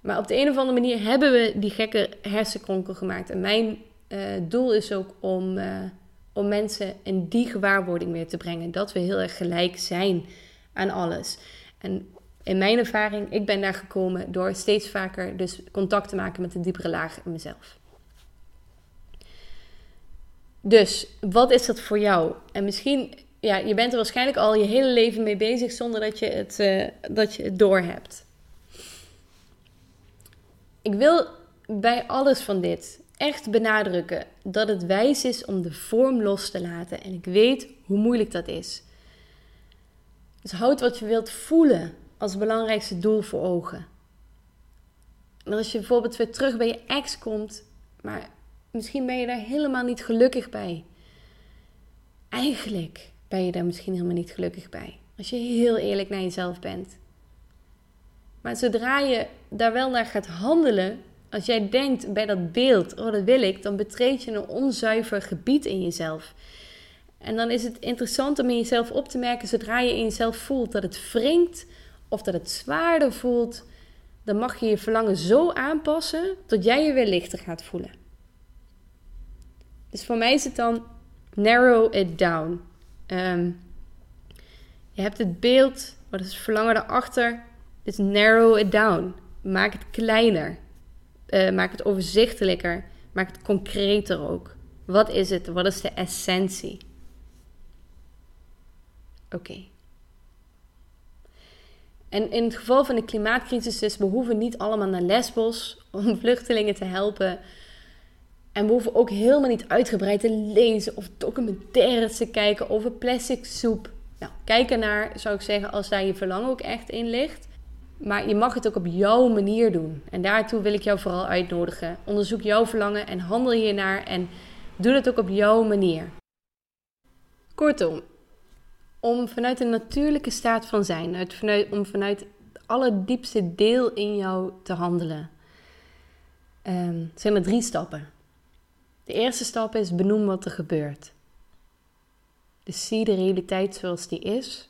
Maar 0.00 0.18
op 0.18 0.26
de 0.26 0.36
een 0.36 0.48
of 0.48 0.56
andere 0.56 0.80
manier 0.80 1.02
hebben 1.02 1.32
we 1.32 1.52
die 1.56 1.70
gekke 1.70 2.10
hersenkronkel 2.22 2.94
gemaakt. 2.94 3.30
En 3.30 3.40
mijn 3.40 3.76
uh, 4.08 4.18
doel 4.48 4.74
is 4.74 4.92
ook 4.92 5.14
om, 5.20 5.58
om 6.34 6.48
mensen 6.48 6.94
in 7.02 7.28
die 7.28 7.46
gewaarwording 7.46 8.12
weer 8.12 8.26
te 8.26 8.36
brengen. 8.36 8.70
Dat 8.70 8.92
we 8.92 8.98
heel 8.98 9.18
erg 9.18 9.36
gelijk 9.36 9.78
zijn 9.78 10.24
aan 10.72 10.90
alles. 10.90 11.38
En 11.78 12.08
in 12.42 12.58
mijn 12.58 12.78
ervaring, 12.78 13.32
ik 13.32 13.46
ben 13.46 13.60
daar 13.60 13.74
gekomen 13.74 14.32
door 14.32 14.54
steeds 14.54 14.88
vaker 14.88 15.36
dus 15.36 15.60
contact 15.72 16.08
te 16.08 16.16
maken 16.16 16.42
met 16.42 16.52
de 16.52 16.60
diepere 16.60 16.88
laag 16.88 17.20
in 17.24 17.32
mezelf. 17.32 17.78
Dus 20.60 21.06
wat 21.20 21.50
is 21.50 21.66
dat 21.66 21.80
voor 21.80 21.98
jou? 21.98 22.32
En 22.52 22.64
misschien, 22.64 23.14
ja, 23.40 23.56
je 23.56 23.74
bent 23.74 23.90
er 23.90 23.96
waarschijnlijk 23.96 24.36
al 24.36 24.54
je 24.54 24.64
hele 24.64 24.92
leven 24.92 25.22
mee 25.22 25.36
bezig 25.36 25.72
zonder 25.72 26.00
dat 26.00 26.18
je 26.18 26.26
het, 26.26 26.58
uh, 26.60 26.88
dat 27.10 27.34
je 27.34 27.42
het 27.42 27.58
doorhebt. 27.58 28.24
Ik 30.82 30.94
wil 30.94 31.26
bij 31.66 32.06
alles 32.06 32.40
van 32.40 32.60
dit 32.60 33.00
echt 33.16 33.50
benadrukken 33.50 34.26
dat 34.42 34.68
het 34.68 34.86
wijs 34.86 35.24
is 35.24 35.44
om 35.44 35.62
de 35.62 35.72
vorm 35.72 36.22
los 36.22 36.50
te 36.50 36.60
laten. 36.60 37.02
En 37.02 37.12
ik 37.12 37.24
weet 37.24 37.66
hoe 37.84 37.98
moeilijk 37.98 38.30
dat 38.30 38.48
is. 38.48 38.82
Dus 40.42 40.52
houd 40.52 40.80
wat 40.80 40.98
je 40.98 41.06
wilt 41.06 41.30
voelen 41.30 41.94
als 42.18 42.38
belangrijkste 42.38 42.98
doel 42.98 43.20
voor 43.20 43.42
ogen. 43.42 43.86
En 45.44 45.52
als 45.52 45.72
je 45.72 45.78
bijvoorbeeld 45.78 46.16
weer 46.16 46.32
terug 46.32 46.56
bij 46.56 46.66
je 46.66 46.80
ex 46.86 47.18
komt, 47.18 47.64
maar 48.00 48.28
misschien 48.70 49.06
ben 49.06 49.18
je 49.18 49.26
daar 49.26 49.38
helemaal 49.38 49.84
niet 49.84 50.04
gelukkig 50.04 50.50
bij. 50.50 50.84
Eigenlijk 52.28 53.10
ben 53.28 53.44
je 53.44 53.52
daar 53.52 53.64
misschien 53.64 53.92
helemaal 53.92 54.14
niet 54.14 54.30
gelukkig 54.30 54.68
bij. 54.68 54.98
Als 55.18 55.30
je 55.30 55.36
heel 55.36 55.76
eerlijk 55.76 56.08
naar 56.08 56.20
jezelf 56.20 56.60
bent. 56.60 56.96
Maar 58.40 58.56
zodra 58.56 58.98
je 58.98 59.26
daar 59.48 59.72
wel 59.72 59.90
naar 59.90 60.06
gaat 60.06 60.26
handelen, 60.26 61.02
als 61.34 61.46
jij 61.46 61.68
denkt 61.68 62.12
bij 62.12 62.26
dat 62.26 62.52
beeld, 62.52 63.00
oh 63.00 63.12
dat 63.12 63.22
wil 63.22 63.42
ik, 63.42 63.62
dan 63.62 63.76
betreed 63.76 64.22
je 64.22 64.32
een 64.32 64.46
onzuiver 64.46 65.22
gebied 65.22 65.64
in 65.64 65.82
jezelf. 65.82 66.34
En 67.18 67.36
dan 67.36 67.50
is 67.50 67.62
het 67.62 67.78
interessant 67.78 68.38
om 68.38 68.50
in 68.50 68.56
jezelf 68.56 68.90
op 68.90 69.08
te 69.08 69.18
merken, 69.18 69.48
zodra 69.48 69.80
je 69.80 69.96
in 69.96 70.02
jezelf 70.02 70.36
voelt 70.36 70.72
dat 70.72 70.82
het 70.82 71.12
wringt 71.12 71.66
of 72.08 72.22
dat 72.22 72.34
het 72.34 72.50
zwaarder 72.50 73.12
voelt, 73.12 73.64
dan 74.24 74.36
mag 74.36 74.60
je 74.60 74.66
je 74.66 74.78
verlangen 74.78 75.16
zo 75.16 75.50
aanpassen 75.52 76.34
dat 76.46 76.64
jij 76.64 76.86
je 76.86 76.92
weer 76.92 77.06
lichter 77.06 77.38
gaat 77.38 77.62
voelen. 77.62 77.90
Dus 79.90 80.04
voor 80.04 80.16
mij 80.16 80.32
is 80.32 80.44
het 80.44 80.56
dan 80.56 80.84
narrow 81.34 81.94
it 81.94 82.18
down. 82.18 82.60
Ehm, 83.06 83.50
je 84.92 85.02
hebt 85.02 85.18
het 85.18 85.40
beeld, 85.40 85.96
wat 86.08 86.20
is 86.20 86.26
het 86.26 86.36
verlangen 86.36 86.74
daarachter? 86.74 87.42
Dus 87.82 87.96
narrow 87.96 88.58
it 88.58 88.72
down. 88.72 89.14
Maak 89.40 89.72
het 89.72 89.90
kleiner. 89.90 90.62
Uh, 91.28 91.50
maak 91.50 91.70
het 91.70 91.84
overzichtelijker. 91.84 92.84
Maak 93.12 93.26
het 93.26 93.42
concreter 93.42 94.28
ook. 94.28 94.56
Wat 94.84 95.10
is 95.10 95.30
het? 95.30 95.46
Wat 95.46 95.66
is 95.66 95.80
de 95.80 95.88
essentie? 95.88 96.78
Oké. 99.30 99.64
En 102.08 102.30
in 102.30 102.44
het 102.44 102.56
geval 102.56 102.84
van 102.84 102.94
de 102.94 103.04
klimaatcrisis 103.04 103.82
is, 103.82 103.96
we 103.96 104.04
hoeven 104.04 104.38
niet 104.38 104.58
allemaal 104.58 104.88
naar 104.88 105.00
Lesbos 105.00 105.86
om 105.90 106.16
vluchtelingen 106.20 106.74
te 106.74 106.84
helpen. 106.84 107.38
En 108.52 108.66
we 108.66 108.72
hoeven 108.72 108.94
ook 108.94 109.10
helemaal 109.10 109.48
niet 109.48 109.68
uitgebreid 109.68 110.20
te 110.20 110.30
lezen 110.30 110.96
of 110.96 111.08
documentaires 111.18 112.16
te 112.16 112.26
kijken 112.26 112.70
over 112.70 112.90
plastic 112.90 113.44
soep. 113.44 113.90
Nou, 114.18 114.32
kijk 114.44 114.70
ernaar, 114.70 115.12
zou 115.14 115.34
ik 115.34 115.40
zeggen, 115.40 115.72
als 115.72 115.88
daar 115.88 116.04
je 116.04 116.14
verlangen 116.14 116.50
ook 116.50 116.60
echt 116.60 116.90
in 116.90 117.10
ligt. 117.10 117.48
Maar 118.04 118.28
je 118.28 118.34
mag 118.34 118.54
het 118.54 118.66
ook 118.66 118.76
op 118.76 118.86
jouw 118.86 119.28
manier 119.28 119.72
doen. 119.72 120.02
En 120.10 120.22
daartoe 120.22 120.60
wil 120.60 120.72
ik 120.72 120.82
jou 120.82 120.98
vooral 120.98 121.26
uitnodigen. 121.26 121.98
Onderzoek 122.04 122.42
jouw 122.42 122.66
verlangen 122.66 123.06
en 123.06 123.18
handel 123.18 123.52
hiernaar 123.52 124.02
en 124.02 124.28
doe 124.76 124.92
dat 124.92 125.08
ook 125.08 125.18
op 125.18 125.28
jouw 125.28 125.62
manier. 125.62 126.10
Kortom, 127.54 128.02
om 129.00 129.28
vanuit 129.28 129.60
een 129.60 129.70
natuurlijke 129.70 130.30
staat 130.30 130.66
van 130.66 130.84
zijn, 130.84 131.14
uit, 131.14 131.42
om 131.70 131.86
vanuit 131.86 132.20
het 132.20 132.62
allerdiepste 132.66 133.54
deel 133.54 133.92
in 133.92 134.16
jou 134.16 134.52
te 134.62 134.72
handelen, 134.72 135.30
um, 136.62 137.12
zijn 137.14 137.34
er 137.34 137.42
drie 137.42 137.62
stappen. 137.62 138.08
De 139.04 139.12
eerste 139.12 139.44
stap 139.44 139.74
is 139.74 139.94
benoem 139.94 140.26
wat 140.26 140.44
er 140.44 140.50
gebeurt. 140.50 141.12
Dus 142.62 142.86
zie 142.86 143.04
de 143.04 143.14
realiteit 143.14 143.74
zoals 143.74 144.08
die 144.08 144.20
is. 144.20 144.68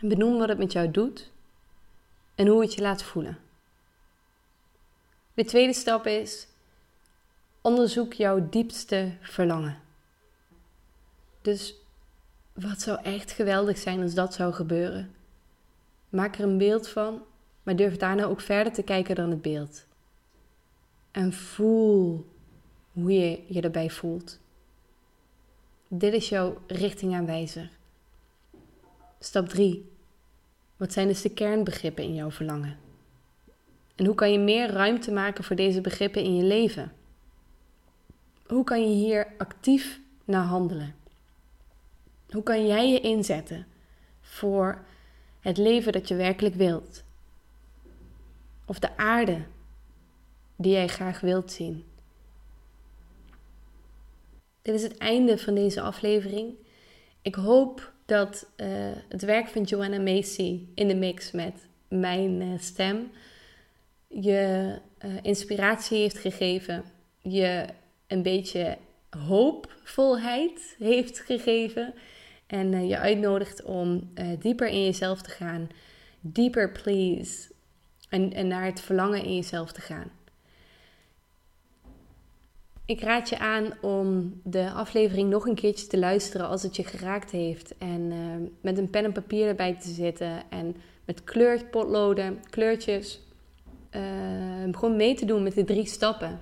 En 0.00 0.08
benoem 0.08 0.38
wat 0.38 0.48
het 0.48 0.58
met 0.58 0.72
jou 0.72 0.90
doet 0.90 1.34
en 2.36 2.46
hoe 2.46 2.60
het 2.60 2.74
je 2.74 2.82
laat 2.82 3.02
voelen. 3.02 3.38
De 5.34 5.44
tweede 5.44 5.72
stap 5.72 6.06
is 6.06 6.46
onderzoek 7.60 8.12
jouw 8.12 8.48
diepste 8.48 9.12
verlangen. 9.20 9.78
Dus 11.42 11.74
wat 12.52 12.80
zou 12.80 13.02
echt 13.02 13.30
geweldig 13.30 13.78
zijn 13.78 14.02
als 14.02 14.14
dat 14.14 14.34
zou 14.34 14.52
gebeuren? 14.52 15.14
Maak 16.08 16.36
er 16.36 16.44
een 16.44 16.58
beeld 16.58 16.88
van, 16.88 17.22
maar 17.62 17.76
durf 17.76 17.96
daarna 17.96 18.24
ook 18.24 18.40
verder 18.40 18.72
te 18.72 18.82
kijken 18.82 19.14
dan 19.14 19.30
het 19.30 19.42
beeld. 19.42 19.84
En 21.10 21.32
voel 21.32 22.26
hoe 22.92 23.12
je 23.12 23.42
je 23.48 23.60
erbij 23.60 23.90
voelt. 23.90 24.38
Dit 25.88 26.12
is 26.12 26.28
jouw 26.28 26.62
richtingaanwijzer. 26.66 27.70
Stap 29.18 29.48
3. 29.48 29.95
Wat 30.76 30.92
zijn 30.92 31.08
dus 31.08 31.22
de 31.22 31.30
kernbegrippen 31.30 32.04
in 32.04 32.14
jouw 32.14 32.30
verlangen? 32.30 32.78
En 33.94 34.06
hoe 34.06 34.14
kan 34.14 34.32
je 34.32 34.38
meer 34.38 34.70
ruimte 34.70 35.12
maken 35.12 35.44
voor 35.44 35.56
deze 35.56 35.80
begrippen 35.80 36.22
in 36.22 36.36
je 36.36 36.42
leven? 36.42 36.92
Hoe 38.46 38.64
kan 38.64 38.80
je 38.80 38.94
hier 38.94 39.26
actief 39.38 40.00
naar 40.24 40.44
handelen? 40.44 40.94
Hoe 42.30 42.42
kan 42.42 42.66
jij 42.66 42.92
je 42.92 43.00
inzetten 43.00 43.66
voor 44.20 44.84
het 45.40 45.56
leven 45.56 45.92
dat 45.92 46.08
je 46.08 46.14
werkelijk 46.14 46.54
wilt? 46.54 47.04
Of 48.66 48.78
de 48.78 48.96
aarde 48.96 49.42
die 50.56 50.72
jij 50.72 50.88
graag 50.88 51.20
wilt 51.20 51.52
zien? 51.52 51.84
Dit 54.62 54.74
is 54.74 54.82
het 54.82 54.98
einde 54.98 55.38
van 55.38 55.54
deze 55.54 55.80
aflevering. 55.80 56.54
Ik 57.22 57.34
hoop 57.34 57.92
dat 58.06 58.46
uh, 58.56 58.66
het 59.08 59.22
werk 59.22 59.48
van 59.48 59.62
Joanna 59.62 59.98
Macy 59.98 60.60
in 60.74 60.88
de 60.88 60.94
mix 60.94 61.30
met 61.30 61.54
mijn 61.88 62.40
uh, 62.40 62.58
stem 62.58 63.10
je 64.08 64.78
uh, 65.04 65.14
inspiratie 65.22 65.98
heeft 65.98 66.18
gegeven, 66.18 66.84
je 67.22 67.66
een 68.06 68.22
beetje 68.22 68.78
hoopvolheid 69.10 70.76
heeft 70.78 71.20
gegeven 71.20 71.94
en 72.46 72.86
je 72.86 72.98
uitnodigt 72.98 73.62
om 73.62 74.12
dieper 74.38 74.68
in 74.68 74.84
jezelf 74.84 75.22
te 75.22 75.30
gaan, 75.30 75.68
dieper 76.20 76.72
please, 76.72 77.48
en, 78.08 78.32
en 78.32 78.48
naar 78.48 78.64
het 78.64 78.80
verlangen 78.80 79.24
in 79.24 79.34
jezelf 79.34 79.72
te 79.72 79.80
gaan. 79.80 80.10
Ik 82.86 83.00
raad 83.00 83.28
je 83.28 83.38
aan 83.38 83.72
om 83.80 84.40
de 84.44 84.70
aflevering 84.70 85.30
nog 85.30 85.46
een 85.46 85.54
keertje 85.54 85.86
te 85.86 85.98
luisteren 85.98 86.48
als 86.48 86.62
het 86.62 86.76
je 86.76 86.84
geraakt 86.84 87.30
heeft. 87.30 87.74
En 87.78 88.00
uh, 88.00 88.48
met 88.60 88.78
een 88.78 88.90
pen 88.90 89.04
en 89.04 89.12
papier 89.12 89.48
erbij 89.48 89.74
te 89.74 89.88
zitten 89.88 90.42
en 90.50 90.76
met 91.04 91.24
kleurpotloden, 91.24 92.40
kleurtjes, 92.50 93.20
uh, 93.90 94.02
gewoon 94.70 94.96
mee 94.96 95.14
te 95.14 95.24
doen 95.24 95.42
met 95.42 95.54
de 95.54 95.64
drie 95.64 95.86
stappen. 95.86 96.40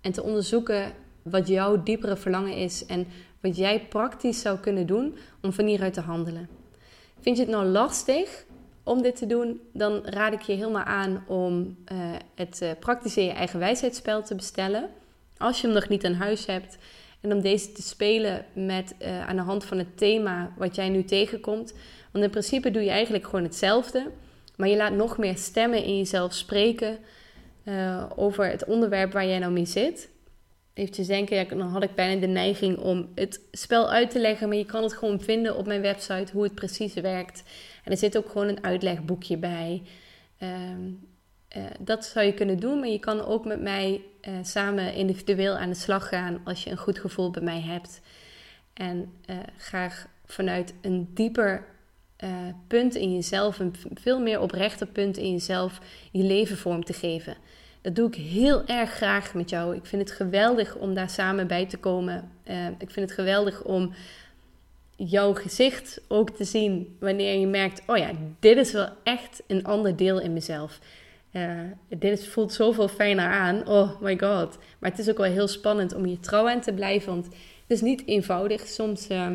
En 0.00 0.12
te 0.12 0.22
onderzoeken 0.22 0.92
wat 1.22 1.48
jouw 1.48 1.82
diepere 1.82 2.16
verlangen 2.16 2.56
is 2.56 2.86
en 2.86 3.06
wat 3.40 3.56
jij 3.56 3.80
praktisch 3.80 4.40
zou 4.40 4.58
kunnen 4.58 4.86
doen 4.86 5.16
om 5.42 5.52
van 5.52 5.66
hieruit 5.66 5.94
te 5.94 6.00
handelen. 6.00 6.48
Vind 7.20 7.36
je 7.36 7.42
het 7.42 7.52
nou 7.52 7.66
lastig 7.66 8.44
om 8.82 9.02
dit 9.02 9.16
te 9.16 9.26
doen, 9.26 9.60
dan 9.72 10.04
raad 10.04 10.32
ik 10.32 10.42
je 10.42 10.52
helemaal 10.52 10.84
aan 10.84 11.24
om 11.26 11.76
uh, 11.92 11.98
het 12.34 12.76
praktische 12.80 13.24
je 13.24 13.30
eigen 13.30 13.58
wijsheidsspel 13.58 14.22
te 14.22 14.34
bestellen. 14.34 14.90
Als 15.38 15.60
je 15.60 15.66
hem 15.66 15.74
nog 15.74 15.88
niet 15.88 16.04
aan 16.04 16.14
huis 16.14 16.46
hebt. 16.46 16.78
En 17.20 17.32
om 17.32 17.40
deze 17.40 17.72
te 17.72 17.82
spelen 17.82 18.44
met, 18.52 18.94
uh, 19.02 19.28
aan 19.28 19.36
de 19.36 19.42
hand 19.42 19.64
van 19.64 19.78
het 19.78 19.96
thema 19.96 20.52
wat 20.58 20.74
jij 20.74 20.88
nu 20.88 21.04
tegenkomt. 21.04 21.74
Want 22.12 22.24
in 22.24 22.30
principe 22.30 22.70
doe 22.70 22.82
je 22.82 22.90
eigenlijk 22.90 23.24
gewoon 23.24 23.44
hetzelfde. 23.44 24.10
Maar 24.56 24.68
je 24.68 24.76
laat 24.76 24.92
nog 24.92 25.18
meer 25.18 25.36
stemmen 25.36 25.84
in 25.84 25.96
jezelf 25.96 26.34
spreken 26.34 26.98
uh, 27.64 28.04
over 28.16 28.50
het 28.50 28.64
onderwerp 28.64 29.12
waar 29.12 29.26
jij 29.26 29.38
nou 29.38 29.52
mee 29.52 29.66
zit. 29.66 30.08
eventjes 30.74 31.06
denken, 31.06 31.36
ja, 31.36 31.44
dan 31.44 31.60
had 31.60 31.82
ik 31.82 31.94
bijna 31.94 32.20
de 32.20 32.26
neiging 32.26 32.78
om 32.78 33.08
het 33.14 33.40
spel 33.50 33.90
uit 33.90 34.10
te 34.10 34.20
leggen, 34.20 34.48
maar 34.48 34.56
je 34.56 34.64
kan 34.64 34.82
het 34.82 34.92
gewoon 34.92 35.20
vinden 35.20 35.56
op 35.56 35.66
mijn 35.66 35.80
website 35.80 36.32
hoe 36.32 36.42
het 36.42 36.54
precies 36.54 36.94
werkt. 36.94 37.42
En 37.84 37.92
er 37.92 37.98
zit 37.98 38.16
ook 38.16 38.28
gewoon 38.30 38.48
een 38.48 38.64
uitlegboekje 38.64 39.36
bij. 39.36 39.82
Ehm, 40.38 40.90
eh, 41.48 41.62
dat 41.78 42.04
zou 42.04 42.26
je 42.26 42.34
kunnen 42.34 42.58
doen, 42.58 42.78
maar 42.78 42.88
je 42.88 42.98
kan 42.98 43.24
ook 43.24 43.44
met 43.44 43.60
mij 43.60 44.02
uh, 44.28 44.34
samen 44.42 44.94
individueel 44.94 45.56
aan 45.56 45.68
de 45.68 45.74
slag 45.74 46.08
gaan 46.08 46.40
als 46.44 46.64
je 46.64 46.70
een 46.70 46.76
goed 46.76 46.98
gevoel 46.98 47.30
bij 47.30 47.42
mij 47.42 47.60
hebt. 47.60 48.00
En 48.72 49.12
uh, 49.30 49.36
graag 49.56 50.06
vanuit 50.26 50.74
een 50.80 51.10
dieper 51.14 51.64
punt 52.66 52.94
in 52.94 53.14
jezelf, 53.14 53.58
een 53.58 53.74
veel 53.94 54.20
meer 54.20 54.40
oprechter 54.40 54.86
punt 54.86 55.16
in 55.16 55.32
jezelf, 55.32 55.80
je 56.12 56.22
leven 56.22 56.56
vorm 56.56 56.84
te 56.84 56.92
geven. 56.92 57.36
Dat 57.80 57.94
doe 57.94 58.08
ik 58.08 58.14
heel 58.14 58.66
erg 58.66 58.90
graag 58.90 59.34
met 59.34 59.50
jou. 59.50 59.76
Ik 59.76 59.86
vind 59.86 60.02
het 60.02 60.16
geweldig 60.16 60.76
om 60.76 60.94
daar 60.94 61.10
samen 61.10 61.46
bij 61.46 61.66
te 61.66 61.76
komen. 61.76 62.30
ik 62.78 62.90
vind 62.90 63.08
het 63.08 63.12
geweldig 63.12 63.62
om 63.62 63.92
jouw 64.96 65.34
gezicht 65.34 66.00
ook 66.08 66.30
te 66.30 66.44
zien 66.44 66.96
wanneer 67.00 67.38
je 67.38 67.46
merkt: 67.46 67.82
oh 67.86 67.96
ja, 67.96 68.10
dit 68.40 68.56
is 68.56 68.72
wel 68.72 68.88
echt 69.02 69.42
een 69.46 69.64
ander 69.64 69.96
deel 69.96 70.20
in 70.20 70.32
mezelf. 70.32 70.78
Uh, 71.36 71.60
dit 71.88 72.18
is, 72.18 72.28
voelt 72.28 72.52
zoveel 72.52 72.88
fijner 72.88 73.26
aan. 73.26 73.68
Oh 73.68 74.00
my 74.00 74.18
god. 74.18 74.58
Maar 74.78 74.90
het 74.90 74.98
is 74.98 75.10
ook 75.10 75.16
wel 75.16 75.30
heel 75.30 75.48
spannend 75.48 75.94
om 75.94 76.06
je 76.06 76.20
trouw 76.20 76.48
aan 76.48 76.60
te 76.60 76.72
blijven. 76.72 77.12
Want 77.12 77.26
het 77.26 77.34
is 77.66 77.80
niet 77.80 78.02
eenvoudig. 78.06 78.66
Soms 78.66 79.10
uh, 79.10 79.30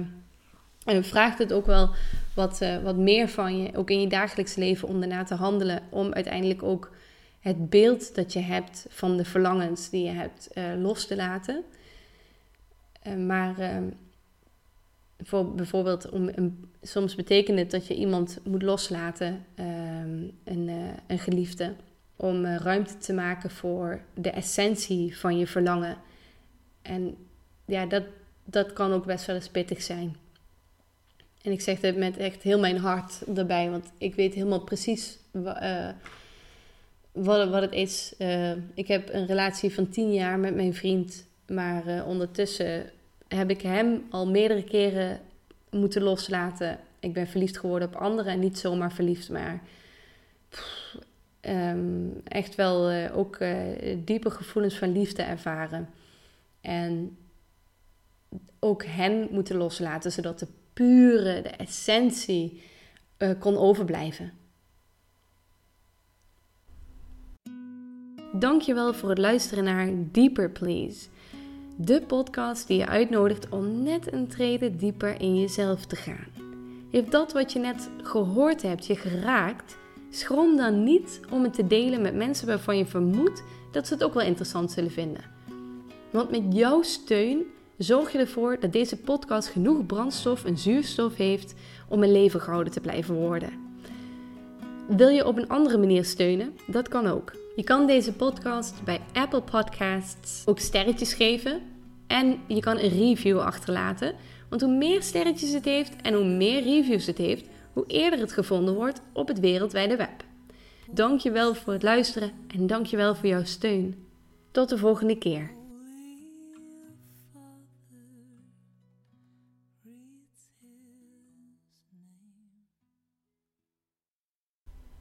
vraagt 0.85 1.37
het 1.37 1.53
ook 1.53 1.65
wel 1.65 1.89
wat, 2.35 2.61
uh, 2.61 2.83
wat 2.83 2.95
meer 2.95 3.29
van 3.29 3.63
je. 3.63 3.77
Ook 3.77 3.89
in 3.89 4.01
je 4.01 4.07
dagelijks 4.07 4.55
leven 4.55 4.87
om 4.87 4.99
daarna 4.99 5.23
te 5.23 5.35
handelen. 5.35 5.81
Om 5.89 6.13
uiteindelijk 6.13 6.63
ook 6.63 6.91
het 7.39 7.69
beeld 7.69 8.15
dat 8.15 8.33
je 8.33 8.39
hebt 8.39 8.85
van 8.89 9.17
de 9.17 9.25
verlangens 9.25 9.89
die 9.89 10.03
je 10.03 10.11
hebt 10.11 10.49
los 10.77 11.07
te 11.07 11.15
laten. 11.15 11.63
maar 13.27 13.59
ehm, 13.59 13.83
voor, 15.19 15.55
bijvoorbeeld, 15.55 16.09
om 16.09 16.29
een, 16.35 16.69
soms 16.81 17.15
betekent 17.15 17.59
het 17.59 17.71
dat 17.71 17.87
je 17.87 17.95
iemand 17.95 18.39
moet 18.43 18.61
loslaten, 18.61 19.45
ehm, 19.55 20.23
een, 20.43 20.69
een 21.07 21.19
geliefde 21.19 21.73
om 22.21 22.45
eh, 22.45 22.55
ruimte 22.55 22.97
te 22.97 23.13
maken 23.13 23.49
voor 23.49 24.01
de 24.13 24.29
essentie 24.29 25.17
van 25.17 25.37
je 25.37 25.47
verlangen. 25.47 25.97
En 26.81 27.15
ja, 27.65 27.85
dat, 27.85 28.03
dat 28.43 28.73
kan 28.73 28.91
ook 28.91 29.05
best 29.05 29.25
wel 29.25 29.35
eens 29.35 29.49
pittig 29.49 29.81
zijn. 29.81 30.15
En 31.41 31.51
ik 31.51 31.61
zeg 31.61 31.79
dit 31.79 31.97
met 31.97 32.17
echt 32.17 32.41
heel 32.41 32.59
mijn 32.59 32.77
hart 32.77 33.21
erbij, 33.35 33.69
want 33.69 33.91
ik 33.97 34.15
weet 34.15 34.33
helemaal 34.33 34.63
precies 34.63 35.17
uh, 35.33 35.89
wat, 37.11 37.49
wat 37.49 37.61
het 37.61 37.71
is. 37.71 38.13
Uh, 38.17 38.51
ik 38.73 38.87
heb 38.87 39.13
een 39.13 39.25
relatie 39.25 39.73
van 39.73 39.89
tien 39.89 40.13
jaar 40.13 40.39
met 40.39 40.55
mijn 40.55 40.73
vriend, 40.73 41.25
maar 41.47 42.05
ondertussen 42.05 42.89
heb 43.27 43.49
ik 43.49 43.61
hem 43.61 44.05
al 44.09 44.27
meerdere 44.27 44.63
keren 44.63 45.19
moeten 45.69 46.01
loslaten. 46.01 46.79
Ik 46.99 47.13
ben 47.13 47.27
verliefd 47.27 47.57
geworden 47.57 47.87
op 47.87 47.95
anderen 47.95 48.33
en 48.33 48.39
niet 48.39 48.59
zomaar 48.59 48.91
verliefd, 48.91 49.29
maar 49.29 49.61
Ehm, 51.41 52.09
echt 52.23 52.55
wel 52.55 52.91
uh, 52.91 53.17
ook 53.17 53.39
uh, 53.39 53.57
diepe 53.97 54.29
gevoelens 54.29 54.77
van 54.77 54.91
liefde 54.91 55.21
ervaren. 55.21 55.89
En 56.61 57.17
ook 58.59 58.85
hen 58.85 59.27
moeten 59.31 59.55
loslaten, 59.55 60.11
zodat 60.11 60.39
de 60.39 60.47
pure, 60.73 61.41
de 61.41 61.49
essentie 61.49 62.63
uh, 63.17 63.29
kon 63.39 63.57
overblijven. 63.57 64.33
Dankjewel 68.33 68.93
voor 68.93 69.09
het 69.09 69.17
luisteren 69.17 69.63
naar 69.63 69.89
Deeper 70.11 70.49
Please. 70.49 71.07
De 71.77 72.01
podcast 72.01 72.67
die 72.67 72.77
je 72.77 72.87
uitnodigt 72.87 73.49
om 73.49 73.83
net 73.83 74.13
een 74.13 74.27
trede 74.27 74.75
dieper 74.75 75.21
in 75.21 75.39
jezelf 75.39 75.85
te 75.85 75.95
gaan. 75.95 76.27
Heeft 76.91 77.11
dat 77.11 77.31
wat 77.31 77.51
je 77.51 77.59
net 77.59 77.89
gehoord 78.03 78.61
hebt 78.61 78.85
je 78.85 78.95
geraakt? 78.95 79.79
Schroom 80.13 80.57
dan 80.57 80.83
niet 80.83 81.19
om 81.29 81.43
het 81.43 81.53
te 81.53 81.67
delen 81.67 82.01
met 82.01 82.15
mensen 82.15 82.47
waarvan 82.47 82.77
je 82.77 82.85
vermoedt 82.85 83.43
dat 83.71 83.87
ze 83.87 83.93
het 83.93 84.03
ook 84.03 84.13
wel 84.13 84.25
interessant 84.25 84.71
zullen 84.71 84.91
vinden. 84.91 85.23
Want 86.09 86.31
met 86.31 86.43
jouw 86.49 86.81
steun 86.81 87.43
zorg 87.77 88.11
je 88.11 88.17
ervoor 88.17 88.57
dat 88.59 88.73
deze 88.73 88.97
podcast 88.97 89.47
genoeg 89.47 89.85
brandstof 89.85 90.45
en 90.45 90.57
zuurstof 90.57 91.15
heeft 91.15 91.53
om 91.87 92.03
een 92.03 92.11
leven 92.11 92.41
gehouden 92.41 92.73
te 92.73 92.79
blijven 92.79 93.15
worden. 93.15 93.49
Wil 94.87 95.09
je 95.09 95.27
op 95.27 95.37
een 95.37 95.49
andere 95.49 95.77
manier 95.77 96.05
steunen? 96.05 96.57
Dat 96.67 96.87
kan 96.87 97.07
ook. 97.07 97.31
Je 97.55 97.63
kan 97.63 97.87
deze 97.87 98.13
podcast 98.13 98.83
bij 98.83 99.01
Apple 99.13 99.41
Podcasts 99.41 100.41
ook 100.45 100.59
sterretjes 100.59 101.13
geven 101.13 101.61
en 102.07 102.39
je 102.47 102.59
kan 102.59 102.79
een 102.79 102.89
review 102.89 103.39
achterlaten. 103.39 104.15
Want 104.49 104.61
hoe 104.61 104.75
meer 104.75 105.03
sterretjes 105.03 105.53
het 105.53 105.65
heeft 105.65 105.93
en 106.01 106.13
hoe 106.13 106.25
meer 106.25 106.63
reviews 106.63 107.05
het 107.05 107.17
heeft, 107.17 107.45
hoe 107.73 107.83
eerder 107.87 108.19
het 108.19 108.31
gevonden 108.31 108.73
wordt 108.73 109.01
op 109.13 109.27
het 109.27 109.39
wereldwijde 109.39 109.95
web. 109.95 110.23
Dankjewel 110.91 111.53
voor 111.55 111.73
het 111.73 111.83
luisteren 111.83 112.31
en 112.47 112.67
dankjewel 112.67 113.15
voor 113.15 113.27
jouw 113.27 113.43
steun. 113.43 114.05
Tot 114.51 114.69
de 114.69 114.77
volgende 114.77 115.17
keer. 115.17 115.51